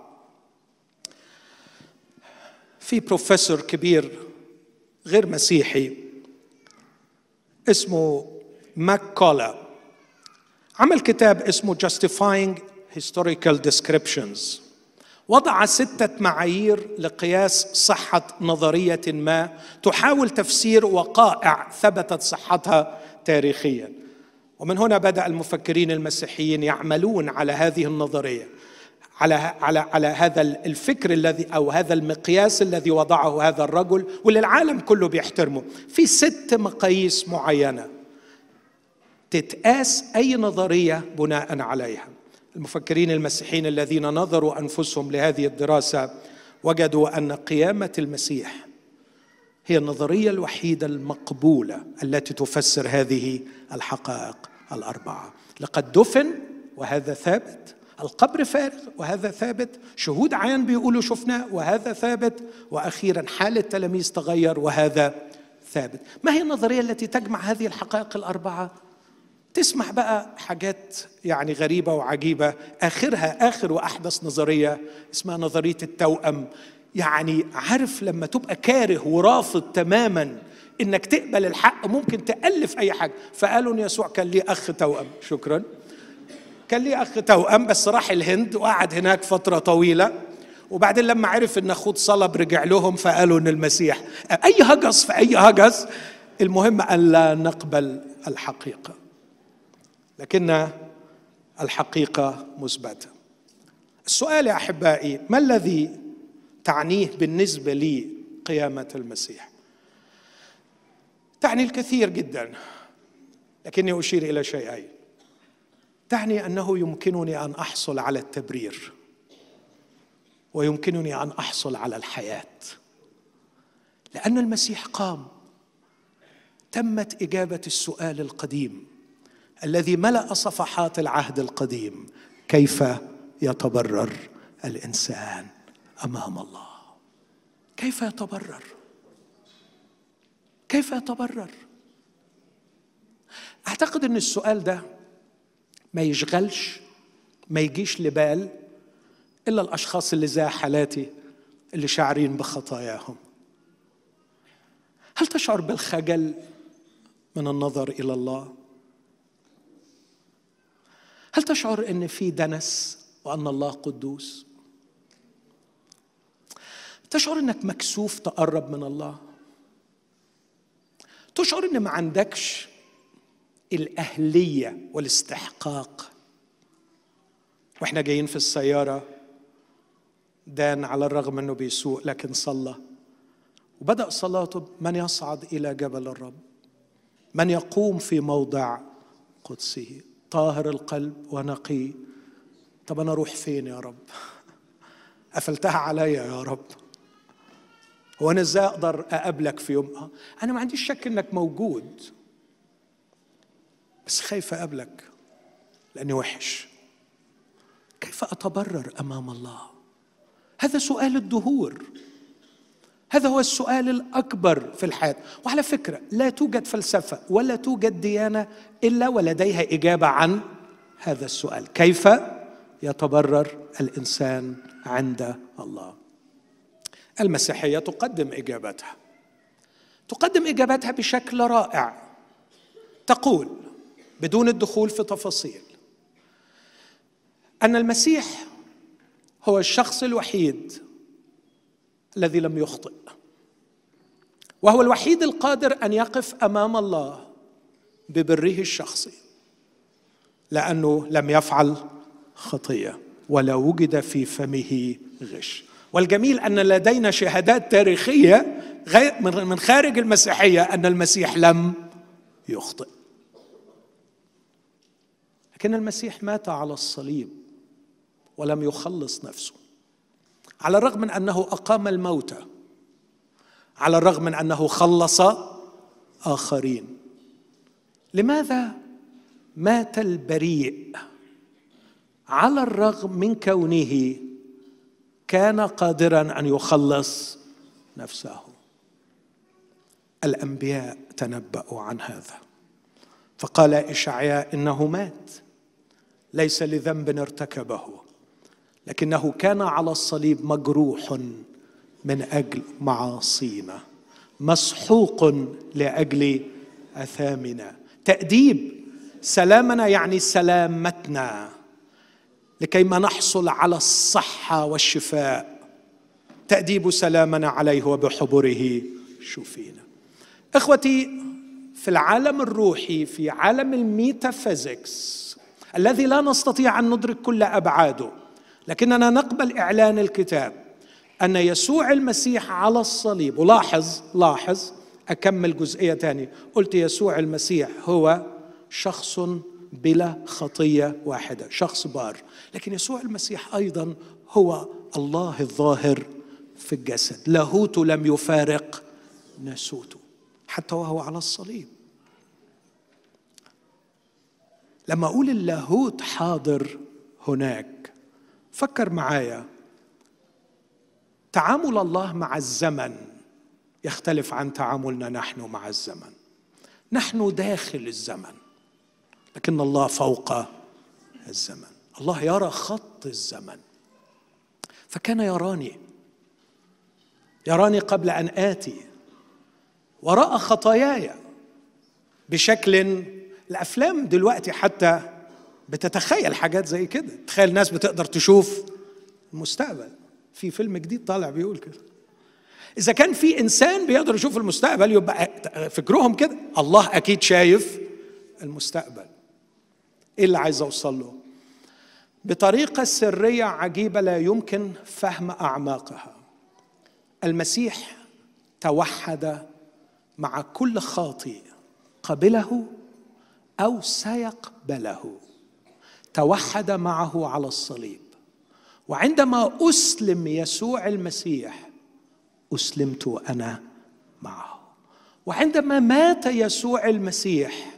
في 2.80 3.00
بروفيسور 3.00 3.60
كبير 3.60 4.10
غير 5.06 5.26
مسيحي 5.26 5.96
اسمه 7.68 8.26
ماك 8.76 9.00
كولا. 9.00 9.54
عمل 10.78 11.00
كتاب 11.00 11.42
اسمه 11.42 11.74
Justifying 11.74 12.60
Historical 12.98 13.58
Descriptions. 13.70 14.60
وضع 15.28 15.64
ستة 15.64 16.08
معايير 16.20 16.88
لقياس 16.98 17.66
صحة 17.72 18.26
نظرية 18.40 19.00
ما 19.06 19.58
تحاول 19.82 20.30
تفسير 20.30 20.86
وقائع 20.86 21.70
ثبتت 21.70 22.22
صحتها 22.22 23.00
تاريخيا. 23.24 23.92
ومن 24.58 24.78
هنا 24.78 24.98
بدأ 24.98 25.26
المفكرين 25.26 25.90
المسيحيين 25.90 26.62
يعملون 26.62 27.28
على 27.28 27.52
هذه 27.52 27.84
النظرية. 27.84 28.48
على 29.20 29.34
على 29.34 29.78
على 29.78 30.06
هذا 30.06 30.40
الفكر 30.40 31.12
الذي 31.12 31.46
أو 31.54 31.70
هذا 31.70 31.94
المقياس 31.94 32.62
الذي 32.62 32.90
وضعه 32.90 33.42
هذا 33.42 33.64
الرجل 33.64 34.06
واللي 34.24 34.40
العالم 34.40 34.80
كله 34.80 35.08
بيحترمه. 35.08 35.62
في 35.88 36.06
ست 36.06 36.54
مقاييس 36.54 37.28
معينة 37.28 37.88
تتقاس 39.30 40.04
أي 40.16 40.34
نظرية 40.34 41.04
بناء 41.18 41.60
عليها. 41.60 42.08
المفكرين 42.56 43.10
المسيحيين 43.10 43.66
الذين 43.66 44.06
نظروا 44.06 44.58
أنفسهم 44.58 45.10
لهذه 45.10 45.46
الدراسة 45.46 46.10
وجدوا 46.64 47.18
أن 47.18 47.32
قيامة 47.32 47.92
المسيح 47.98 48.66
هي 49.66 49.78
النظرية 49.78 50.30
الوحيدة 50.30 50.86
المقبولة 50.86 51.82
التي 52.02 52.34
تفسر 52.34 52.88
هذه 52.88 53.40
الحقائق 53.72 54.36
الأربعة. 54.72 55.32
لقد 55.60 55.92
دفن 55.92 56.26
وهذا 56.76 57.14
ثابت. 57.14 57.74
القبر 58.00 58.44
فارغ 58.44 58.78
وهذا 58.98 59.30
ثابت. 59.30 59.68
شهود 59.96 60.34
عيان 60.34 60.66
بيقولوا 60.66 61.02
شفناه 61.02 61.46
وهذا 61.52 61.92
ثابت. 61.92 62.42
وأخيرا 62.70 63.24
حال 63.38 63.58
التلاميذ 63.58 64.12
تغير 64.12 64.60
وهذا 64.60 65.14
ثابت. 65.72 66.00
ما 66.22 66.32
هي 66.32 66.42
النظرية 66.42 66.80
التي 66.80 67.06
تجمع 67.06 67.40
هذه 67.40 67.66
الحقائق 67.66 68.16
الأربعة؟ 68.16 68.70
تسمع 69.54 69.90
بقى 69.90 70.26
حاجات 70.36 70.96
يعني 71.24 71.52
غريبة 71.52 71.94
وعجيبة. 71.94 72.54
آخرها 72.82 73.48
آخر 73.48 73.72
وأحدث 73.72 74.24
نظرية 74.24 74.80
اسمها 75.14 75.36
نظرية 75.36 75.76
التوأم. 75.82 76.46
يعني 76.94 77.46
عارف 77.54 78.02
لما 78.02 78.26
تبقى 78.26 78.56
كاره 78.56 79.08
ورافض 79.08 79.62
تماما 79.62 80.38
إنك 80.80 81.06
تقبل 81.06 81.46
الحق 81.46 81.86
ممكن 81.86 82.24
تألف 82.24 82.78
أي 82.78 82.92
حاجة. 82.92 83.12
فقالوا 83.34 83.74
إن 83.74 83.78
يسوع 83.78 84.08
كان 84.08 84.26
ليه 84.26 84.44
أخ 84.48 84.70
توأم. 84.78 85.06
شكرا. 85.28 85.62
كان 86.72 86.84
ليه 86.84 87.02
أخ 87.02 87.14
توأم 87.26 87.66
بس 87.66 87.88
راح 87.88 88.10
الهند 88.10 88.54
وقعد 88.54 88.94
هناك 88.94 89.22
فترة 89.22 89.58
طويلة. 89.58 90.12
وبعدين 90.70 91.04
لما 91.04 91.28
عرف 91.28 91.58
إن 91.58 91.70
أخوه 91.70 91.94
صلب 91.94 92.36
رجع 92.36 92.64
لهم 92.64 92.96
فقالوا 92.96 93.38
إن 93.38 93.48
المسيح. 93.48 94.02
أي 94.44 94.54
هجس؟ 94.62 95.04
في 95.04 95.16
أي 95.16 95.36
هجس؟ 95.36 95.86
المهم 96.40 96.80
أن 96.80 97.12
لا 97.12 97.34
نقبل 97.34 98.00
الحقيقة. 98.28 98.94
لكن 100.18 100.68
الحقيقة 101.60 102.46
مثبتة. 102.58 103.08
السؤال 104.06 104.46
يا 104.46 104.52
أحبائي 104.52 105.20
ما 105.28 105.38
الذي 105.38 105.90
تعنيه 106.64 107.10
بالنسبة 107.18 107.72
لي 107.72 108.08
قيامة 108.46 108.88
المسيح؟ 108.94 109.50
تعني 111.40 111.62
الكثير 111.62 112.10
جدا 112.10 112.52
لكني 113.66 113.98
أشير 113.98 114.22
إلى 114.22 114.44
شيئين. 114.44 115.01
تعني 116.12 116.46
أنه 116.46 116.78
يمكنني 116.78 117.44
أن 117.44 117.54
أحصل 117.54 117.98
على 117.98 118.18
التبرير 118.18 118.92
ويمكنني 120.54 121.22
أن 121.22 121.30
أحصل 121.30 121.76
على 121.76 121.96
الحياة. 121.96 122.58
لأن 124.14 124.38
المسيح 124.38 124.86
قام 124.86 125.26
تمت 126.72 127.22
إجابة 127.22 127.60
السؤال 127.66 128.20
القديم 128.20 128.86
الذي 129.64 129.96
ملأ 129.96 130.34
صفحات 130.34 130.98
العهد 130.98 131.38
القديم 131.38 132.06
كيف 132.48 132.84
يتبرر 133.42 134.12
الإنسان 134.64 135.46
أمام 136.04 136.38
الله؟ 136.38 136.68
كيف 137.76 138.02
يتبرر؟ 138.02 138.64
كيف 140.68 140.92
يتبرر؟ 140.92 141.50
أعتقد 143.68 144.04
إن 144.04 144.16
السؤال 144.16 144.64
ده 144.64 145.01
ما 145.94 146.02
يشغلش 146.02 146.80
ما 147.50 147.60
يجيش 147.60 148.00
لبال 148.00 148.48
إلا 149.48 149.62
الأشخاص 149.62 150.12
اللي 150.12 150.26
زي 150.26 150.44
حالاتي 150.44 151.10
اللي 151.74 151.88
شاعرين 151.88 152.36
بخطاياهم. 152.36 153.16
هل 155.16 155.26
تشعر 155.26 155.60
بالخجل 155.60 156.34
من 157.36 157.48
النظر 157.48 157.88
إلى 157.88 158.12
الله؟ 158.12 158.54
هل 161.32 161.42
تشعر 161.42 161.88
إن 161.88 162.06
في 162.06 162.30
دنس 162.30 162.98
وأن 163.24 163.46
الله 163.46 163.70
قدوس؟ 163.70 164.46
تشعر 167.10 167.38
إنك 167.38 167.64
مكسوف 167.64 168.18
تقرب 168.18 168.70
من 168.70 168.82
الله؟ 168.82 169.18
تشعر 171.34 171.64
إن 171.64 171.78
ما 171.80 171.90
عندكش 171.90 172.68
الأهلية 173.72 174.88
والاستحقاق. 174.92 176.12
وإحنا 177.80 178.00
جايين 178.00 178.26
في 178.26 178.36
السيارة 178.36 179.02
دان 180.46 180.84
على 180.84 181.06
الرغم 181.06 181.38
إنه 181.38 181.52
بيسوق 181.52 182.06
لكن 182.06 182.32
صلى. 182.32 182.74
وبدأ 183.80 184.10
صلاته 184.10 184.68
من 184.80 184.96
يصعد 184.96 185.44
إلى 185.52 185.74
جبل 185.74 186.08
الرب 186.08 186.34
من 187.34 187.50
يقوم 187.50 187.98
في 187.98 188.20
موضع 188.20 188.78
قدسه. 189.44 190.00
طاهر 190.30 190.68
القلب 190.68 191.26
ونقي. 191.30 191.90
طب 192.86 193.00
أنا 193.00 193.12
أروح 193.12 193.34
فين 193.34 193.66
يا 193.66 193.80
رب؟ 193.80 193.98
قفلتها 195.34 195.76
عليا 195.76 196.24
يا 196.24 196.42
رب. 196.42 196.64
هو 198.22 198.30
أنا 198.30 198.40
إزاي 198.40 198.64
أقدر 198.64 199.00
أقابلك 199.00 199.60
في 199.60 199.72
يوم؟ 199.72 200.10
أنا 200.42 200.52
ما 200.52 200.60
عنديش 200.60 200.86
شك 200.86 201.06
إنك 201.06 201.34
موجود. 201.34 202.00
بس 204.06 204.20
خايف 204.20 204.54
أقابلك 204.54 205.04
لأني 205.94 206.12
وحش. 206.12 206.68
كيف 208.00 208.24
أتبرر 208.24 208.92
أمام 209.00 209.30
الله؟ 209.30 209.60
هذا 210.60 210.78
سؤال 210.78 211.16
الدهور. 211.16 211.82
هذا 213.10 213.28
هو 213.28 213.40
السؤال 213.40 213.88
الأكبر 213.88 214.72
في 214.72 214.86
الحياة. 214.86 215.16
وعلى 215.44 215.62
فكرة 215.62 216.00
لا 216.10 216.30
توجد 216.30 216.66
فلسفة 216.66 217.20
ولا 217.30 217.56
توجد 217.56 218.00
ديانة 218.00 218.48
إلا 218.84 219.08
ولديها 219.08 219.62
إجابة 219.62 220.06
عن 220.06 220.40
هذا 220.98 221.24
السؤال. 221.24 221.72
كيف 221.72 222.08
يتبرر 222.82 223.68
الإنسان 223.80 224.56
عند 224.86 225.36
الله؟ 225.60 225.94
المسيحية 227.20 227.78
تقدم 227.78 228.32
إجابتها. 228.32 228.96
تقدم 230.08 230.46
إجابتها 230.46 230.90
بشكل 230.90 231.40
رائع. 231.40 232.02
تقول 233.06 233.61
بدون 234.22 234.48
الدخول 234.48 234.90
في 234.90 235.04
تفاصيل. 235.04 235.60
أن 237.62 237.76
المسيح 237.76 238.46
هو 239.44 239.58
الشخص 239.58 240.02
الوحيد 240.02 240.72
الذي 242.16 242.40
لم 242.40 242.58
يخطئ 242.58 242.92
وهو 244.62 244.82
الوحيد 244.82 245.22
القادر 245.22 245.78
أن 245.82 245.92
يقف 245.92 246.34
أمام 246.44 246.76
الله 246.76 247.26
ببره 248.08 248.58
الشخصي 248.58 249.12
لأنه 250.50 251.06
لم 251.10 251.30
يفعل 251.30 251.76
خطية 252.34 252.98
ولا 253.28 253.54
وجد 253.54 254.00
في 254.00 254.24
فمه 254.24 254.96
غش. 255.22 255.64
والجميل 255.92 256.40
أن 256.40 256.58
لدينا 256.58 257.10
شهادات 257.10 257.72
تاريخية 257.72 258.62
من 259.20 259.58
خارج 259.58 259.98
المسيحية 259.98 260.62
أن 260.62 260.86
المسيح 260.86 261.36
لم 261.36 261.72
يخطئ. 262.48 262.88
لكن 265.62 265.74
المسيح 265.74 266.22
مات 266.22 266.48
على 266.48 266.72
الصليب 266.72 267.28
ولم 268.36 268.62
يخلص 268.62 269.24
نفسه. 269.24 269.54
على 270.60 270.78
الرغم 270.78 271.00
من 271.00 271.10
أنه 271.10 271.40
أقام 271.40 271.88
الموتى 271.88 272.46
على 273.76 273.98
الرغم 273.98 274.22
من 274.22 274.34
أنه 274.34 274.66
خلص 274.66 275.20
آخرين. 276.24 276.98
لماذا 278.14 278.72
مات 279.56 279.98
البريء؟ 279.98 280.92
على 282.28 282.62
الرغم 282.62 283.12
من 283.12 283.34
كونه 283.34 284.16
كان 285.28 285.60
قادرا 285.60 286.38
أن 286.38 286.46
يخلص 286.46 287.38
نفسه. 287.96 288.40
الأنبياء 290.24 290.98
تنبأوا 291.16 291.80
عن 291.80 292.00
هذا. 292.00 292.40
فقال 293.38 293.74
إشعياء 293.74 294.54
إنه 294.54 294.86
مات. 294.86 295.30
ليس 296.34 296.62
لذنب 296.62 297.18
ارتكبه. 297.18 297.82
لكنه 298.86 299.34
كان 299.38 299.62
على 299.62 299.90
الصليب 299.90 300.46
مجروح 300.46 301.18
من 302.04 302.22
أجل 302.22 302.62
معاصينا 302.80 303.80
مسحوق 304.40 305.34
لأجل 305.74 306.40
أثامنا. 306.96 307.76
تأديب 308.04 308.72
سلامنا 309.20 309.86
يعني 309.86 310.18
سلامتنا 310.18 311.48
لكي 312.60 312.84
ما 312.84 312.98
نحصل 312.98 313.48
على 313.48 313.76
الصحة 313.76 314.64
والشفاء. 314.64 315.58
تأديب 316.48 316.90
سلامنا 316.90 317.48
عليه 317.48 317.82
وبحبره 317.84 318.82
شفينا. 319.20 319.82
إخوتي 320.54 321.10
في 321.74 321.88
العالم 321.88 322.42
الروحي 322.42 323.06
في 323.06 323.30
عالم 323.30 323.74
الميتافيزيكس 323.74 325.31
الذي 325.76 326.06
لا 326.06 326.20
نستطيع 326.20 326.78
أن 326.78 326.90
ندرك 326.90 327.20
كل 327.20 327.42
أبعاده. 327.42 328.10
لكننا 328.68 329.10
نقبل 329.10 329.58
إعلان 329.58 329.98
الكتاب 329.98 330.52
أن 331.22 331.36
يسوع 331.36 331.92
المسيح 331.92 332.50
على 332.50 332.80
الصليب. 332.80 333.38
ولاحظ 333.38 333.86
لاحظ 334.14 334.72
أكمل 335.08 335.56
جزئية 335.56 335.94
ثانية 335.94 336.32
قلت 336.54 336.74
يسوع 336.74 337.18
المسيح 337.18 337.68
هو 337.84 338.26
شخص 338.70 339.20
بلا 339.72 340.18
خطية 340.26 340.96
واحدة 341.04 341.46
شخص 341.50 341.86
بار. 341.86 342.16
لكن 342.54 342.72
يسوع 342.72 343.00
المسيح 343.00 343.54
أيضا 343.54 343.94
هو 344.30 344.68
الله 344.96 345.40
الظاهر 345.40 346.06
في 346.56 346.74
الجسد. 346.74 347.28
لاهوته 347.28 347.84
لم 347.84 348.14
يفارق 348.14 348.82
ناسوته 349.44 349.96
حتى 350.48 350.74
وهو 350.74 351.00
على 351.00 351.18
الصليب. 351.18 351.68
لما 354.88 355.06
أقول 355.06 355.30
اللاهوت 355.30 356.02
حاضر 356.02 356.78
هناك 357.28 357.92
فكر 358.52 358.90
معايا. 358.90 359.44
تعامل 361.32 361.78
الله 361.78 362.12
مع 362.12 362.36
الزمن 362.36 362.96
يختلف 363.84 364.34
عن 364.34 364.52
تعاملنا 364.52 365.08
نحن 365.08 365.40
مع 365.40 365.68
الزمن. 365.68 366.12
نحن 366.92 367.34
داخل 367.34 367.86
الزمن 367.86 368.34
لكن 369.36 369.60
الله 369.60 369.86
فوق 369.86 370.32
الزمن. 371.28 371.72
الله 372.00 372.22
يرى 372.22 372.50
خط 372.50 373.06
الزمن. 373.06 373.58
فكان 374.88 375.20
يراني 375.20 375.78
يراني 377.46 377.78
قبل 377.78 378.10
أن 378.10 378.28
آتي. 378.28 378.80
وراى 380.02 380.38
خطاياي 380.38 381.10
بشكل 382.28 383.04
الأفلام 383.52 384.06
دلوقتي 384.06 384.52
حتى 384.52 385.00
بتتخيل 385.68 386.34
حاجات 386.34 386.66
زي 386.66 386.86
كده. 386.86 387.12
تخيل 387.26 387.52
ناس 387.54 387.70
بتقدر 387.70 388.04
تشوف 388.04 388.62
المستقبل. 389.34 389.88
في 390.34 390.50
فيلم 390.50 390.76
جديد 390.76 391.04
طالع 391.04 391.30
بيقول 391.30 391.58
كده. 391.58 391.78
إذا 392.78 392.92
كان 392.92 393.12
في 393.12 393.40
إنسان 393.40 393.86
بيقدر 393.86 394.14
يشوف 394.14 394.36
المستقبل 394.36 394.92
يبقى 394.92 395.30
فكرهم 395.70 396.14
كده. 396.14 396.36
الله 396.58 396.96
أكيد 396.96 397.22
شايف 397.22 397.78
المستقبل. 398.42 399.04
إيه 400.18 400.24
اللي 400.24 400.38
عايز 400.38 400.62
أوصل 400.62 400.98
له؟ 400.98 401.14
بطريقة 402.24 402.84
سرية 402.84 403.44
عجيبة 403.44 404.00
لا 404.00 404.18
يمكن 404.18 404.72
فهم 404.84 405.30
أعماقها. 405.30 406.16
المسيح 407.24 407.96
توحد 408.60 409.46
مع 410.18 410.40
كل 410.40 410.78
خاطئ 410.78 411.36
قبله 412.02 412.66
أو 413.60 413.80
سيقبله. 413.80 415.20
توحد 416.14 416.70
معه 416.70 417.26
على 417.26 417.46
الصليب. 417.46 418.00
وعندما 418.88 419.52
أسلم 419.60 420.26
يسوع 420.26 420.86
المسيح 420.86 421.70
أسلمت 422.54 423.22
أنا 423.28 423.62
معه. 424.22 424.60
وعندما 425.26 425.80
مات 425.80 426.26
يسوع 426.26 426.88
المسيح 426.88 427.76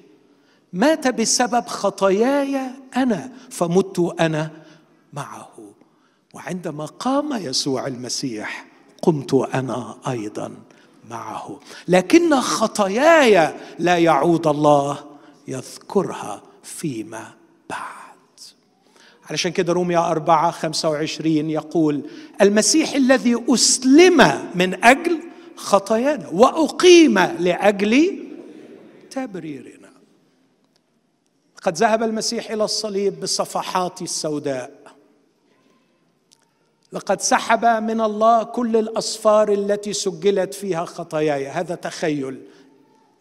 مات 0.72 1.09
بسبب 1.09 1.66
خطاياي 1.66 2.70
أنا 2.97 3.33
فمت 3.51 4.14
أنا 4.20 4.51
معه. 5.12 5.49
وعندما 6.35 6.85
قام 6.85 7.33
يسوع 7.33 7.87
المسيح 7.87 8.66
قمت 9.03 9.35
أنا 9.35 9.97
أيضا 10.09 10.55
معه. 11.11 11.61
لكن 11.89 12.41
خطاياي 12.41 13.55
لا 13.79 13.99
يعود 13.99 14.47
الله 14.47 15.13
يذكرها 15.49 16.42
فيما 16.62 17.34
بعد. 17.70 18.14
علشان 19.30 19.53
كده 19.53 19.72
روميا 19.72 20.11
أربعة 20.11 20.51
خمسة 20.51 20.88
وعشرين 20.88 21.51
يقول 21.51 22.03
المسيح 22.40 22.95
الذي 22.95 23.45
أسلم 23.49 24.51
من 24.55 24.84
أجل 24.84 25.20
خطايانا 25.57 26.28
وأقيم 26.28 27.18
لأجل 27.18 28.24
تبريرنا. 29.11 29.90
قد 31.62 31.76
ذهب 31.76 32.03
المسيح 32.03 32.51
إلى 32.51 32.64
الصليب 32.64 33.20
بالصفحات 33.20 34.03
السوداء. 34.03 34.84
لقد 36.92 37.20
سحب 37.20 37.64
من 37.64 38.01
الله 38.01 38.42
كل 38.42 38.76
الأصفار 38.76 39.53
التي 39.53 39.92
سجلت 39.92 40.55
فيها 40.55 40.84
خطاياي. 40.84 41.49
هذا 41.49 41.74
تخيل 41.74 42.42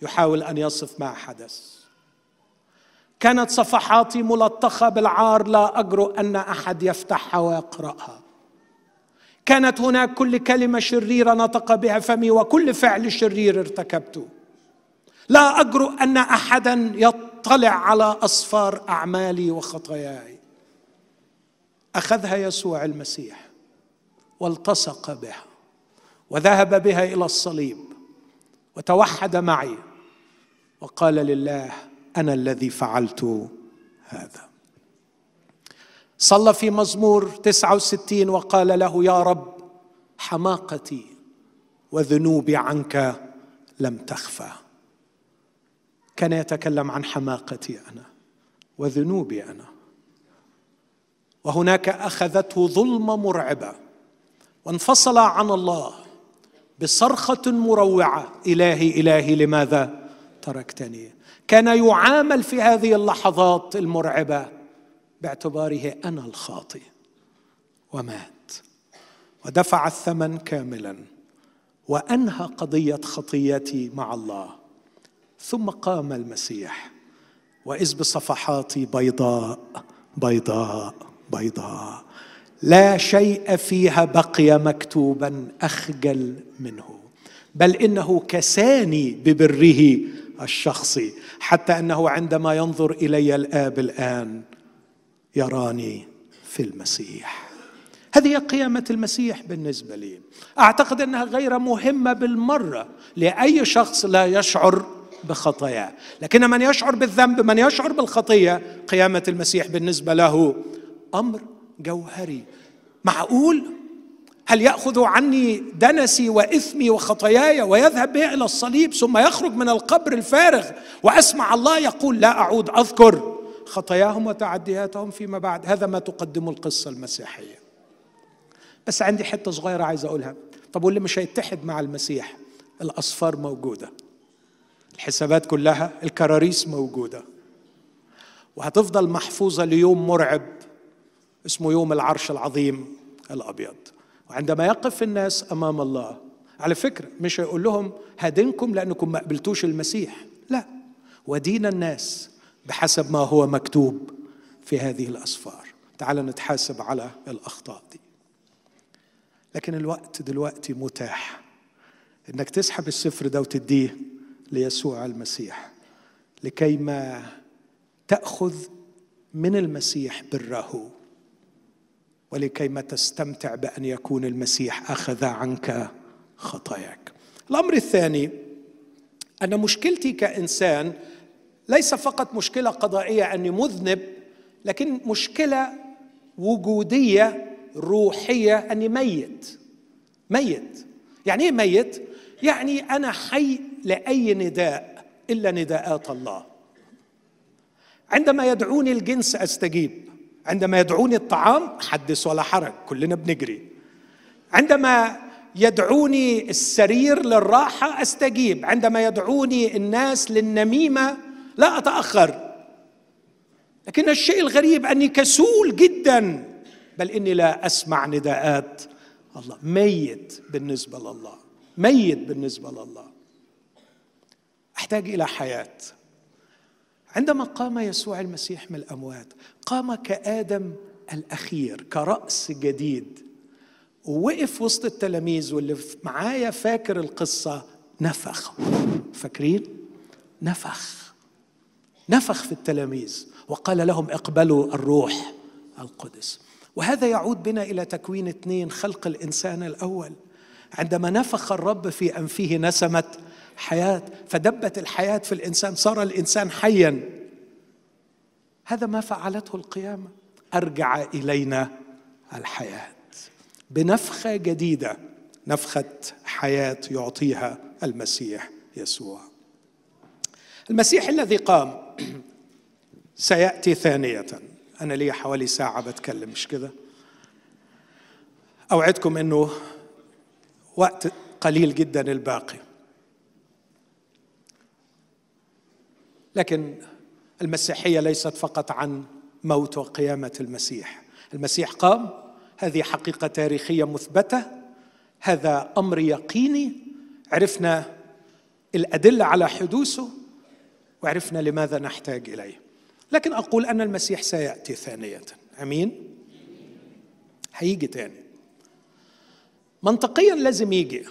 يحاول 0.01 0.43
أن 0.43 0.57
يصف 0.57 0.99
ما 0.99 1.13
حدث. 1.13 1.72
كانت 3.23 3.51
صفحاتي 3.51 4.23
ملطخة 4.23 4.89
بالعار 4.89 5.47
لا 5.47 5.79
اجرؤ 5.79 6.19
أن 6.19 6.35
أحد 6.35 6.83
يفتحها 6.83 7.39
ويقرأها. 7.39 8.21
كانت 9.45 9.81
هناك 9.81 10.13
كل 10.13 10.37
كلمة 10.37 10.79
شريرة 10.79 11.33
نطق 11.33 11.75
بها 11.75 11.99
فمي 11.99 12.31
وكل 12.31 12.73
فعل 12.73 13.11
شرير 13.11 13.59
ارتكبته. 13.59 14.27
لا 15.29 15.61
اجرؤ 15.61 15.91
أن 16.01 16.17
أحدا 16.17 16.91
يطلع 16.95 17.69
على 17.69 18.03
أصفار 18.03 18.81
أعمالي 18.89 19.51
وخطاياي. 19.51 20.39
أخذها 21.95 22.35
يسوع 22.35 22.85
المسيح 22.85 23.49
والتصق 24.39 25.13
بها 25.13 25.43
وذهب 26.29 26.83
بها 26.83 27.03
إلى 27.03 27.25
الصليب 27.25 27.77
وتوحد 28.75 29.35
معي 29.35 29.77
وقال 30.81 31.15
لله 31.15 31.71
أنا 32.17 32.33
الذي 32.33 32.69
فعلت 32.69 33.49
هذا. 34.03 34.49
صلى 36.17 36.53
في 36.53 36.69
مزمور 36.69 37.29
69 37.29 38.29
وقال 38.29 38.79
له 38.79 39.03
يا 39.03 39.23
رب 39.23 39.57
حماقتي 40.17 41.05
وذنوبي 41.91 42.55
عنك 42.55 43.21
لم 43.79 43.97
تخفى. 43.97 44.51
كان 46.15 46.33
يتكلم 46.33 46.91
عن 46.91 47.05
حماقتي 47.05 47.79
أنا 47.79 48.03
وذنوبي 48.77 49.43
أنا. 49.43 49.65
وهناك 51.43 51.89
أخذته 51.89 52.67
ظلمه 52.67 53.15
مرعبة 53.15 53.73
وانفصل 54.65 55.17
عن 55.17 55.49
الله 55.49 55.93
بصرخة 56.81 57.51
مروعة 57.51 58.31
إلهي 58.47 58.89
إلهي 58.89 59.35
لماذا 59.35 60.09
تركتني؟ 60.41 61.13
كان 61.47 61.85
يعامل 61.85 62.43
في 62.43 62.61
هذه 62.61 62.95
اللحظات 62.95 63.75
المرعبة 63.75 64.45
باعتباره 65.21 65.95
أنا 66.05 66.25
الخاطئ 66.25 66.81
ومات. 67.93 68.51
ودفع 69.45 69.87
الثمن 69.87 70.37
كاملا 70.37 70.95
وأنهى 71.87 72.45
قضية 72.45 72.99
خطيتي 73.03 73.91
مع 73.95 74.13
الله. 74.13 74.49
ثم 75.39 75.69
قام 75.69 76.13
المسيح 76.13 76.91
وإذ 77.65 77.97
بصفحاتي 77.97 78.85
بيضاء 78.85 79.59
بيضاء 80.17 80.93
بيضاء. 81.31 82.03
لا 82.61 82.97
شيء 82.97 83.55
فيها 83.55 84.05
بقي 84.05 84.59
مكتوبا 84.59 85.47
أخجل 85.61 86.35
منه 86.59 86.99
بل 87.55 87.75
إنه 87.75 88.23
كساني 88.27 89.11
ببره 89.11 89.99
الشخصي. 90.41 91.13
حتى 91.43 91.79
أنه 91.79 92.09
عندما 92.09 92.53
ينظر 92.53 92.91
إلي 92.91 93.35
الآب 93.35 93.79
الآن 93.79 94.41
يراني 95.35 96.07
في 96.49 96.63
المسيح. 96.63 97.49
هذه 98.13 98.37
قيامة 98.37 98.85
المسيح 98.89 99.41
بالنسبة 99.43 99.95
لي. 99.95 100.19
أعتقد 100.59 101.01
أنها 101.01 101.23
غير 101.23 101.59
مهمة 101.59 102.13
بالمرة 102.13 102.87
لأي 103.15 103.65
شخص 103.65 104.05
لا 104.05 104.25
يشعر 104.25 104.85
بخطاياه 105.23 105.93
لكن 106.21 106.49
من 106.49 106.61
يشعر 106.61 106.95
بالذنب 106.95 107.41
من 107.41 107.57
يشعر 107.57 107.91
بالخطية 107.91 108.61
قيامة 108.87 109.23
المسيح 109.27 109.67
بالنسبة 109.67 110.13
له 110.13 110.55
أمر 111.15 111.41
جوهري. 111.79 112.43
معقول؟ 113.05 113.63
هل 114.45 114.61
يأخذ 114.61 115.03
عني 115.03 115.57
دنسي 115.57 116.29
وإثمي 116.29 116.89
وخطاياي 116.89 117.61
ويذهب 117.61 118.13
به 118.13 118.33
إلى 118.33 118.45
الصليب 118.45 118.93
ثم 118.93 119.17
يخرج 119.17 119.51
من 119.51 119.69
القبر 119.69 120.13
الفارغ 120.13 120.69
وأسمع 121.03 121.53
الله 121.53 121.79
يقول 121.79 122.19
لا 122.19 122.27
أعود 122.27 122.69
أذكر 122.69 123.39
خطاياهم 123.65 124.27
وتعدياتهم 124.27 125.11
فيما 125.11 125.37
بعد. 125.37 125.65
هذا 125.65 125.87
ما 125.87 125.99
تقدمه 125.99 126.51
القصة 126.51 126.89
المسيحية. 126.89 127.59
بس 128.87 129.01
عندي 129.01 129.23
حتة 129.23 129.51
صغيرة 129.51 129.83
عايز 129.83 130.05
أقولها. 130.05 130.35
طب 130.73 130.83
واللي 130.83 130.99
مش 130.99 131.19
هيتحد 131.19 131.65
مع 131.65 131.79
المسيح؟ 131.79 132.37
الأصفار 132.81 133.35
موجودة. 133.35 133.91
الحسابات 134.95 135.45
كلها 135.45 135.91
الكراريس 136.03 136.67
موجودة. 136.67 137.23
وهتفضل 138.55 139.09
محفوظة 139.09 139.65
ليوم 139.65 140.07
مرعب 140.07 140.41
اسمه 141.45 141.71
يوم 141.71 141.93
العرش 141.93 142.31
العظيم 142.31 142.97
الأبيض. 143.31 143.75
وعندما 144.33 144.65
يقف 144.65 145.03
الناس 145.03 145.51
أمام 145.51 145.81
الله. 145.81 146.17
على 146.59 146.75
فكرة 146.75 147.07
مش 147.21 147.39
هيقول 147.39 147.63
لهم 147.63 147.91
هدينكم 148.19 148.75
لأنكم 148.75 149.11
ما 149.11 149.19
قبلتوش 149.19 149.65
المسيح. 149.65 150.25
لا. 150.49 150.65
ودين 151.27 151.65
الناس 151.65 152.29
بحسب 152.65 153.11
ما 153.11 153.19
هو 153.19 153.47
مكتوب 153.47 154.09
في 154.65 154.79
هذه 154.79 155.07
الاسفار 155.07 155.67
تعال 155.97 156.25
نتحاسب 156.25 156.81
على 156.81 157.09
الأخطاء 157.27 157.83
دي. 157.91 157.99
لكن 159.55 159.75
الوقت 159.75 160.21
دلوقتي 160.21 160.73
متاح. 160.73 161.41
إنك 162.33 162.49
تسحب 162.49 162.87
السفر 162.87 163.27
ده 163.27 163.41
وتديه 163.41 163.97
ليسوع 164.51 165.05
المسيح. 165.05 165.71
لكي 166.43 166.77
ما 166.77 167.25
تأخذ 168.07 168.55
من 169.33 169.55
المسيح 169.55 170.23
بره 170.33 170.91
ولكي 172.33 172.67
ما 172.67 172.81
تستمتع 172.81 173.55
بأن 173.55 173.85
يكون 173.85 174.25
المسيح 174.25 174.91
أخذ 174.91 175.25
عنك 175.25 175.89
خطاياك. 176.35 177.11
الأمر 177.49 177.73
الثاني 177.73 178.29
أن 179.43 179.59
مشكلتي 179.59 180.11
كإنسان 180.11 180.93
ليس 181.69 181.95
فقط 181.95 182.33
مشكلة 182.33 182.69
قضائية 182.69 183.33
أني 183.33 183.51
مذنب 183.51 183.99
لكن 184.65 184.99
مشكلة 185.05 185.73
وجودية 186.37 187.57
روحية 187.75 188.57
أني 188.57 188.89
ميت. 188.89 189.59
ميت. 190.29 190.85
يعني 191.25 191.43
إيه 191.43 191.51
ميت؟ 191.51 192.01
يعني 192.43 192.79
أنا 192.79 193.11
حي 193.11 193.59
لأي 193.83 194.33
نداء 194.33 195.05
إلا 195.29 195.51
نداءات 195.51 196.09
الله. 196.09 196.45
عندما 198.09 198.45
يدعوني 198.45 198.91
الجنس 198.91 199.35
أستجيب. 199.35 200.12
عندما 200.45 200.79
يدعوني 200.79 201.15
الطعام 201.15 201.79
حدث 201.79 202.27
ولا 202.27 202.41
حرج 202.41 202.73
كلنا 202.87 203.15
بنجري. 203.15 203.67
عندما 204.53 205.17
يدعوني 205.55 206.49
السرير 206.49 207.25
للراحة 207.25 208.01
أستجيب. 208.01 208.65
عندما 208.65 209.05
يدعوني 209.05 209.77
الناس 209.77 210.31
للنميمة 210.31 211.17
لا 211.57 211.77
أتأخر. 211.77 212.53
لكن 213.87 214.09
الشيء 214.09 214.39
الغريب 214.39 214.85
أني 214.85 215.07
كسول 215.07 215.75
جدا. 215.75 216.49
بل 216.97 217.11
إني 217.11 217.33
لا 217.33 217.65
أسمع 217.65 218.05
نداءات 218.05 218.81
الله. 219.35 219.57
ميت 219.63 220.41
بالنسبة 220.49 220.99
لله. 220.99 221.37
ميت 221.77 222.17
بالنسبة 222.17 222.71
لله. 222.71 223.05
أحتاج 224.77 225.09
إلى 225.09 225.27
حياة. 225.27 225.77
عندما 227.15 227.43
قام 227.43 227.79
يسوع 227.79 228.19
المسيح 228.19 228.71
من 228.71 228.77
الأموات 228.77 229.33
قام 229.65 229.95
كآدم 229.95 230.73
الأخير 231.13 231.81
كرأس 231.81 232.51
جديد. 232.51 233.19
ووقف 234.05 234.61
وسط 234.61 234.85
التلاميذ 234.85 235.53
واللي 235.53 235.77
معايا 236.03 236.51
فاكر 236.51 236.99
القصة 236.99 237.65
نفخ. 238.01 238.53
فاكرين؟ 239.13 239.63
نفخ. 240.41 241.13
نفخ 242.09 242.43
في 242.43 242.51
التلاميذ. 242.51 243.25
وقال 243.47 243.87
لهم 243.87 244.09
اقبلوا 244.09 244.73
الروح 244.73 245.33
القدس. 245.79 246.39
وهذا 246.75 247.07
يعود 247.07 247.43
بنا 247.43 247.63
إلى 247.63 247.85
تكوين 247.85 248.27
اثنين 248.27 248.71
خلق 248.71 249.07
الإنسان 249.07 249.63
الأول. 249.63 250.11
عندما 250.73 251.09
نفخ 251.09 251.51
الرب 251.51 251.89
في 251.89 252.17
أنفه 252.17 252.57
نسمت 252.57 253.19
حياة 253.57 254.01
فدبت 254.27 254.77
الحياة 254.77 255.17
في 255.17 255.31
الإنسان 255.31 255.75
صار 255.75 256.01
الإنسان 256.01 256.51
حيا. 256.51 257.09
هذا 258.65 258.87
ما 258.87 259.01
فعلته 259.01 259.55
القيامة. 259.55 260.07
أرجع 260.53 261.03
إلينا 261.13 261.69
الحياة. 262.33 262.87
بنفخة 263.71 264.35
جديدة 264.35 264.97
نفخة 265.47 265.89
حياة 266.25 266.77
يعطيها 266.91 267.57
المسيح 267.83 268.49
يسوع. 268.77 269.21
المسيح 270.69 271.09
الذي 271.09 271.37
قام 271.37 271.95
سيأتي 273.15 273.75
ثانية. 273.75 274.25
أنا 274.81 274.93
لي 274.93 275.11
حوالي 275.11 275.47
ساعة 275.47 275.81
بتكلم 275.81 276.29
مش 276.29 276.47
كده؟ 276.47 276.71
أوعدكم 278.71 279.17
إنه 279.17 279.49
وقت 280.77 281.07
قليل 281.41 281.75
جدا 281.75 282.11
الباقي. 282.11 282.57
لكن 286.35 286.75
المسيحية 287.41 287.99
ليست 287.99 288.27
فقط 288.27 288.71
عن 288.71 289.03
موت 289.43 289.77
وقيامه 289.77 290.31
المسيح. 290.39 291.03
المسيح 291.33 291.71
قام 291.71 292.09
هذه 292.57 292.83
حقيقة 292.83 293.27
تاريخية 293.27 293.83
مثبتة 293.83 294.43
هذا 295.19 295.73
أمر 295.77 295.99
يقيني. 295.99 296.73
عرفنا 297.31 297.85
الأدلة 298.75 299.25
على 299.25 299.49
حدوثه 299.49 300.09
وعرفنا 301.03 301.39
لماذا 301.39 301.79
نحتاج 301.79 302.29
إليه. 302.29 302.59
لكن 303.11 303.33
أقول 303.33 303.65
أن 303.65 303.81
المسيح 303.81 304.21
سيأتي 304.21 304.75
ثانية. 304.75 305.21
أمين؟ 305.61 306.15
هيجي 307.55 307.87
تاني. 307.87 308.23
منطقيا 309.83 310.35
لازم 310.35 310.73
يجي 310.73 311.05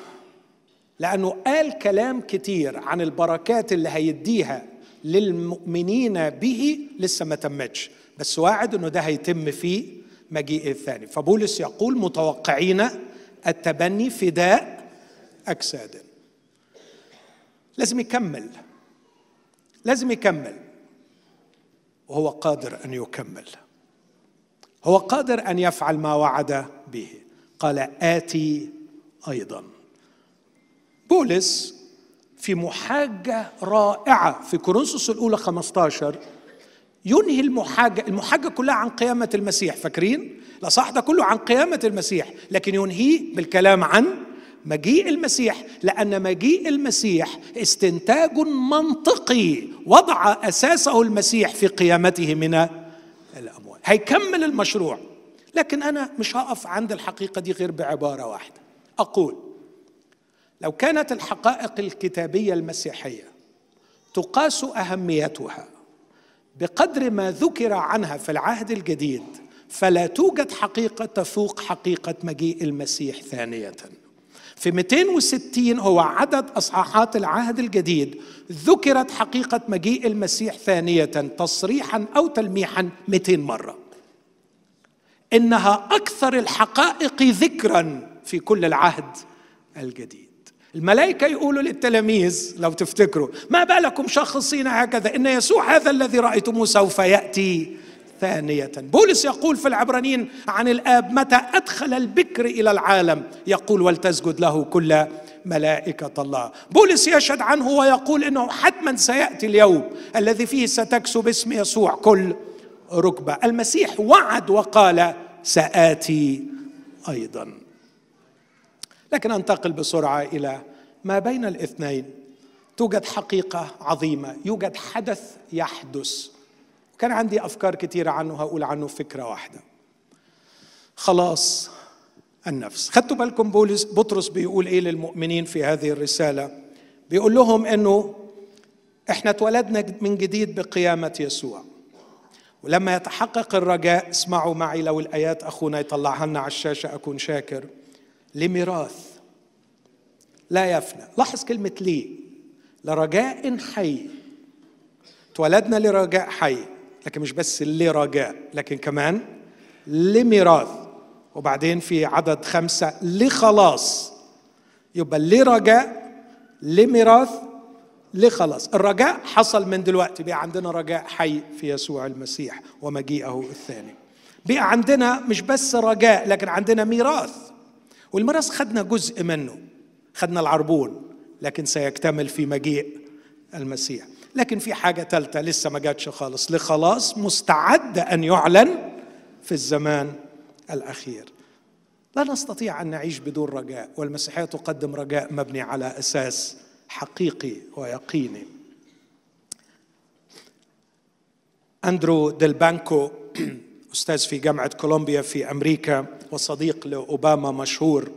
لأنه 0.98 1.30
قال 1.46 1.78
كلام 1.78 2.20
كتير 2.20 2.78
عن 2.78 3.00
البركات 3.00 3.72
اللي 3.72 3.88
هيديها 3.88 4.71
للمؤمنين 5.04 6.30
به 6.30 6.88
لسه 6.98 7.24
ما 7.24 7.34
تمتش. 7.34 7.90
بس 8.18 8.38
واعد 8.38 8.74
إنه 8.74 8.88
ده 8.88 9.00
هيتم 9.00 9.50
في 9.50 10.02
مجيء 10.30 10.70
الثاني. 10.70 11.06
فبولس 11.06 11.60
يقول 11.60 11.98
متوقعين 11.98 12.88
التبني 13.46 14.10
فداء 14.10 14.90
أجساد. 15.46 16.02
لازم 17.76 18.00
يكمل. 18.00 18.50
لازم 19.84 20.10
يكمل. 20.10 20.56
وهو 22.08 22.28
قادر 22.28 22.78
أن 22.84 22.94
يكمل. 22.94 23.48
هو 24.84 24.96
قادر 24.96 25.50
أن 25.50 25.58
يفعل 25.58 25.96
ما 25.96 26.14
وعد 26.14 26.66
به. 26.92 27.08
قال 27.58 27.78
آتي 28.02 28.70
أيضا. 29.28 29.64
بولس 31.10 31.81
في 32.42 32.54
محاجة 32.54 33.46
رائعة. 33.62 34.42
في 34.42 34.58
كورنثوس 34.58 35.10
الأولى 35.10 35.36
15 35.36 36.18
ينهي 37.04 37.40
المحاجة 37.40 38.04
المحاجة 38.08 38.48
كلها 38.48 38.74
عن 38.74 38.88
قيامة 38.88 39.28
المسيح 39.34 39.76
فاكرين؟ 39.76 40.40
الأصح 40.62 40.90
ده 40.90 41.00
كله 41.00 41.24
عن 41.24 41.36
قيامة 41.36 41.80
المسيح. 41.84 42.28
لكن 42.50 42.74
ينهيه 42.74 43.34
بالكلام 43.34 43.84
عن 43.84 44.06
مجيء 44.64 45.08
المسيح 45.08 45.64
لأن 45.82 46.22
مجيء 46.22 46.68
المسيح 46.68 47.38
استنتاج 47.56 48.38
منطقي 48.70 49.62
وضع 49.86 50.36
أساسه 50.48 51.02
المسيح 51.02 51.54
في 51.54 51.66
قيامته 51.66 52.34
من 52.34 52.54
الأموات 53.36 53.80
هيكمل 53.84 54.44
المشروع. 54.44 54.98
لكن 55.54 55.82
أنا 55.82 56.10
مش 56.18 56.36
هقف 56.36 56.66
عند 56.66 56.92
الحقيقة 56.92 57.40
دي 57.40 57.52
غير 57.52 57.70
بعبارة 57.70 58.26
واحدة. 58.26 58.54
أقول 58.98 59.51
لو 60.62 60.72
كانت 60.72 61.12
الحقائق 61.12 61.72
الكتابية 61.78 62.54
المسيحية 62.54 63.24
تقاس 64.14 64.64
أهميتها 64.64 65.68
بقدر 66.60 67.10
ما 67.10 67.30
ذكر 67.30 67.72
عنها 67.72 68.16
في 68.16 68.32
العهد 68.32 68.70
الجديد 68.70 69.22
فلا 69.68 70.06
توجد 70.06 70.52
حقيقة 70.52 71.04
تفوق 71.04 71.60
حقيقة 71.60 72.14
مجيء 72.22 72.64
المسيح 72.64 73.22
ثانية. 73.22 73.72
في 74.56 74.70
260 74.70 75.78
هو 75.78 76.00
عدد 76.00 76.50
أصحاحات 76.50 77.16
العهد 77.16 77.58
الجديد 77.58 78.20
ذكرت 78.52 79.10
حقيقة 79.10 79.60
مجيء 79.68 80.06
المسيح 80.06 80.56
ثانية 80.56 81.04
تصريحا 81.04 82.06
أو 82.16 82.26
تلميحا 82.26 82.90
200 83.08 83.36
مرة. 83.36 83.78
إنها 85.32 85.88
أكثر 85.90 86.38
الحقائق 86.38 87.22
ذكرا 87.22 88.10
في 88.24 88.38
كل 88.38 88.64
العهد 88.64 89.16
الجديد. 89.76 90.31
الملائكة 90.74 91.26
يقولوا 91.26 91.62
للتلاميذ 91.62 92.54
لو 92.58 92.72
تفتكروا 92.72 93.28
ما 93.50 93.64
بالكم 93.64 94.08
شخصين 94.08 94.66
هكذا 94.66 95.16
إن 95.16 95.26
يسوع 95.26 95.76
هذا 95.76 95.90
الذي 95.90 96.18
رأيتموه 96.18 96.64
سوف 96.64 96.98
يأتي 96.98 97.76
ثانية. 98.20 98.72
بولس 98.76 99.24
يقول 99.24 99.56
في 99.56 99.68
العبرانيين 99.68 100.28
عن 100.48 100.68
الآب 100.68 101.12
متى 101.12 101.40
أدخل 101.54 101.94
البكر 101.94 102.44
إلى 102.44 102.70
العالم؟ 102.70 103.22
يقول 103.46 103.82
ولتسجد 103.82 104.40
له 104.40 104.64
كل 104.64 105.06
ملائكة 105.44 106.22
الله. 106.22 106.52
بولس 106.70 107.08
يشهد 107.08 107.40
عنه 107.40 107.68
ويقول 107.70 108.24
إنه 108.24 108.48
حتما 108.48 108.96
سيأتي 108.96 109.46
اليوم 109.46 109.90
الذي 110.16 110.46
فيه 110.46 110.66
ستكسو 110.66 111.20
باسم 111.20 111.52
يسوع 111.52 111.94
كل 111.94 112.34
ركبة. 112.92 113.36
المسيح 113.44 114.00
وعد 114.00 114.50
وقال 114.50 115.14
سآتي 115.42 116.42
أيضا. 117.08 117.61
لكن 119.12 119.30
انتقل 119.30 119.72
بسرعة 119.72 120.22
إلى 120.22 120.60
ما 121.04 121.18
بين 121.18 121.44
الاثنين. 121.44 122.04
توجد 122.76 123.04
حقيقة 123.04 123.74
عظيمة. 123.80 124.36
يوجد 124.44 124.76
حدث 124.76 125.36
يحدث. 125.52 126.26
كان 126.98 127.12
عندي 127.12 127.44
أفكار 127.44 127.74
كثيرة 127.74 128.10
عنه. 128.10 128.34
هقول 128.34 128.62
عنه 128.62 128.86
فكرة 128.86 129.28
واحدة. 129.28 129.60
خلاص 130.96 131.70
النفس. 132.46 132.90
خدتوا 132.90 133.16
بالكم 133.16 133.50
بولس 133.50 133.84
بطرس 133.84 134.28
بيقول 134.28 134.66
إيه 134.66 134.80
للمؤمنين 134.80 135.44
في 135.44 135.64
هذه 135.64 135.90
الرسالة؟ 135.90 136.58
بيقول 137.10 137.34
لهم 137.34 137.66
إنه 137.66 138.14
إحنا 139.10 139.30
اتولدنا 139.30 139.84
من 140.00 140.16
جديد 140.16 140.60
بقيامة 140.60 141.16
يسوع. 141.20 141.62
ولما 142.62 142.96
يتحقق 142.96 143.54
الرجاء 143.54 144.10
اسمعوا 144.10 144.54
معي 144.54 144.82
لو 144.82 145.00
الآيات 145.00 145.42
أخونا 145.42 145.80
يطلعها 145.80 146.26
لنا 146.26 146.38
على 146.38 146.46
الشاشة 146.46 146.94
أكون 146.94 147.18
شاكر. 147.18 147.64
لميراث. 148.34 149.12
لا 150.50 150.76
يفنى. 150.76 151.02
لاحظ 151.18 151.44
كلمة 151.44 151.72
لي. 151.80 152.16
لرجاء 152.84 153.58
حي. 153.58 154.06
اتولدنا 155.32 155.76
لرجاء 155.76 156.28
حي 156.30 156.58
لكن 157.06 157.20
مش 157.20 157.32
بس 157.32 157.62
لرجاء 157.62 158.36
لكن 158.54 158.76
كمان 158.78 159.20
لميراث. 159.86 160.68
وبعدين 161.34 161.80
في 161.80 162.04
عدد 162.04 162.44
خمسة 162.44 162.94
لخلاص. 163.02 164.12
يبقى 164.94 165.18
لرجاء 165.18 166.12
لميراث 166.62 167.30
لخلاص. 168.14 168.68
الرجاء 168.68 169.20
حصل 169.24 169.68
من 169.68 169.82
دلوقتي. 169.82 170.22
بقى 170.22 170.42
عندنا 170.42 170.70
رجاء 170.70 171.04
حي 171.04 171.40
في 171.60 171.68
يسوع 171.68 172.06
المسيح 172.06 172.62
ومجيئه 172.82 173.40
الثاني. 173.50 173.94
بقى 174.46 174.70
عندنا 174.70 175.20
مش 175.20 175.40
بس 175.40 175.74
رجاء 175.74 176.28
لكن 176.28 176.48
عندنا 176.48 176.84
ميراث. 176.84 177.51
والميراث 178.12 178.50
خدنا 178.50 178.82
جزء 178.82 179.22
منه. 179.22 179.58
خدنا 180.14 180.40
العربون 180.40 181.02
لكن 181.42 181.64
سيكتمل 181.64 182.28
في 182.28 182.46
مجيء 182.46 182.98
المسيح. 183.54 184.06
لكن 184.34 184.58
في 184.58 184.74
حاجة 184.74 185.02
ثالثة 185.02 185.40
لسه 185.40 185.70
ما 185.70 185.78
جاتش 185.78 186.08
خالص. 186.08 186.50
لخلاص 186.50 187.18
مستعد 187.18 187.98
أن 187.98 188.24
يعلن 188.24 188.92
في 189.42 189.52
الزمان 189.52 190.12
الأخير. 190.70 191.24
لا 192.16 192.24
نستطيع 192.24 192.82
أن 192.82 192.86
نعيش 192.86 193.18
بدون 193.18 193.48
رجاء 193.48 193.90
والمسيحية 193.96 194.44
تقدم 194.44 194.94
رجاء 194.94 195.32
مبني 195.32 195.60
على 195.60 195.86
أساس 195.98 196.56
حقيقي 196.88 197.56
ويقيني. 197.76 198.46
أندرو 201.84 202.30
ديل 202.30 202.52
بانكو 202.52 203.10
أستاذ 203.94 204.18
في 204.18 204.38
جامعة 204.38 204.68
كولومبيا 204.68 205.22
في 205.22 205.50
أمريكا 205.50 206.06
وصديق 206.32 206.86
لأوباما 206.86 207.50
مشهور 207.50 208.10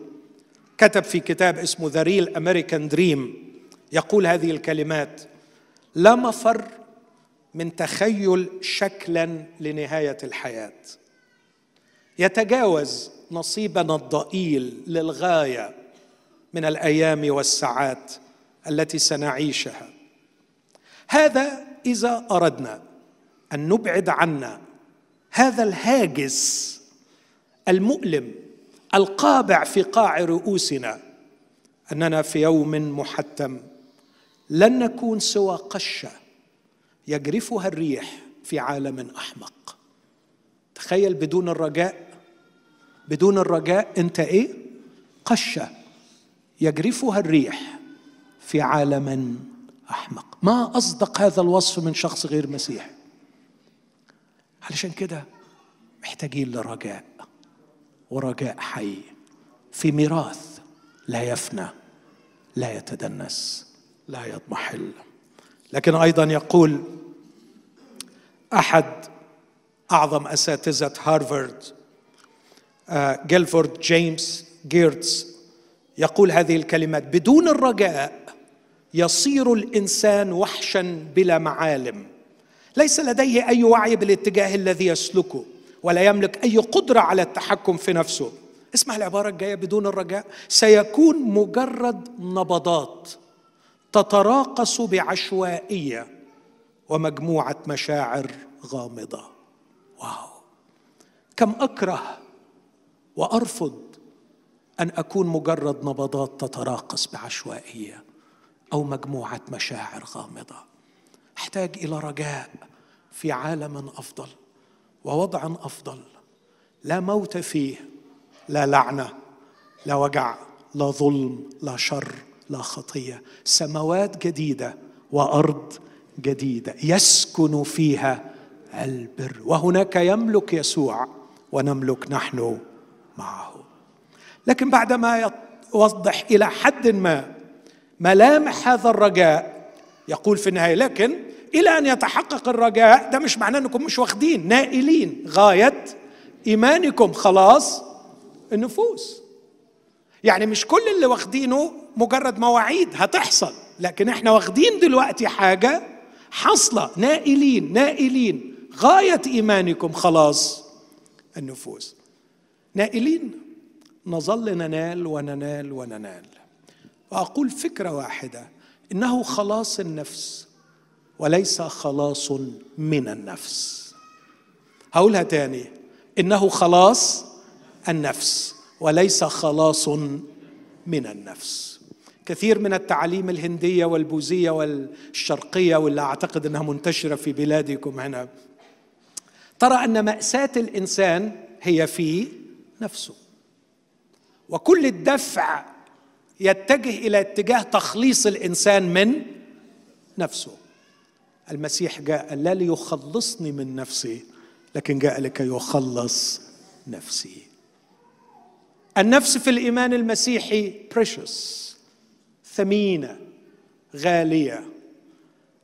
كتب 0.77 1.03
في 1.03 1.19
كتاب 1.19 1.57
اسمه 1.57 1.89
The 1.89 2.01
Real 2.03 2.35
American 2.35 2.87
Dream 2.87 3.45
يقول 3.91 4.27
هذه 4.27 4.51
الكلمات 4.51 5.21
لا 5.95 6.15
مفر 6.15 6.63
من 7.53 7.75
تخيل 7.75 8.49
شكلا 8.61 9.43
لنهاية 9.59 10.17
الحياة. 10.23 10.73
يتجاوز 12.19 13.11
نصيبنا 13.31 13.95
الضئيل 13.95 14.83
للغاية 14.87 15.75
من 16.53 16.65
الأيام 16.65 17.31
والساعات 17.31 18.11
التي 18.69 18.99
سنعيشها. 18.99 19.89
هذا 21.07 21.65
إذا 21.85 22.27
أردنا 22.31 22.81
أن 23.53 23.69
نبعد 23.69 24.09
عنا 24.09 24.61
هذا 25.31 25.63
الهاجس 25.63 26.74
المؤلم 27.67 28.33
القابع 28.93 29.63
في 29.63 29.81
قاع 29.81 30.19
رؤوسنا 30.19 30.99
أننا 31.91 32.21
في 32.21 32.41
يوم 32.41 32.99
محتم 32.99 33.59
لن 34.49 34.79
نكون 34.79 35.19
سوى 35.19 35.55
قشة 35.55 36.11
يجرفها 37.07 37.67
الريح 37.67 38.21
في 38.43 38.59
عالم 38.59 39.09
أحمق. 39.17 39.77
تخيل 40.75 41.13
بدون 41.13 41.49
الرجاء 41.49 42.05
بدون 43.07 43.37
الرجاء 43.37 43.93
أنت 43.97 44.19
إيه؟ 44.19 44.53
قشة 45.25 45.69
يجرفها 46.61 47.19
الريح 47.19 47.79
في 48.39 48.61
عالم 48.61 49.39
أحمق. 49.89 50.37
ما 50.41 50.77
أصدق 50.77 51.21
هذا 51.21 51.41
الوصف 51.41 51.83
من 51.83 51.93
شخص 51.93 52.25
غير 52.25 52.47
مسيحي. 52.47 52.91
علشان 54.61 54.91
كده 54.91 55.23
محتاجين 56.03 56.51
لرجاء. 56.51 57.03
ورجاء 58.15 58.55
حي 58.59 58.95
في 59.71 59.91
ميراث 59.91 60.59
لا 61.07 61.23
يفنى 61.23 61.67
لا 62.55 62.77
يتدنس 62.77 63.67
لا 64.07 64.25
يضمحل. 64.25 64.91
لكن 65.73 65.95
أيضا 65.95 66.23
يقول 66.23 66.83
أحد 68.53 68.85
أعظم 69.91 70.27
أساتذة 70.27 70.93
هارفارد 71.03 71.63
كليفورد 73.27 73.79
جيمس 73.79 74.45
جيرتس 74.67 75.27
يقول 75.97 76.31
هذه 76.31 76.55
الكلمات 76.55 77.03
بدون 77.03 77.47
الرجاء 77.47 78.35
يصير 78.93 79.53
الإنسان 79.53 80.33
وحشا 80.33 81.07
بلا 81.15 81.37
معالم. 81.37 82.07
ليس 82.77 82.99
لديه 82.99 83.47
أي 83.47 83.63
وعي 83.63 83.95
بالاتجاه 83.95 84.55
الذي 84.55 84.85
يسلكه. 84.85 85.45
ولا 85.85 86.05
يملك 86.05 86.43
أي 86.43 86.57
قدرة 86.57 86.99
على 86.99 87.21
التحكم 87.21 87.77
في 87.77 87.93
نفسه. 87.93 88.31
اسمع 88.75 88.95
العبارة 88.95 89.29
الجاية 89.29 89.55
بدون 89.55 89.85
الرجاء. 89.87 90.25
سيكون 90.47 91.21
مجرد 91.21 92.09
نبضات 92.19 93.09
تتراقص 93.91 94.81
بعشوائية 94.81 96.07
ومجموعة 96.89 97.55
مشاعر 97.67 98.31
غامضة. 98.65 99.23
واو. 99.99 100.27
كم 101.37 101.55
أكره 101.59 102.17
وأرفض 103.15 103.81
أن 104.79 104.91
أكون 104.95 105.27
مجرد 105.27 105.85
نبضات 105.85 106.41
تتراقص 106.41 107.07
بعشوائية 107.07 108.03
أو 108.73 108.83
مجموعة 108.83 109.41
مشاعر 109.51 110.03
غامضة. 110.15 110.55
أحتاج 111.37 111.77
إلى 111.77 111.99
رجاء 111.99 112.49
في 113.11 113.31
عالم 113.31 113.77
أفضل. 113.77 114.27
ووضع 115.05 115.45
أفضل. 115.45 115.99
لا 116.83 116.99
موت 116.99 117.37
فيه 117.37 117.75
لا 118.49 118.65
لعنة 118.65 119.09
لا 119.85 119.95
وجع 119.95 120.35
لا 120.75 120.85
ظلم 120.85 121.49
لا 121.61 121.77
شر 121.77 122.11
لا 122.49 122.57
خطية. 122.57 123.21
سماوات 123.43 124.27
جديدة 124.27 124.75
وأرض 125.11 125.73
جديدة 126.21 126.75
يسكن 126.83 127.63
فيها 127.63 128.31
البر. 128.73 129.41
وهناك 129.45 129.95
يملك 129.95 130.53
يسوع 130.53 131.07
ونملك 131.51 132.11
نحن 132.11 132.59
معه. 133.17 133.53
لكن 134.47 134.69
بعدما 134.69 135.31
يوضح 135.73 136.25
إلى 136.31 136.45
حد 136.45 136.87
ما 136.87 137.35
ملامح 137.99 138.67
هذا 138.67 138.89
الرجاء 138.89 139.71
يقول 140.07 140.37
في 140.37 140.49
النهاية 140.49 140.75
لكن 140.75 141.24
إلى 141.55 141.77
أن 141.77 141.85
يتحقق 141.85 142.49
الرجاء 142.49 143.09
ده 143.11 143.19
مش 143.19 143.37
معناه 143.37 143.59
إنكم 143.59 143.83
مش 143.83 143.99
واخدين 143.99 144.47
نائلين. 144.47 145.23
غاية 145.27 145.85
إيمانكم 146.47 147.13
خلاص 147.13 147.83
النفوس. 148.53 149.21
يعني 150.23 150.45
مش 150.45 150.65
كل 150.65 150.81
اللي 150.95 151.05
واخدينه 151.05 151.71
مجرد 151.97 152.39
مواعيد 152.39 152.89
هتحصل 152.93 153.53
لكن 153.79 154.09
إحنا 154.09 154.31
واخدين 154.31 154.79
دلوقتي 154.79 155.27
حاجة 155.27 155.81
حاصلة. 156.31 156.89
نائلين 156.97 157.73
نائلين. 157.73 158.55
غاية 158.77 159.21
إيمانكم 159.27 159.91
خلاص 159.91 160.63
النفوس. 161.37 161.95
نائلين. 162.73 163.31
نظل 164.07 164.57
ننال 164.57 165.07
وننال 165.07 165.71
وننال. 165.71 166.25
وأقول 167.11 167.49
فكرة 167.49 167.95
واحدة 167.95 168.47
إنه 168.91 169.23
خلاص 169.23 169.79
النفس 169.79 170.44
وليس 171.19 171.61
خلاص 171.61 172.31
من 172.77 173.07
النفس. 173.07 173.85
هقولها 174.93 175.23
تاني 175.23 175.65
إنه 176.19 176.49
خلاص 176.49 177.25
النفس 177.89 178.55
وليس 178.79 179.23
خلاص 179.23 179.87
من 180.87 181.05
النفس. 181.05 181.79
كثير 182.25 182.59
من 182.59 182.73
التعاليم 182.73 183.29
الهندية 183.29 183.85
والبوذية 183.85 184.49
والشرقية 184.49 185.75
واللي 185.75 186.01
أعتقد 186.01 186.45
إنها 186.45 186.63
منتشرة 186.63 187.15
في 187.15 187.33
بلادكم 187.33 187.99
هنا 187.99 188.27
ترى 189.59 189.75
أن 189.75 190.05
مأساة 190.05 190.49
الإنسان 190.57 191.35
هي 191.61 191.87
في 191.87 192.27
نفسه. 192.81 193.13
وكل 194.49 194.85
الدفع 194.85 195.65
يتجه 196.39 196.89
إلى 197.07 197.19
اتجاه 197.19 197.61
تخليص 197.61 198.25
الإنسان 198.25 198.93
من 198.93 199.21
نفسه. 200.17 200.51
المسيح 201.51 202.01
جاء 202.01 202.35
لا 202.35 202.53
ليخلصني 202.53 203.51
من 203.51 203.75
نفسي 203.75 204.25
لكن 204.75 204.99
جاء 204.99 205.21
لكي 205.21 205.47
يخلص 205.47 206.41
نفسي. 206.87 207.47
النفس 208.97 209.37
في 209.37 209.49
الإيمان 209.49 209.93
المسيحي 209.93 210.73
precious 210.93 211.31
ثمينة 212.45 213.19
غالية. 213.95 214.75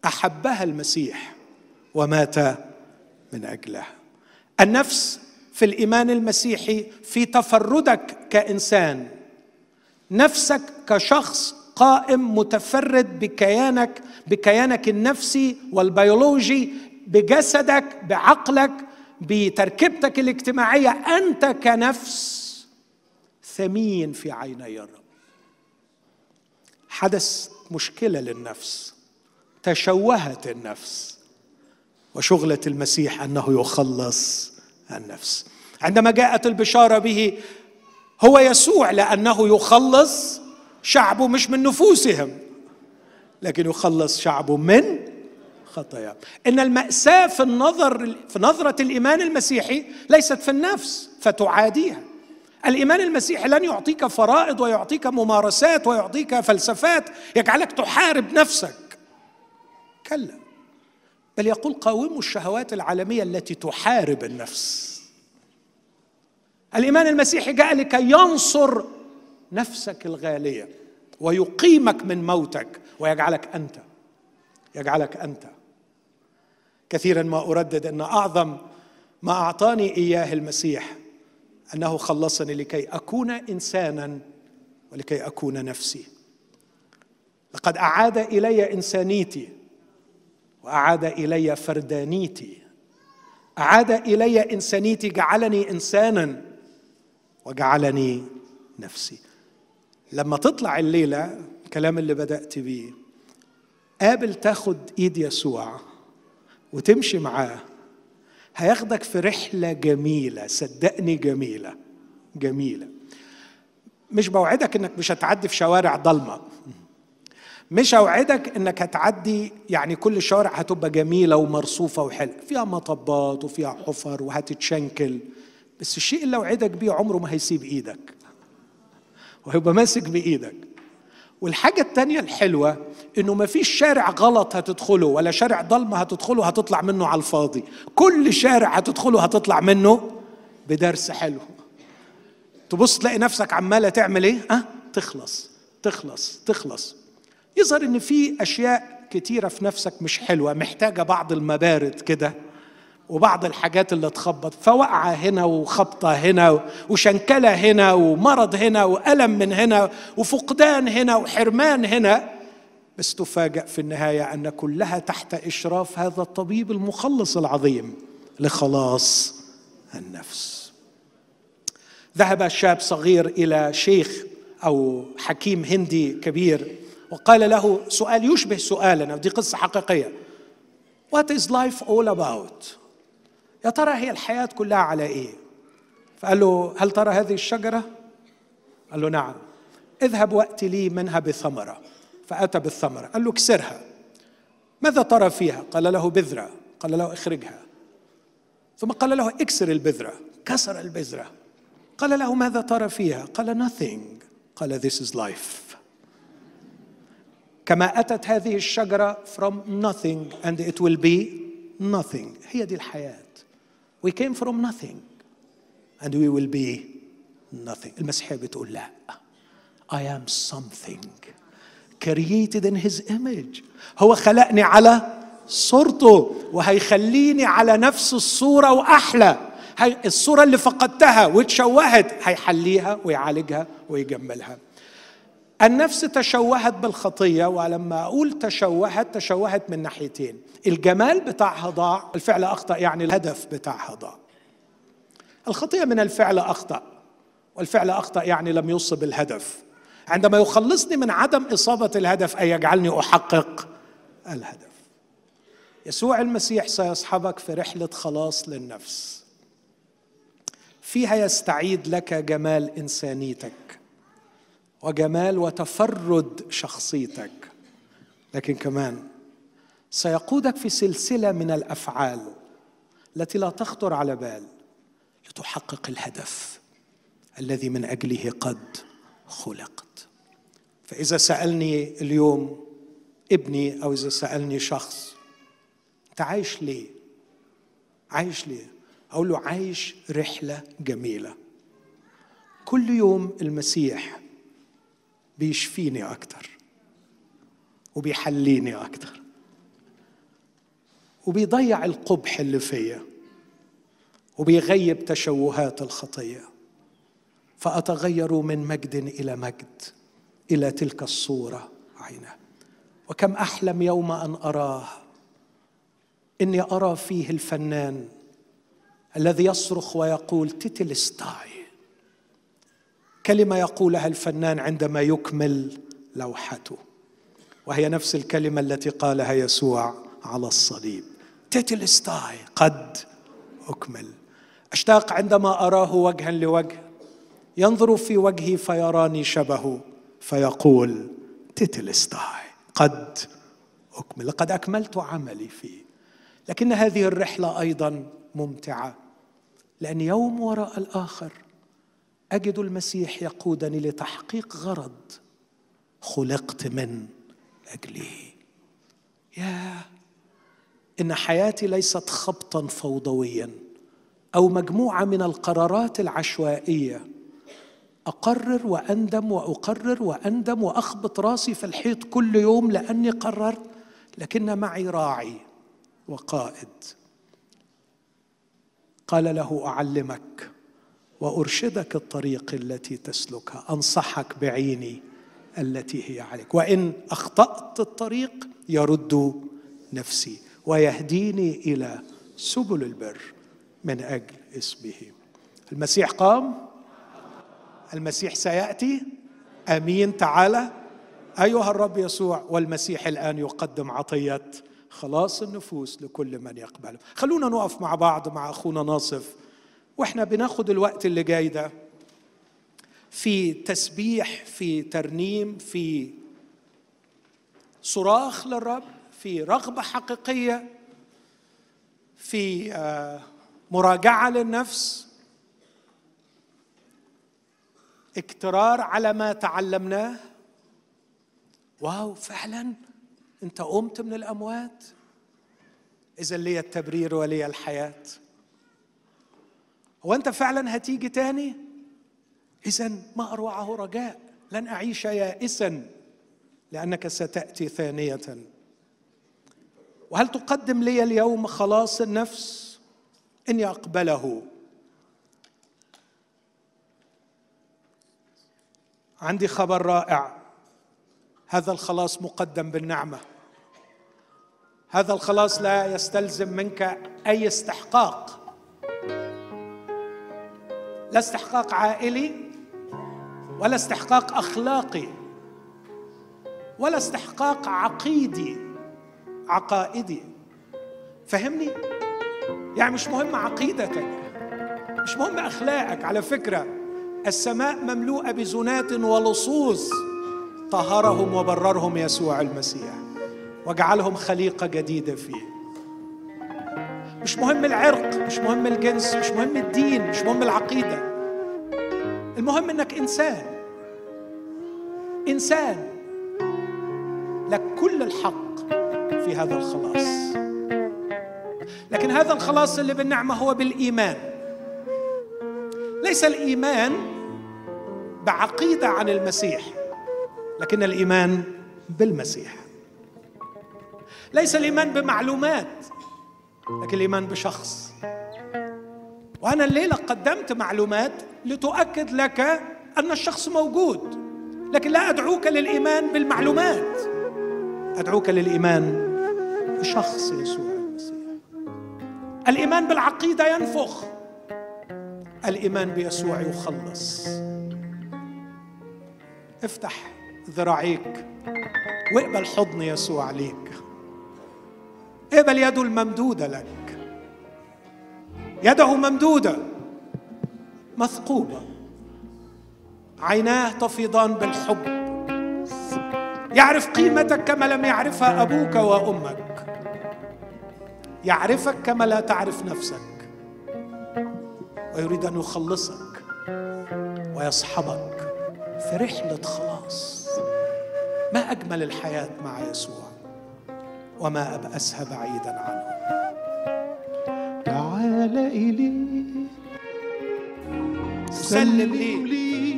أحبها 0.06 0.64
المسيح 0.64 1.36
ومات 1.94 2.38
من 3.34 3.46
اجلها 3.46 3.88
النفس 4.60 5.20
في 5.54 5.66
الإيمان 5.66 6.10
المسيحي 6.10 6.86
في 7.04 7.26
تفردك 7.26 8.18
كإنسان 8.30 9.10
نفسك 10.12 10.62
كشخص 10.88 11.56
قائم 11.82 12.38
متفرد 12.38 13.20
بكيانك 13.20 14.02
بكيانك 14.28 14.90
النفسي 14.90 15.58
والبيولوجي 15.74 16.74
بجسدك 17.08 17.84
بعقلك 18.10 18.72
بتركيبتك 19.22 20.20
الاجتماعية. 20.20 20.90
أنت 20.90 21.46
كنفس 21.46 22.42
ثمين 23.44 24.14
في 24.14 24.32
عيني 24.32 24.80
الرب 24.80 25.02
حدث 26.90 27.50
مشكلة 27.72 28.20
للنفس 28.20 28.94
تشوهت 29.64 30.48
النفس 30.48 31.18
وشغله 32.16 32.60
المسيح 32.68 33.22
أنه 33.22 33.60
يخلص 33.60 34.52
النفس. 34.92 35.46
عندما 35.82 36.12
جاءت 36.12 36.46
البشارة 36.46 36.98
به 36.98 37.38
هو 38.22 38.40
يسوع 38.40 38.92
لأنه 38.92 39.56
يخلص 39.56 40.41
شعبه 40.84 41.28
مش 41.28 41.50
من 41.50 41.64
نفوسهم 41.64 42.38
لكن 43.42 43.70
يخلص 43.70 44.20
شعبه 44.20 44.58
من 44.58 45.00
خطايا 45.66 46.16
إن 46.48 46.60
المأساة 46.60 47.28
في 47.28 47.44
النظر 47.44 48.16
في 48.30 48.40
نظرة 48.40 48.82
الإيمان 48.82 49.22
المسيحي 49.22 49.86
ليست 50.10 50.42
في 50.42 50.52
النفس 50.52 51.10
فتعاديها. 51.22 52.02
الإيمان 52.66 53.02
المسيحي 53.02 53.50
لن 53.50 53.64
يعطيك 53.64 54.08
فرائض 54.08 54.60
ويعطيك 54.60 55.08
ممارسات 55.08 55.88
ويعطيك 55.88 56.40
فلسفات 56.40 57.10
يجعلك 57.36 57.72
تحارب 57.72 58.34
نفسك. 58.34 59.00
كلا. 60.10 60.40
بل 61.38 61.48
يقول 61.48 61.74
قاوموا 61.74 62.20
الشهوات 62.20 62.74
العالمية 62.74 63.24
التي 63.24 63.56
تحارب 63.56 64.24
النفس. 64.24 65.02
الإيمان 66.76 67.08
المسيحي 67.08 67.54
جاء 67.54 67.76
لكي 67.76 68.02
ينصر 68.02 68.84
نفسك 69.52 70.06
الغالية 70.06 70.70
ويقيمك 71.20 72.04
من 72.06 72.26
موتك 72.26 72.68
ويجعلك 73.00 73.56
أنت 73.56 73.76
يجعلك 74.76 75.18
أنت. 75.18 75.44
كثيرا 76.90 77.24
ما 77.24 77.40
أردد 77.40 77.86
أن 77.86 78.02
أعظم 78.02 78.58
ما 79.22 79.32
أعطاني 79.32 79.98
إياه 79.98 80.34
المسيح 80.34 80.96
أنه 81.76 81.98
خلصني 81.98 82.54
لكي 82.54 82.84
أكون 82.84 83.32
انسانا 83.32 84.20
ولكي 84.92 85.26
أكون 85.26 85.66
نفسي. 85.66 86.06
لقد 87.54 87.78
أعاد 87.78 88.18
إلي 88.18 88.74
إنسانيتي 88.74 89.50
وأعاد 90.64 91.04
إلي 91.06 91.56
فردانيتي. 91.56 92.58
أعاد 93.58 93.92
إلي 93.92 94.40
إنسانيتي 94.40 95.10
جعلني 95.10 95.70
انسانا 95.70 96.42
وجعلني 97.46 98.24
نفسي. 98.80 99.20
لما 100.14 100.38
تطلع 100.38 100.80
الليلة 100.80 101.40
الكلام 101.66 101.98
اللي 101.98 102.14
بدأت 102.14 102.60
بيه 102.60 102.92
قابل 104.02 104.34
تاخد 104.34 104.78
إيد 105.00 105.18
يسوع 105.18 105.80
وتمشي 106.74 107.20
معاه. 107.20 107.60
هياخدك 108.56 109.04
في 109.04 109.20
رحلة 109.20 109.74
جميلة 109.74 110.48
صدقني 110.48 111.16
جميلة 111.16 111.76
جميلة. 112.36 112.88
مش 114.12 114.28
بوعدك 114.28 114.76
إنك 114.76 114.92
مش 114.98 115.12
هتعدي 115.12 115.48
في 115.48 115.56
شوارع 115.56 115.96
ضلمة. 115.96 116.42
مش 117.72 117.94
اوعدك 117.94 118.56
إنك 118.56 118.82
هتعدي 118.82 119.52
يعني 119.70 119.96
كل 119.96 120.18
الشوارع 120.18 120.50
هتبقى 120.52 120.90
جميلة 120.90 121.36
ومرصوفة 121.36 122.04
وحلوة. 122.04 122.36
فيها 122.48 122.64
مطبات 122.64 123.44
وفيها 123.44 123.78
حفر 123.88 124.24
وهتتشنكل. 124.24 125.20
بس 125.80 125.98
الشيء 125.98 126.24
اللي 126.24 126.36
أوعدك 126.38 126.72
بيه 126.72 126.92
عمره 126.92 127.18
ما 127.18 127.32
هيسيب 127.34 127.64
إيدك. 127.64 128.21
وهيبقى 129.46 129.74
ماسك 129.74 130.10
بإيدك. 130.10 130.56
والحاجة 131.42 131.82
التانية 131.82 132.20
الحلوة 132.20 132.78
إنه 133.18 133.34
ما 133.34 133.46
فيش 133.46 133.70
شارع 133.70 134.10
غلط 134.10 134.56
هتدخله 134.56 135.08
ولا 135.08 135.32
شارع 135.32 135.62
ضلمة 135.62 135.98
هتدخله 135.98 136.46
هتطلع 136.46 136.82
منه 136.82 137.08
على 137.08 137.18
الفاضي. 137.20 137.64
كل 137.96 138.34
شارع 138.34 138.76
هتدخله 138.78 139.22
هتطلع 139.24 139.60
منه 139.60 140.12
بدرس 140.70 141.12
حلو. 141.12 141.40
تبص 142.70 142.98
تلاقي 142.98 143.18
نفسك 143.18 143.54
عمالة 143.54 143.90
تعمل 143.90 144.24
إيه؟ 144.24 144.38
أه؟ 144.52 144.64
تخلص 144.94 145.50
تخلص 145.84 146.40
تخلص. 146.46 146.96
يظهر 147.58 147.82
إن 147.82 148.00
في 148.00 148.38
أشياء 148.42 149.08
كتيرة 149.12 149.48
في 149.48 149.66
نفسك 149.66 150.02
مش 150.02 150.20
حلوة 150.20 150.54
محتاجة 150.54 151.02
بعض 151.04 151.32
المبارد 151.32 152.00
كده. 152.00 152.34
وبعض 153.12 153.46
الحاجات 153.46 153.94
اللي 153.94 154.10
تخبط 154.10 154.54
فوقعة 154.62 155.12
هنا 155.12 155.46
وخبطة 155.46 156.12
هنا 156.12 156.64
وشنكلة 156.90 157.54
هنا 157.54 157.94
ومرض 157.94 158.56
هنا 158.56 158.84
وألم 158.84 159.32
من 159.32 159.54
هنا 159.54 159.92
وفقدان 160.18 160.88
هنا 160.88 161.16
وحرمان 161.16 161.86
هنا. 161.86 162.30
بس 162.98 163.16
تفاجأ 163.16 163.66
في 163.66 163.82
النهاية 163.82 164.34
أن 164.34 164.50
كلها 164.50 165.00
تحت 165.00 165.34
إشراف 165.34 166.00
هذا 166.00 166.22
الطبيب 166.22 166.72
المخلص 166.72 167.38
العظيم 167.38 167.96
لخلاص 168.40 169.36
النفس. 169.96 170.72
ذهب 172.18 172.48
شاب 172.48 172.80
صغير 172.80 173.28
إلى 173.28 173.74
شيخ 173.74 174.24
أو 174.64 175.06
حكيم 175.18 175.64
هندي 175.64 176.14
كبير 176.14 176.76
وقال 177.12 177.50
له 177.50 177.80
سؤال 177.88 178.34
يشبه 178.34 178.58
سؤالنا 178.58 179.14
ودي 179.14 179.30
قصة 179.30 179.58
حقيقية. 179.58 180.12
What 181.16 181.30
is 181.32 181.50
life 181.50 181.82
all 181.88 182.08
about؟ 182.08 182.81
يا 183.66 183.70
ترى 183.70 183.92
هي 183.92 184.12
الحياة 184.12 184.46
كلها 184.46 184.78
على 184.78 185.06
إيه؟ 185.06 185.34
فقال 186.18 186.40
له 186.40 186.76
هل 186.78 186.92
ترى 186.92 187.12
هذه 187.12 187.34
الشجرة؟ 187.34 187.84
قال 188.92 189.02
له 189.02 189.10
نعم. 189.10 189.34
اذهب 190.02 190.34
وأتي 190.34 190.68
لي 190.68 190.90
منها 190.90 191.20
بثمرة 191.20 191.82
فأتى 192.28 192.60
بالثمرة. 192.60 193.08
قال 193.08 193.24
له 193.24 193.32
اكسرها. 193.32 193.82
ماذا 194.82 195.02
ترى 195.02 195.30
فيها؟ 195.30 195.64
قال 195.72 195.84
له 195.84 196.10
بذرة. 196.10 196.50
قال 196.80 196.98
له 196.98 197.14
اخرجها. 197.14 197.62
ثم 198.78 198.92
قال 198.92 199.18
له 199.18 199.30
اكسر 199.30 199.72
البذرة. 199.72 200.14
كسر 200.46 200.80
البذرة. 200.80 201.32
قال 201.98 202.20
له 202.20 202.34
ماذا 202.34 202.62
ترى 202.62 202.90
فيها؟ 202.90 203.26
قال 203.26 203.70
nothing. 203.70 204.26
قال 204.56 204.82
this 204.82 205.02
is 205.02 205.16
life. 205.16 205.76
كما 207.66 208.00
أتت 208.00 208.28
هذه 208.28 208.56
الشجرة 208.56 209.18
from 209.36 209.54
nothing 209.82 210.34
and 210.44 210.60
it 210.60 210.80
will 210.82 210.98
be 210.98 211.30
nothing. 211.80 212.28
هي 212.50 212.66
دي 212.66 212.76
الحياة. 212.76 213.31
We 214.02 214.12
came 214.12 214.34
from 214.34 214.62
nothing. 214.62 215.02
And 216.02 216.16
we 216.16 216.30
will 216.30 216.48
be 216.48 216.86
nothing. 217.52 217.94
المسيحية 218.00 218.36
بتقول 218.36 218.72
لا. 218.72 218.90
I 219.92 220.04
am 220.04 220.28
something. 220.28 221.06
Created 222.00 222.66
in 222.66 222.76
his 222.76 223.02
image. 223.10 223.64
هو 224.00 224.16
خلقني 224.16 224.62
على 224.62 225.02
صورته. 225.48 226.36
وهيخليني 226.54 227.46
على 227.46 227.78
نفس 227.78 228.14
الصورة 228.14 228.74
وأحلى. 228.74 229.38
الصورة 230.06 230.44
اللي 230.44 230.58
فقدتها. 230.58 231.26
وتشوهت. 231.26 232.12
هيحليها 232.24 233.00
ويعالجها 233.04 233.68
ويجملها. 233.90 234.58
النفس 235.64 236.02
تشوهت 236.02 236.74
بالخطية 236.74 237.46
ولما 237.46 238.04
أقول 238.04 238.40
تشوهت 238.40 239.16
تشوهت 239.16 239.70
من 239.70 239.82
ناحيتين. 239.82 240.42
الجمال 240.68 241.22
بتاعها 241.22 241.70
ضاع 241.70 242.12
الفعل 242.16 242.44
أخطأ 242.44 242.78
يعني 242.78 243.04
الهدف 243.04 243.46
بتاعها 243.46 243.96
ضاع 243.96 244.18
الخطية 245.48 245.86
من 245.86 246.00
الفعل 246.00 246.40
أخطأ 246.40 246.84
والفعل 247.56 247.90
أخطأ 247.90 248.24
يعني 248.24 248.52
لم 248.52 248.70
يصب 248.70 249.04
الهدف. 249.04 249.64
عندما 250.08 250.38
يخلصني 250.38 250.98
من 250.98 251.10
عدم 251.10 251.44
إصابة 251.44 251.92
الهدف 251.96 252.38
أي 252.38 252.50
يجعلني 252.50 253.00
أحقق 253.00 253.68
الهدف. 254.28 254.72
يسوع 255.86 256.22
المسيح 256.22 256.68
سيصحبك 256.68 257.40
في 257.40 257.54
رحلة 257.54 257.90
خلاص 257.94 258.50
للنفس. 258.50 259.24
فيها 260.82 261.16
يستعيد 261.16 261.88
لك 261.88 262.14
جمال 262.14 262.78
إنسانيتك. 262.78 263.81
وجمال 264.82 265.38
وتفرد 265.38 266.46
شخصيتك. 266.50 267.32
لكن 268.34 268.56
كمان 268.56 269.08
سيقودك 269.92 270.56
في 270.56 270.70
سلسلة 270.70 271.32
من 271.32 271.52
الأفعال 271.52 272.34
التي 273.18 273.38
لا 273.38 273.50
تخطر 273.50 273.94
على 273.94 274.16
بال 274.16 274.44
لتحقق 275.30 275.90
الهدف 275.90 276.60
الذي 277.40 277.70
من 277.70 277.86
أجله 277.86 278.32
قد 278.40 278.78
خلقت. 279.28 280.08
فإذا 280.84 281.18
سألني 281.18 282.02
اليوم 282.02 282.66
ابني 283.32 283.84
أو 283.84 283.94
إذا 283.94 284.10
سألني 284.10 284.60
شخص 284.60 285.16
أنت 286.10 286.22
عايش 286.22 286.62
ليه؟ 286.62 286.88
عايش 288.12 288.48
ليه؟ 288.48 288.72
أقول 289.12 289.30
له 289.30 289.38
عايش 289.40 289.96
رحلة 290.12 290.64
جميلة. 290.80 291.36
كل 292.66 292.90
يوم 292.90 293.38
المسيح 293.42 294.20
بيشفيني 295.40 296.12
أكتر 296.12 296.50
وبيحليني 297.96 298.76
أكتر 298.76 299.22
وبيضيع 301.28 301.86
القبح 301.86 302.40
اللي 302.40 302.60
فيا 302.60 303.02
وبيغيب 304.38 305.06
تشوهات 305.06 305.82
الخطية 305.82 306.42
فأتغير 307.58 308.34
من 308.34 308.60
مجد 308.60 308.96
إلى 308.96 309.36
مجد 309.36 309.82
إلى 310.52 310.72
تلك 310.72 311.04
الصورة 311.04 311.72
عينه 311.98 312.36
وكم 313.10 313.34
أحلم 313.34 313.82
يوم 313.82 314.12
أن 314.12 314.34
أراه 314.34 314.88
إني 316.42 316.62
أرى 316.62 316.96
فيه 316.96 317.30
الفنان 317.30 318.08
الذي 319.18 319.46
يصرخ 319.46 319.96
ويقول 319.96 320.52
تيتلستاي 320.52 321.61
كلمة 323.26 323.58
يقولها 323.58 324.08
الفنان 324.08 324.60
عندما 324.60 325.02
يكمل 325.02 325.80
لوحته. 326.16 326.78
وهي 327.66 327.90
نفس 327.90 328.16
الكلمة 328.16 328.62
التي 328.62 328.90
قالها 328.90 329.34
يسوع 329.34 329.94
على 330.24 330.48
الصليب. 330.48 331.04
τετέλεσται 331.52 332.38
قد 332.56 332.98
أكمل. 333.68 334.08
أشتاق 334.74 335.14
عندما 335.14 335.68
أراه 335.68 335.96
وجها 335.96 336.32
لوجه. 336.32 336.82
ينظر 337.58 337.98
في 337.98 338.18
وجهي 338.18 338.58
فيراني 338.58 339.24
شبهه. 339.24 339.82
فيقول 340.22 341.08
τετέλεσται 341.56 342.44
قد 342.76 343.18
أكمل. 343.96 344.28
لقد 344.28 344.52
أكملت 344.52 344.98
عملي 344.98 345.48
فيه. 345.48 345.82
لكن 346.50 346.74
هذه 346.74 347.04
الرحلة 347.04 347.60
أيضا 347.60 348.06
ممتعة. 348.36 348.96
لأن 349.82 350.02
يوم 350.02 350.42
وراء 350.42 350.80
الآخر 350.80 351.32
أجد 352.32 352.60
المسيح 352.60 353.24
يقودني 353.24 353.80
لتحقيق 353.80 354.56
غرض 354.56 355.12
خلقت 356.02 356.68
من 356.68 357.08
أجله 357.68 358.12
يا 359.38 359.82
إن 361.02 361.14
حياتي 361.14 361.68
ليست 361.68 362.10
خبطا 362.10 362.68
فوضويا 362.68 363.50
أو 364.36 364.50
مجموعة 364.50 365.06
من 365.06 365.22
القرارات 365.22 366.00
العشوائية. 366.00 367.08
أقرر 368.08 368.68
وأندم 368.68 369.32
وأقرر 369.32 370.04
وأندم 370.04 370.64
وأخبط 370.64 371.20
راسي 371.20 371.54
في 371.54 371.66
الحيط 371.66 372.04
كل 372.04 372.36
يوم 372.36 372.72
لأني 372.72 373.10
قررت 373.10 373.62
لكن 374.18 374.58
معي 374.58 374.90
راعي 374.90 375.36
وقائد. 376.08 376.68
قال 379.08 379.36
له 379.36 379.62
أعلمك 379.66 380.52
وأرشدك 381.22 381.96
الطريق 381.96 382.54
التي 382.54 382.98
تسلكها. 382.98 383.66
أنصحك 383.70 384.40
بعيني 384.42 385.02
التي 385.58 386.12
هي 386.12 386.22
عليك. 386.22 386.56
وإن 386.56 386.94
أخطأت 387.12 387.80
الطريق 387.80 388.32
يرد 388.70 389.42
نفسي 389.94 390.40
ويهديني 390.66 391.56
إلى 391.56 392.02
سبل 392.38 392.84
البر 392.84 393.22
من 393.84 394.02
أجل 394.02 394.36
اسمه. 394.58 394.94
المسيح 395.72 396.12
قام؟ 396.12 396.68
المسيح 397.94 398.36
سيأتي؟ 398.36 399.02
آمين. 399.70 400.18
تعالى 400.18 400.72
أيها 401.40 401.72
الرب 401.72 401.98
يسوع 401.98 402.46
والمسيح 402.50 403.08
الآن 403.08 403.38
يقدم 403.38 403.92
عطية 403.92 404.52
خلاص 404.90 405.42
النفوس 405.42 406.02
لكل 406.02 406.40
من 406.40 406.58
يقبله. 406.58 407.00
خلونا 407.16 407.50
نقف 407.50 407.82
مع 407.82 407.96
بعض 407.96 408.34
مع 408.36 408.50
أخونا 408.50 408.84
ناصف. 408.84 409.36
وإحنا 409.98 410.24
بناخد 410.24 410.70
الوقت 410.70 411.06
اللي 411.06 411.24
جاي 411.24 411.48
ده 411.48 411.72
في 413.12 413.54
تسبيح 413.54 414.46
في 414.46 414.82
ترنيم 414.82 415.58
في 415.58 416.10
صراخ 417.82 418.48
للرب 418.48 418.84
في 419.22 419.44
رغبة 419.44 419.82
حقيقية 419.82 420.70
في 422.18 422.74
آه، 422.74 423.22
مراجعة 423.72 424.30
للنفس 424.30 425.08
اكترار 428.18 428.82
على 428.82 429.14
ما 429.14 429.34
تعلمناه. 429.34 430.20
واو 431.82 432.14
فعلا؟ 432.14 432.74
انت 433.44 433.62
قمت 433.62 434.02
من 434.02 434.14
الأموات؟ 434.14 434.84
اذا 436.20 436.38
لي 436.38 436.60
التبرير 436.60 437.16
ولي 437.16 437.46
الحياة. 437.46 438.04
هو 440.06 440.14
أنت 440.14 440.30
فعلا 440.30 440.76
هتيجي 440.76 441.10
تاني؟ 441.10 441.56
اذا 442.66 442.92
ما 443.16 443.34
أروعه 443.34 443.76
رجاء 443.76 444.20
لن 444.52 444.68
أعيش 444.68 445.06
يائسا 445.06 445.88
لأنك 446.72 447.08
ستأتي 447.08 447.68
ثانية. 447.68 448.38
وهل 450.12 450.28
تقدم 450.28 450.84
لي 450.84 451.04
اليوم 451.04 451.48
خلاص 451.48 452.02
النفس؟ 452.02 452.80
إني 453.50 453.66
أقبله. 453.66 454.42
عندي 459.22 459.48
خبر 459.48 459.86
رائع. 459.86 460.38
هذا 461.48 461.72
الخلاص 461.72 462.22
مقدم 462.22 462.72
بالنعمة. 462.72 463.20
هذا 464.90 465.14
الخلاص 465.14 465.62
لا 465.62 465.96
يستلزم 465.96 466.50
منك 466.50 467.12
أي 467.28 467.48
استحقاق. 467.48 468.41
لا 471.12 471.20
استحقاق 471.20 471.74
عائلي 471.74 472.32
ولا 473.60 473.76
استحقاق 473.76 474.38
أخلاقي 474.38 475.08
ولا 476.80 476.98
استحقاق 476.98 477.68
عقيدي 477.68 478.58
عقائدي. 479.48 480.24
فهمني؟ 481.28 481.70
يعني 482.78 482.94
مش 482.94 483.08
مهم 483.08 483.36
عقيدتك 483.36 484.06
مش 485.04 485.18
مهم 485.18 485.38
أخلاقك. 485.38 486.04
على 486.04 486.22
فكرة 486.22 486.66
السماء 487.28 487.76
مملوءة 487.76 488.32
بزنات 488.32 488.92
ولصوص. 488.92 489.90
طهرهم 490.72 491.34
وبررهم 491.34 491.98
يسوع 491.98 492.42
المسيح 492.42 492.94
وجعلهم 493.66 494.16
خليقة 494.16 494.68
جديدة 494.68 495.16
فيه. 495.16 495.51
مش 497.24 497.38
مهم 497.38 497.66
العرق 497.66 498.16
مش 498.16 498.40
مهم 498.40 498.68
الجنس 498.68 499.16
مش 499.16 499.32
مهم 499.32 499.58
الدين 499.58 500.10
مش 500.10 500.22
مهم 500.22 500.44
العقيدة. 500.44 501.12
المهم 502.38 502.70
إنك 502.70 502.94
إنسان. 502.94 503.42
إنسان. 505.28 505.88
لك 507.50 507.62
كل 507.80 508.02
الحق 508.02 508.58
في 509.26 509.36
هذا 509.36 509.56
الخلاص. 509.56 510.36
لكن 511.92 512.12
هذا 512.12 512.34
الخلاص 512.34 512.80
اللي 512.80 512.94
بالنعمة 512.94 513.36
هو 513.36 513.54
بالإيمان. 513.54 514.16
ليس 516.04 516.24
الإيمان 516.24 516.92
بعقيدة 518.26 518.88
عن 518.88 519.10
المسيح 519.10 519.62
لكن 520.60 520.84
الإيمان 520.84 521.44
بالمسيح. 521.90 522.56
ليس 524.34 524.56
الإيمان 524.56 524.94
بمعلومات. 524.94 525.81
لكن 526.70 526.98
الإيمان 526.98 527.26
بشخص. 527.26 527.94
وأنا 529.42 529.66
الليلة 529.66 529.96
قدمت 529.96 530.52
معلومات 530.52 531.12
لتؤكد 531.46 532.12
لك 532.12 532.40
أن 532.98 533.12
الشخص 533.12 533.48
موجود 533.48 534.22
لكن 534.74 534.92
لا 534.92 535.10
أدعوك 535.10 535.48
للإيمان 535.48 536.14
بالمعلومات. 536.14 536.98
أدعوك 538.00 538.30
للإيمان 538.30 539.12
بشخص 539.80 540.32
يسوع 540.32 540.72
المسيح. 540.72 541.16
الإيمان 542.48 542.88
بالعقيدة 542.88 543.56
ينفخ. 543.56 544.06
الإيمان 545.46 545.90
بيسوع 545.90 546.42
يخلص. 546.42 547.28
افتح 549.64 549.94
ذراعيك 550.50 551.26
واقبل 552.16 552.46
حضن 552.46 552.82
يسوع 552.82 553.32
ليك. 553.32 553.61
اقبل 555.34 555.58
يده 555.58 555.82
الممدودة 555.82 556.48
لك. 556.48 556.98
يده 558.64 558.96
ممدودة. 558.96 559.56
مثقوبة. 560.98 561.62
عيناه 563.22 563.72
تفيضان 563.72 564.34
بالحب. 564.34 565.02
يعرف 566.54 566.90
قيمتك 566.90 567.44
كما 567.44 567.66
لم 567.66 567.86
يعرفها 567.86 568.42
أبوك 568.42 568.76
وأمك. 568.76 569.66
يعرفك 571.26 571.76
كما 571.84 572.04
لا 572.04 572.20
تعرف 572.20 572.66
نفسك. 572.66 573.30
ويريد 574.96 575.26
أن 575.26 575.40
يخلصك. 575.40 576.24
ويصحبك 577.36 578.34
في 578.80 578.98
رحلة 578.98 579.42
خلاص. 579.44 580.28
ما 581.34 581.52
أجمل 581.52 581.84
الحياة 581.84 582.30
مع 582.44 582.60
يسوع؟ 582.70 583.12
وما 584.22 584.56
أبأسها 584.56 585.04
بعيدا 585.04 585.60
عنه. 585.60 585.84
تعال 587.66 588.38
إلي. 588.38 588.92
سلم 591.32 591.94
لي. 592.26 592.78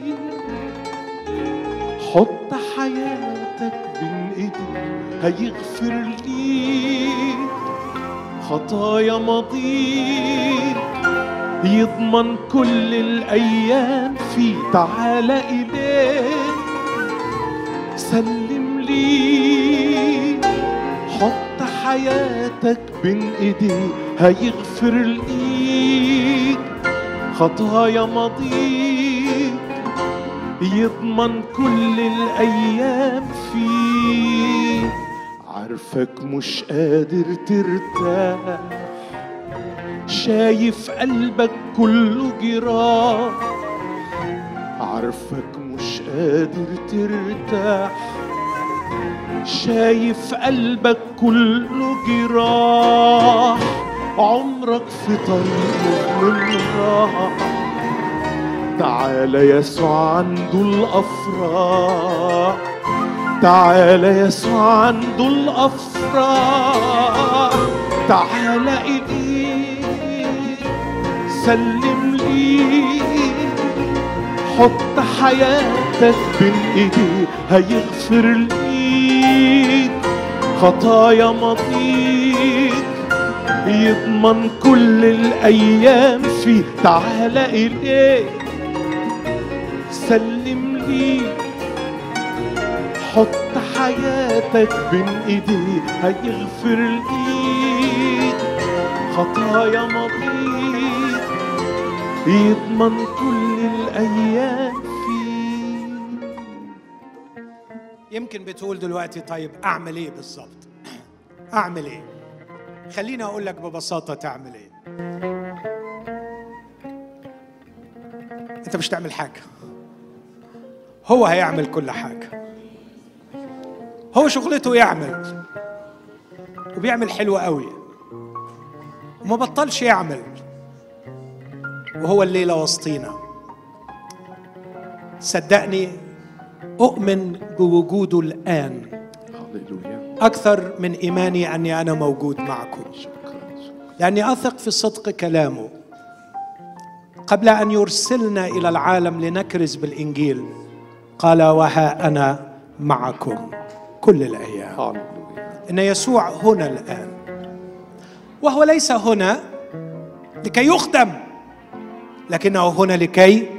حط 2.14 2.54
حياتك 2.78 3.74
بين 4.00 4.32
ايدي 4.38 4.70
هيغفر 5.24 6.04
لي. 6.26 7.10
خطايا 8.50 9.18
ماضيك 9.18 10.78
يضمن 11.64 12.38
كل 12.52 12.94
الأيام 12.94 14.16
في 14.36 14.56
تعال 14.74 15.32
اليه 15.32 16.30
سلم 17.96 18.43
حياتك 21.94 22.80
بين 23.04 23.34
إيدي 23.40 23.74
هيغفر 24.20 24.94
ليك. 24.94 26.60
خطايا 27.40 28.06
ماضيك 28.06 29.54
يضمن 30.62 31.42
كل 31.56 32.00
الأيام 32.00 33.24
فيه 33.54 34.90
عارفك 35.56 36.24
مش 36.24 36.64
قادر 36.64 37.26
ترتاح. 37.48 38.60
شايف 40.08 40.92
قلبك 40.92 41.52
كله 41.78 42.34
جراح. 42.42 43.34
عارفك 44.80 45.58
مش 45.60 46.02
قادر 46.02 46.76
ترتاح. 46.92 48.13
شايف 49.46 50.34
قلبك 50.34 50.98
كله 51.22 51.96
جراح 52.08 53.58
عمرك 54.18 54.84
في 54.88 55.18
طريق 55.28 56.22
من 56.22 56.58
راح 56.80 57.32
تعال 58.80 59.36
يسوع 59.36 60.18
عنده 60.18 60.62
الأفراح 61.34 62.56
تعال 63.42 64.04
يسوع 64.04 64.86
عنده 64.86 65.28
الأفراح. 65.28 66.74
تعال 68.08 68.70
اليه 68.70 69.74
سلم 71.46 72.16
لي 72.16 72.64
حط 74.60 75.00
حياتك 75.22 76.16
بين 76.40 76.54
إيديه 76.76 77.28
هيغفر 77.50 78.26
ليك. 78.34 78.63
خطايا 80.64 81.32
ماضيك 81.32 82.74
يضمن 83.68 84.50
كل 84.64 85.06
الأيام 85.06 86.22
فيه. 86.24 86.64
تعال 86.84 87.38
اليه 87.38 88.26
سلم 89.92 90.78
لي. 90.88 91.22
حط 93.16 93.52
حياتك 93.78 94.70
بين 94.92 95.10
ايديه 95.28 95.84
هيغفر 96.04 96.80
ليك. 97.10 98.36
خطايا 99.18 99.82
ماضيك 99.82 101.24
يضمن 102.28 102.96
كل 103.20 103.58
الأيام 103.76 104.73
يمكن 108.14 108.46
بتقول 108.46 108.80
دلوقتي 108.80 109.22
طيب 109.22 109.52
أعمل 109.64 109.96
إيه 109.96 110.10
بالظبط؟ 110.12 110.68
أعمل 111.54 111.86
إيه؟ 111.86 112.04
خليني 112.96 113.24
أقول 113.24 113.46
لك 113.46 113.56
ببساطة 113.56 114.14
تعمل 114.14 114.54
إيه. 114.54 114.72
أنت 118.66 118.76
مش 118.76 118.90
تعمل 118.90 119.12
حاجة. 119.12 119.42
هو 121.06 121.26
هيعمل 121.26 121.66
كل 121.66 121.92
حاجة. 121.92 122.30
هو 124.18 124.28
شغلته 124.28 124.76
يعمل. 124.76 125.44
وبيعمل 126.78 127.10
حلو 127.10 127.38
قوي. 127.38 127.70
وما 129.22 129.36
بطلش 129.36 129.82
يعمل. 129.82 130.24
وهو 131.96 132.24
الليلة 132.24 132.56
وسطينا. 132.56 133.20
صدقني 135.20 136.03
أؤمن 136.84 137.40
بوجوده 137.60 138.20
هللويا 138.48 140.16
أكثر 140.22 140.74
من 140.80 140.92
إيماني 140.92 141.56
أني 141.56 141.82
أنا 141.82 141.94
موجود 141.94 142.40
معكم. 142.40 142.84
لأني 144.00 144.32
أثق 144.32 144.58
في 144.58 144.72
صدق 144.72 145.10
كلامه. 145.10 145.70
قبل 147.28 147.50
أن 147.50 147.72
يرسلنا 147.72 148.48
إلى 148.48 148.70
العالم 148.70 149.22
لنكرز 149.22 149.76
بالإنجيل 149.76 150.46
قال 151.20 151.44
وها 151.44 152.08
أنا 152.08 152.54
معكم 152.80 153.52
كل 154.02 154.24
هللويا 154.24 154.94
إن 155.70 155.80
يسوع 155.80 156.30
هنا 156.30 156.68
الآن. 156.68 157.08
وهو 158.42 158.64
ليس 158.64 158.92
هنا 158.92 159.40
لكي 160.46 160.68
يخدم 160.68 161.12
لكنه 162.30 162.68
هنا 162.68 162.94
لكي 162.94 163.50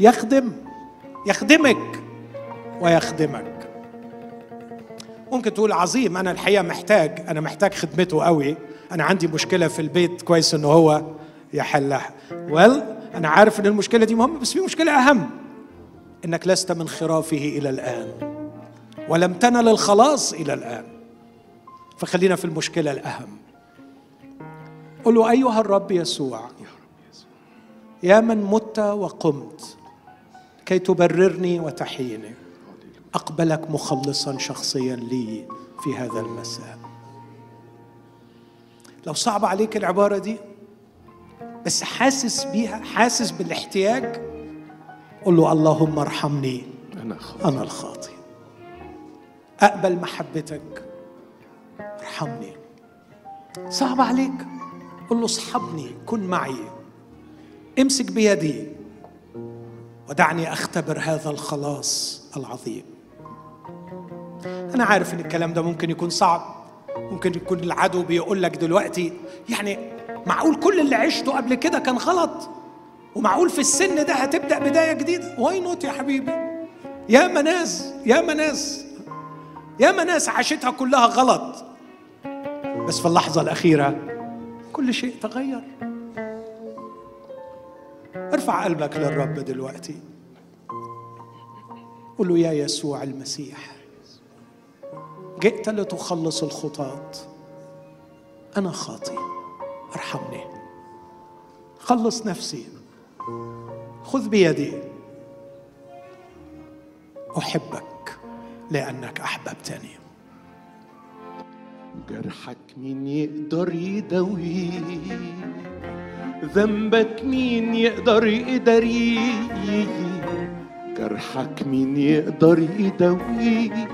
يخدم. 0.00 0.52
يخدمك. 1.26 1.97
ويخدمك. 2.80 3.68
ممكن 5.32 5.54
تقول 5.54 5.72
عظيم 5.72 6.16
أنا 6.16 6.30
الحقيقة 6.30 6.62
محتاج 6.62 7.24
أنا 7.28 7.40
محتاج 7.40 7.74
خدمته 7.74 8.24
قوي. 8.24 8.56
أنا 8.92 9.04
عندي 9.04 9.26
مشكلة 9.26 9.68
في 9.68 9.82
البيت 9.82 10.22
كويس 10.22 10.54
إن 10.54 10.64
هو 10.64 11.02
يحلها. 11.52 12.10
ويل 12.32 12.82
أنا 13.14 13.28
عارف 13.28 13.60
إن 13.60 13.66
المشكلة 13.66 14.04
دي 14.04 14.14
مهمة 14.14 14.38
بس 14.38 14.52
في 14.52 14.60
مشكلة 14.60 14.92
أهم 14.92 15.30
إنك 16.24 16.48
لست 16.48 16.72
من 16.72 16.88
خرافه 16.88 17.36
إلى 17.36 17.70
الآن. 17.70 18.08
ولم 19.08 19.32
تنل 19.34 19.68
الخلاص 19.68 20.32
إلى 20.32 20.54
الآن. 20.54 20.84
فخلينا 21.98 22.36
في 22.36 22.44
المشكلة 22.44 22.90
الأهم. 22.92 23.38
قل 25.04 25.14
له 25.14 25.30
أيها 25.30 25.60
الرب 25.60 25.90
يسوع 25.90 26.40
يا 28.02 28.20
من 28.20 28.44
مت 28.44 28.78
وقمت 28.78 29.76
كي 30.66 30.78
تبررني 30.78 31.60
وتحييني. 31.60 32.34
أقبلك 33.14 33.70
مخلصا 33.70 34.38
شخصيا 34.38 34.96
لي 34.96 35.48
في 35.84 35.96
هذا 35.96 36.20
المساء. 36.20 36.78
لو 39.06 39.12
صعب 39.12 39.44
عليك 39.44 39.76
العبارة 39.76 40.18
دي 40.18 40.36
بس 41.66 41.82
حاسس 41.82 42.44
بيها 42.44 42.78
حاسس 42.84 43.30
بالاحتياج 43.30 44.04
قل 45.24 45.36
له 45.36 45.52
اللهم 45.52 45.98
ارحمني. 45.98 46.62
أنا 47.02 47.18
خاطئ 47.18 47.48
أنا 47.48 47.62
الخاطئ. 47.62 48.12
أقبل 49.60 49.96
محبتك. 49.96 50.84
ارحمني. 51.80 52.52
صعب 53.68 54.00
عليك؟ 54.00 54.46
قل 55.10 55.16
له 55.16 55.24
اصحبني. 55.24 55.90
كن 56.06 56.20
معي. 56.20 56.70
امسك 57.78 58.12
بيدي. 58.12 58.68
ودعني 60.10 60.52
أختبر 60.52 60.98
هذا 60.98 61.30
الخلاص 61.30 62.22
العظيم. 62.36 62.97
أنا 64.46 64.84
عارف 64.84 65.14
إن 65.14 65.20
الكلام 65.20 65.52
ده 65.52 65.62
ممكن 65.62 65.90
يكون 65.90 66.10
صعب. 66.10 66.58
ممكن 66.96 67.34
يكون 67.34 67.58
العدو 67.58 68.02
بيقول 68.02 68.42
لك 68.42 68.56
دلوقتي 68.56 69.12
يعني 69.48 69.78
معقول 70.26 70.54
كل 70.56 70.80
اللي 70.80 70.94
عشته 70.96 71.36
قبل 71.36 71.54
كده 71.54 71.78
كان 71.78 71.96
غلط؟ 71.96 72.48
ومعقول 73.14 73.50
في 73.50 73.58
السن 73.58 74.04
ده 74.04 74.12
هتبدأ 74.12 74.58
بداية 74.58 74.92
جديدة؟ 74.92 75.34
why 75.38 75.60
not 75.60 75.84
يا 75.84 75.90
حبيبي؟ 75.90 76.32
ياما 77.08 77.26
ناس 77.26 77.94
ياما 78.06 78.20
ناس 78.20 78.84
ياما 79.80 79.92
ناس 79.92 80.28
عاشتها 80.28 80.70
كلها 80.70 81.06
غلط. 81.06 81.64
بس 82.88 83.00
في 83.00 83.06
اللحظة 83.08 83.40
الأخيرة 83.40 83.96
كل 84.72 84.94
شيء 84.94 85.14
تغير. 85.22 85.60
ارفع 88.16 88.64
قلبك 88.64 88.96
للرب 88.96 89.34
دلوقتي. 89.34 89.94
قل 92.18 92.28
له 92.28 92.38
يا 92.38 92.52
يسوع 92.52 93.02
المسيح. 93.02 93.77
جئت 95.40 95.68
لتخلص 95.68 96.42
الخطاة. 96.42 97.10
أنا 98.56 98.70
خاطي 98.70 99.16
أرحمني. 99.94 100.44
خلص 101.78 102.26
نفسي. 102.26 102.66
خذ 104.04 104.28
بيدي. 104.28 104.72
أحبك 107.38 108.18
لأنك 108.70 109.20
أحببتني. 109.20 109.98
جرحك 112.10 112.56
مين 112.76 113.06
يقدر 113.06 113.74
يداويه 113.74 114.70
ذنبك 116.44 117.24
مين 117.24 117.74
يقدر 117.74 118.26
يداريه 118.26 119.86
جرحك 120.98 121.66
مين 121.66 121.96
يقدر 121.96 122.58
يداويه 122.58 123.88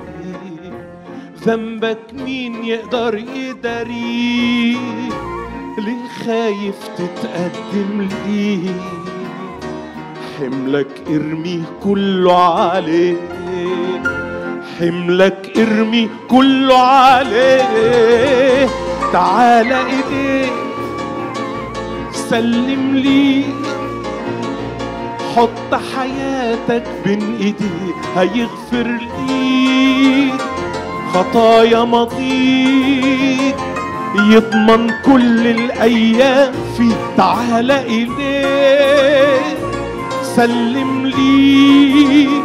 ذنبك 1.46 1.98
مين 2.24 2.64
يقدر 2.64 3.22
يداريه 3.34 4.78
ليه 5.78 6.08
خايف 6.26 6.74
تتقدم 6.98 8.08
ليه؟ 8.26 8.70
حملك 10.38 11.02
ارميه 11.08 11.62
كله 11.82 12.44
عليه. 12.60 13.16
حملك 14.80 15.52
ارمي 15.58 16.08
كله 16.30 16.78
عليه. 16.78 18.68
تعالى 19.12 19.76
ايديه 19.86 20.50
سلم 22.30 22.96
لي 22.96 23.44
حط 25.36 25.74
حياتك 25.96 26.84
بين 27.04 27.36
ايديه 27.40 27.94
هيغفر 28.16 28.86
ليك 28.86 29.33
خطايا 31.14 31.84
ماضيك 31.84 33.56
يضمن 34.14 34.90
كل 35.04 35.46
الأيام 35.46 36.52
فيه 36.76 36.94
تعالى 37.16 37.80
اليه 37.82 39.40
سلم 40.36 41.06
ليك. 41.06 42.44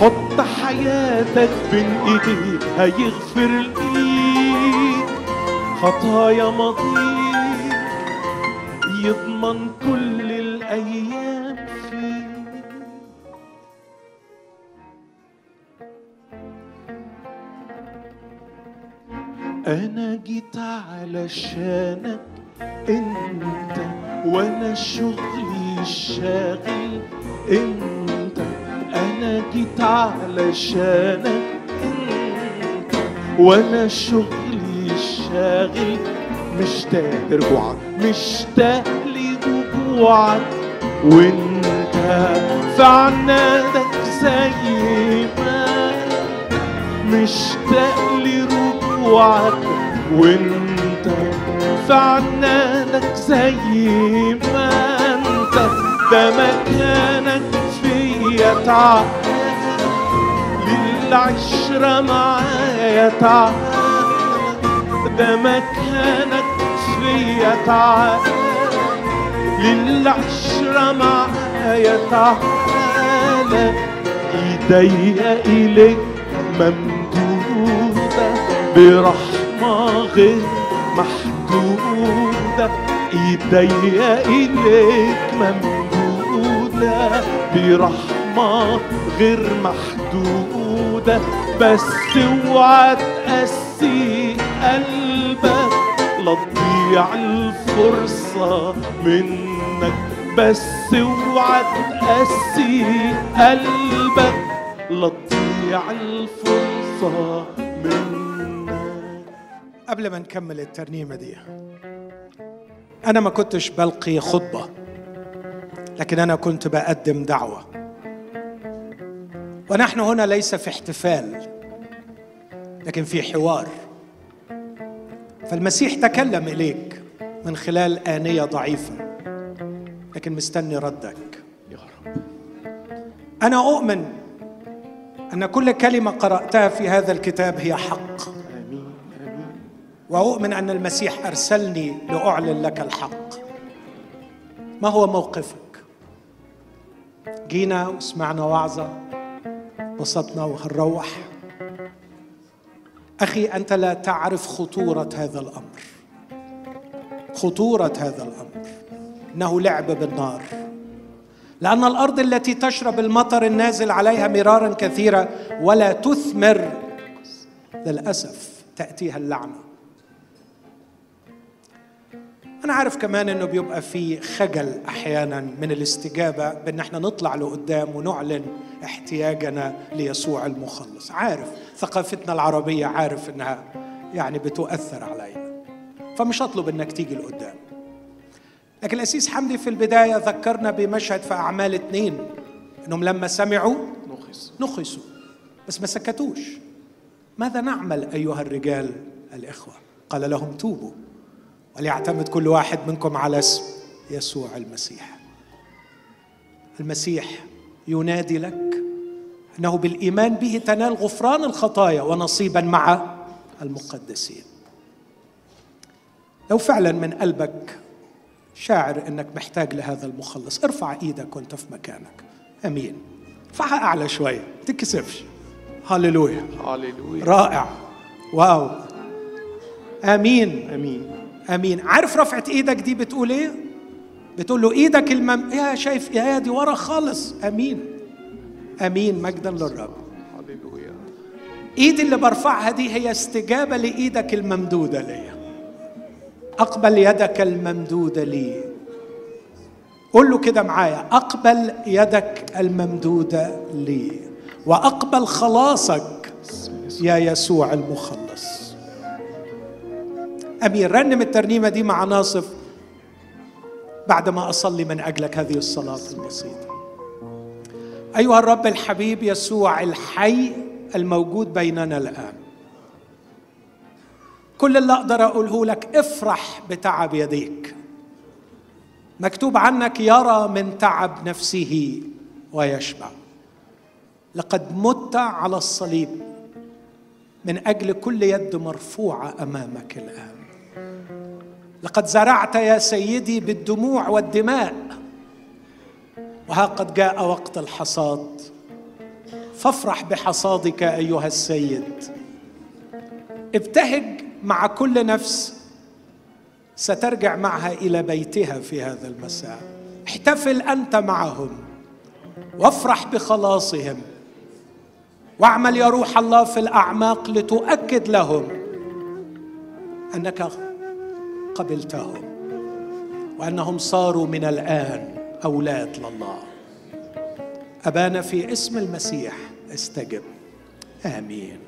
حط 0.00 0.40
حياتك 0.62 1.50
بين 1.72 1.86
ايديه 2.06 2.58
هيغفر 2.78 3.50
ليك. 3.94 5.06
خطايا 5.82 6.50
ماضيك 6.50 7.38
يضمن 9.04 9.58
كل 9.82 10.30
الأيام 10.32 11.56
أنا 19.68 20.18
جيت 20.26 20.56
علشانك 20.56 22.20
أنت 22.88 23.78
وأنا 24.26 24.74
شغلي 24.74 25.80
الشاغل. 25.80 27.00
أنت 27.50 28.38
أنا 28.94 29.42
جيت 29.52 29.80
علشانك 29.80 31.42
أنت 31.84 32.94
وأنا 33.38 33.88
شغلي 33.88 34.92
الشاغل. 34.94 35.96
مشتاق 36.60 37.20
رجوعك 37.32 37.76
مشتاق 38.00 38.84
لرجوعك 39.06 40.40
وأنت 41.04 41.94
في 42.76 42.82
عنادك 42.82 43.92
زي 44.22 45.26
ما 45.38 45.66
مشتاق 47.06 48.12
لرجوعك 48.12 48.37
وانت 50.14 51.08
في 51.86 51.92
عنادك 51.94 53.14
زي 53.14 53.54
ما 54.54 54.70
انت 55.14 55.54
ده 56.12 56.30
مكانك 56.30 57.42
فيا 57.82 58.54
تعال 58.66 59.04
للعشرة 60.66 62.00
معايا 62.00 63.12
تعال 63.20 63.52
ده 65.18 65.36
مكانك 65.36 66.44
فيا 67.00 67.56
تعال 67.66 68.18
للعشرة 69.60 70.92
معايا 70.92 71.96
تعال 72.10 73.72
إيديا 74.34 75.42
ممدودة 75.46 75.96
برحمة 78.78 80.06
غير 80.14 80.42
محدودة. 80.96 82.70
ايديا 83.12 84.26
إليك 84.26 85.18
ممدودة. 85.34 87.22
برحمة 87.54 88.80
غير 89.18 89.50
محدودة. 89.64 91.20
بس 91.60 91.86
اوعى 92.16 92.96
تقسي 92.96 94.36
قلبك. 94.62 95.72
لا 96.24 96.34
تضيع 96.34 97.06
الفرصة 97.14 98.74
منك. 99.04 99.92
بس 100.38 100.94
اوعى 100.94 101.62
تقسي 101.62 102.84
قلبك. 103.38 104.34
لا 104.90 105.08
تضيع 105.08 105.82
الفرصة 105.90 107.44
قبل 109.98 110.10
ما 110.10 110.18
نكمل 110.18 110.60
الترنيمة 110.60 111.14
دي 111.14 111.36
أنا 113.06 113.20
ما 113.20 113.30
كنتش 113.30 113.70
بلقي 113.70 114.20
خطبة 114.20 114.68
لكن 115.98 116.18
أنا 116.18 116.36
كنت 116.36 116.68
بقدم 116.68 117.24
دعوة. 117.24 117.64
ونحن 119.70 120.00
هنا 120.00 120.26
ليس 120.26 120.54
في 120.54 120.70
احتفال 120.70 121.48
لكن 122.86 123.04
في 123.04 123.22
حوار. 123.22 123.68
فالمسيح 125.50 125.94
تكلم 125.94 126.48
إليك 126.48 127.02
من 127.44 127.56
خلال 127.56 128.08
آنية 128.08 128.42
ضعيفة 128.42 128.94
لكن 130.16 130.32
مستني 130.32 130.76
ردك. 130.76 131.42
يا 131.70 131.76
رب. 131.76 132.14
أنا 133.42 133.56
أؤمن 133.56 134.04
أن 135.32 135.46
كل 135.46 135.72
كلمة 135.72 136.10
قرأتها 136.10 136.68
في 136.68 136.88
هذا 136.88 137.12
الكتاب 137.12 137.58
هي 137.58 137.74
حق. 137.74 138.47
وأؤمن 140.10 140.52
أن 140.52 140.70
المسيح 140.70 141.26
أرسلني 141.26 141.96
لأعلن 142.08 142.62
لك 142.62 142.80
الحق. 142.80 143.34
ما 144.82 144.88
هو 144.88 145.06
موقفك؟ 145.06 145.84
جينا 147.48 147.88
وسمعنا 147.88 148.44
وعظة 148.44 148.88
بسطنا 150.00 150.44
وهنروح. 150.44 151.08
أخي 153.20 153.46
أنت 153.46 153.72
لا 153.72 153.94
تعرف 153.94 154.46
خطورة 154.46 155.08
هذا 155.14 155.40
الأمر. 155.40 155.80
خطورة 157.34 157.92
هذا 157.98 158.22
الأمر. 158.22 158.66
إنه 159.34 159.60
لعب 159.60 159.86
بالنار. 159.86 160.42
لأن 161.60 161.84
الأرض 161.84 162.18
التي 162.18 162.54
تشرب 162.54 162.98
المطر 162.98 163.46
النازل 163.46 163.90
عليها 163.90 164.28
مرارا 164.28 164.74
كثيرا 164.74 165.28
ولا 165.60 165.92
تثمر 165.92 166.72
للأسف 167.74 168.62
تأتيها 168.76 169.16
اللعنة. 169.16 169.67
أنا 172.68 172.76
عارف 172.76 172.96
كمان 172.96 173.28
إنه 173.28 173.44
بيبقى 173.44 173.82
في 173.82 174.20
خجل 174.20 174.80
أحيانا 174.88 175.40
من 175.40 175.72
الاستجابة 175.72 176.52
بإن 176.52 176.80
إحنا 176.80 176.98
نطلع 176.98 177.34
لقدام 177.34 177.96
ونعلن 177.96 178.42
احتياجنا 178.84 179.76
ليسوع 179.92 180.46
المخلص، 180.46 181.10
عارف 181.10 181.48
ثقافتنا 181.76 182.32
العربية 182.32 182.86
عارف 182.86 183.30
إنها 183.30 183.64
يعني 184.14 184.38
بتؤثر 184.38 185.04
علينا. 185.04 185.62
فمش 186.18 186.42
هطلب 186.42 186.68
إنك 186.68 186.92
تيجي 186.92 187.14
لقدام. 187.14 187.54
لكن 188.82 188.96
الأسيس 188.96 189.28
حمدي 189.28 189.58
في 189.58 189.70
البداية 189.70 190.16
ذكرنا 190.16 190.70
بمشهد 190.70 191.20
في 191.20 191.34
أعمال 191.34 191.74
اتنين 191.74 192.18
إنهم 192.86 193.04
لما 193.04 193.26
سمعوا 193.26 193.76
نخس 194.08 194.52
نخسوا 194.60 195.02
بس 195.68 195.80
ما 195.80 195.86
سكتوش 195.86 196.40
ماذا 197.38 197.60
نعمل 197.60 198.08
أيها 198.12 198.40
الرجال 198.42 198.92
الإخوة 199.34 199.74
قال 200.10 200.30
لهم 200.30 200.52
توبوا 200.56 200.90
وليعتمد 201.78 202.28
كل 202.28 202.48
واحد 202.48 202.78
منكم 202.86 203.16
على 203.16 203.38
اسم 203.38 203.62
يسوع 204.10 204.48
المسيح. 204.56 205.18
المسيح 206.80 207.44
ينادي 207.88 208.38
لك 208.38 208.82
أنه 209.58 209.76
بالإيمان 209.78 210.34
به 210.34 210.62
تنال 210.66 210.94
غفران 210.94 211.44
الخطايا 211.44 212.02
ونصيبا 212.02 212.60
مع 212.60 213.14
المقدسين. 213.62 214.42
لو 216.50 216.58
فعلا 216.58 216.92
من 216.92 217.12
قلبك 217.12 217.78
شاعر 218.54 219.08
إنك 219.08 219.26
محتاج 219.36 219.74
لهذا 219.74 220.06
المخلص 220.06 220.64
ارفع 220.64 220.96
إيدك 221.02 221.36
وانت 221.36 221.54
في 221.54 221.66
مكانك. 221.72 222.24
آمين. 222.64 222.96
ارفعها 223.48 223.78
أعلى 223.84 224.08
شوية 224.08 224.38
ما 224.38 224.64
تتكسفش 224.66 225.22
هللويا. 225.86 226.46
هاليلويا 226.64 227.24
رائع. 227.24 227.68
واو. 228.34 228.70
آمين. 230.04 230.70
آمين. 230.70 231.17
أمين. 231.50 231.80
عارف 231.80 232.16
رفعت 232.16 232.48
إيدك 232.48 232.76
دي 232.76 232.94
بتقول 232.94 233.30
إيه؟ 233.30 233.50
بتقول 234.38 234.62
له 234.62 234.72
إيدك 234.72 235.12
المم 235.12 235.52
يا 235.52 235.74
شايف 235.74 236.14
يا 236.14 236.38
دي 236.38 236.50
ورا 236.50 236.74
خالص. 236.74 237.34
أمين. 237.44 237.84
أمين. 238.86 239.22
مجدا 239.22 239.50
للرب. 239.50 239.90
إيدي 241.78 242.02
اللي 242.02 242.16
برفعها 242.16 242.70
دي 242.70 242.90
هي 242.90 243.10
استجابة 243.10 243.76
لإيدك 243.76 244.34
الممدودة 244.34 245.00
ليا. 245.00 245.34
أقبل 246.58 246.98
يدك 246.98 247.40
الممدودة 247.40 248.24
لي. 248.24 248.64
قول 250.12 250.30
له 250.30 250.38
كده 250.38 250.62
معايا. 250.62 251.06
أقبل 251.12 251.72
يدك 251.86 252.44
الممدودة 252.58 253.60
لي. 253.74 254.20
وأقبل 254.66 255.26
خلاصك 255.26 256.32
يا 257.00 257.16
يسوع 257.16 257.72
المخلص. 257.72 258.27
امين 260.66 260.86
رنم 260.86 261.22
الترنيمة 261.22 261.68
دي 261.68 261.82
مع 261.82 262.04
ناصف 262.04 262.48
بعد 264.08 264.28
ما 264.28 264.48
أصلي 264.48 264.84
من 264.84 265.00
أجلك 265.00 265.38
هذه 265.38 265.54
الصلاة 265.54 266.00
البسيطة. 266.12 266.68
أيها 268.16 268.38
الرب 268.38 268.66
الحبيب 268.66 269.22
يسوع 269.22 269.82
الحي 269.82 270.52
الموجود 270.94 271.52
بيننا 271.52 271.96
الآن. 271.96 272.32
كل 274.58 274.76
اللي 274.76 274.92
أقدر 274.92 275.24
أقوله 275.24 275.66
لك 275.66 275.96
افرح 275.96 276.62
بتعب 276.70 277.14
يديك. 277.14 277.74
مكتوب 279.20 279.56
عنك 279.56 280.00
يرى 280.00 280.48
من 280.48 280.78
تعب 280.78 281.28
نفسه 281.28 282.02
ويشبع. 282.52 283.10
لقد 284.34 284.78
مت 284.78 285.16
على 285.16 285.56
الصليب 285.56 286.08
من 287.44 287.66
أجل 287.66 287.92
كل 287.92 288.22
يد 288.22 288.56
مرفوعة 288.56 289.34
أمامك 289.42 289.98
الآن. 289.98 290.37
لقد 291.82 292.06
زرعت 292.06 292.54
يا 292.54 292.78
سيدي 292.78 293.40
بالدموع 293.40 294.08
والدماء 294.08 294.74
وها 296.48 296.66
قد 296.66 296.94
جاء 296.94 297.24
وقت 297.24 297.58
الحصاد. 297.58 298.40
فافرح 299.58 300.02
بحصادك 300.04 300.82
أيها 300.82 301.26
السيد. 301.26 302.04
ابتهج 303.54 304.04
مع 304.44 304.66
كل 304.66 305.06
نفس 305.06 305.54
سترجع 306.76 307.36
معها 307.36 307.72
إلى 307.72 308.02
بيتها 308.02 308.60
في 308.60 308.82
هذا 308.82 309.08
المساء. 309.08 309.58
احتفل 310.08 310.62
أنت 310.62 310.96
معهم 310.96 311.50
وافرح 312.58 313.06
بخلاصهم 313.06 313.96
واعمل 315.38 315.76
يا 315.76 315.88
روح 315.88 316.18
الله 316.18 316.44
في 316.44 316.60
الأعماق 316.60 317.30
لتؤكد 317.30 318.08
لهم 318.08 318.48
أنك 320.14 320.42
قبلتهم 321.58 322.24
وأنهم 323.38 323.78
صاروا 323.78 324.26
من 324.26 324.44
الآن 324.44 325.14
أولاد 325.44 325.96
لله. 325.96 326.38
أبانا 327.84 328.20
في 328.20 328.52
اسم 328.52 328.78
المسيح 328.78 329.36
استجب. 329.74 330.22
آمين. 331.06 331.67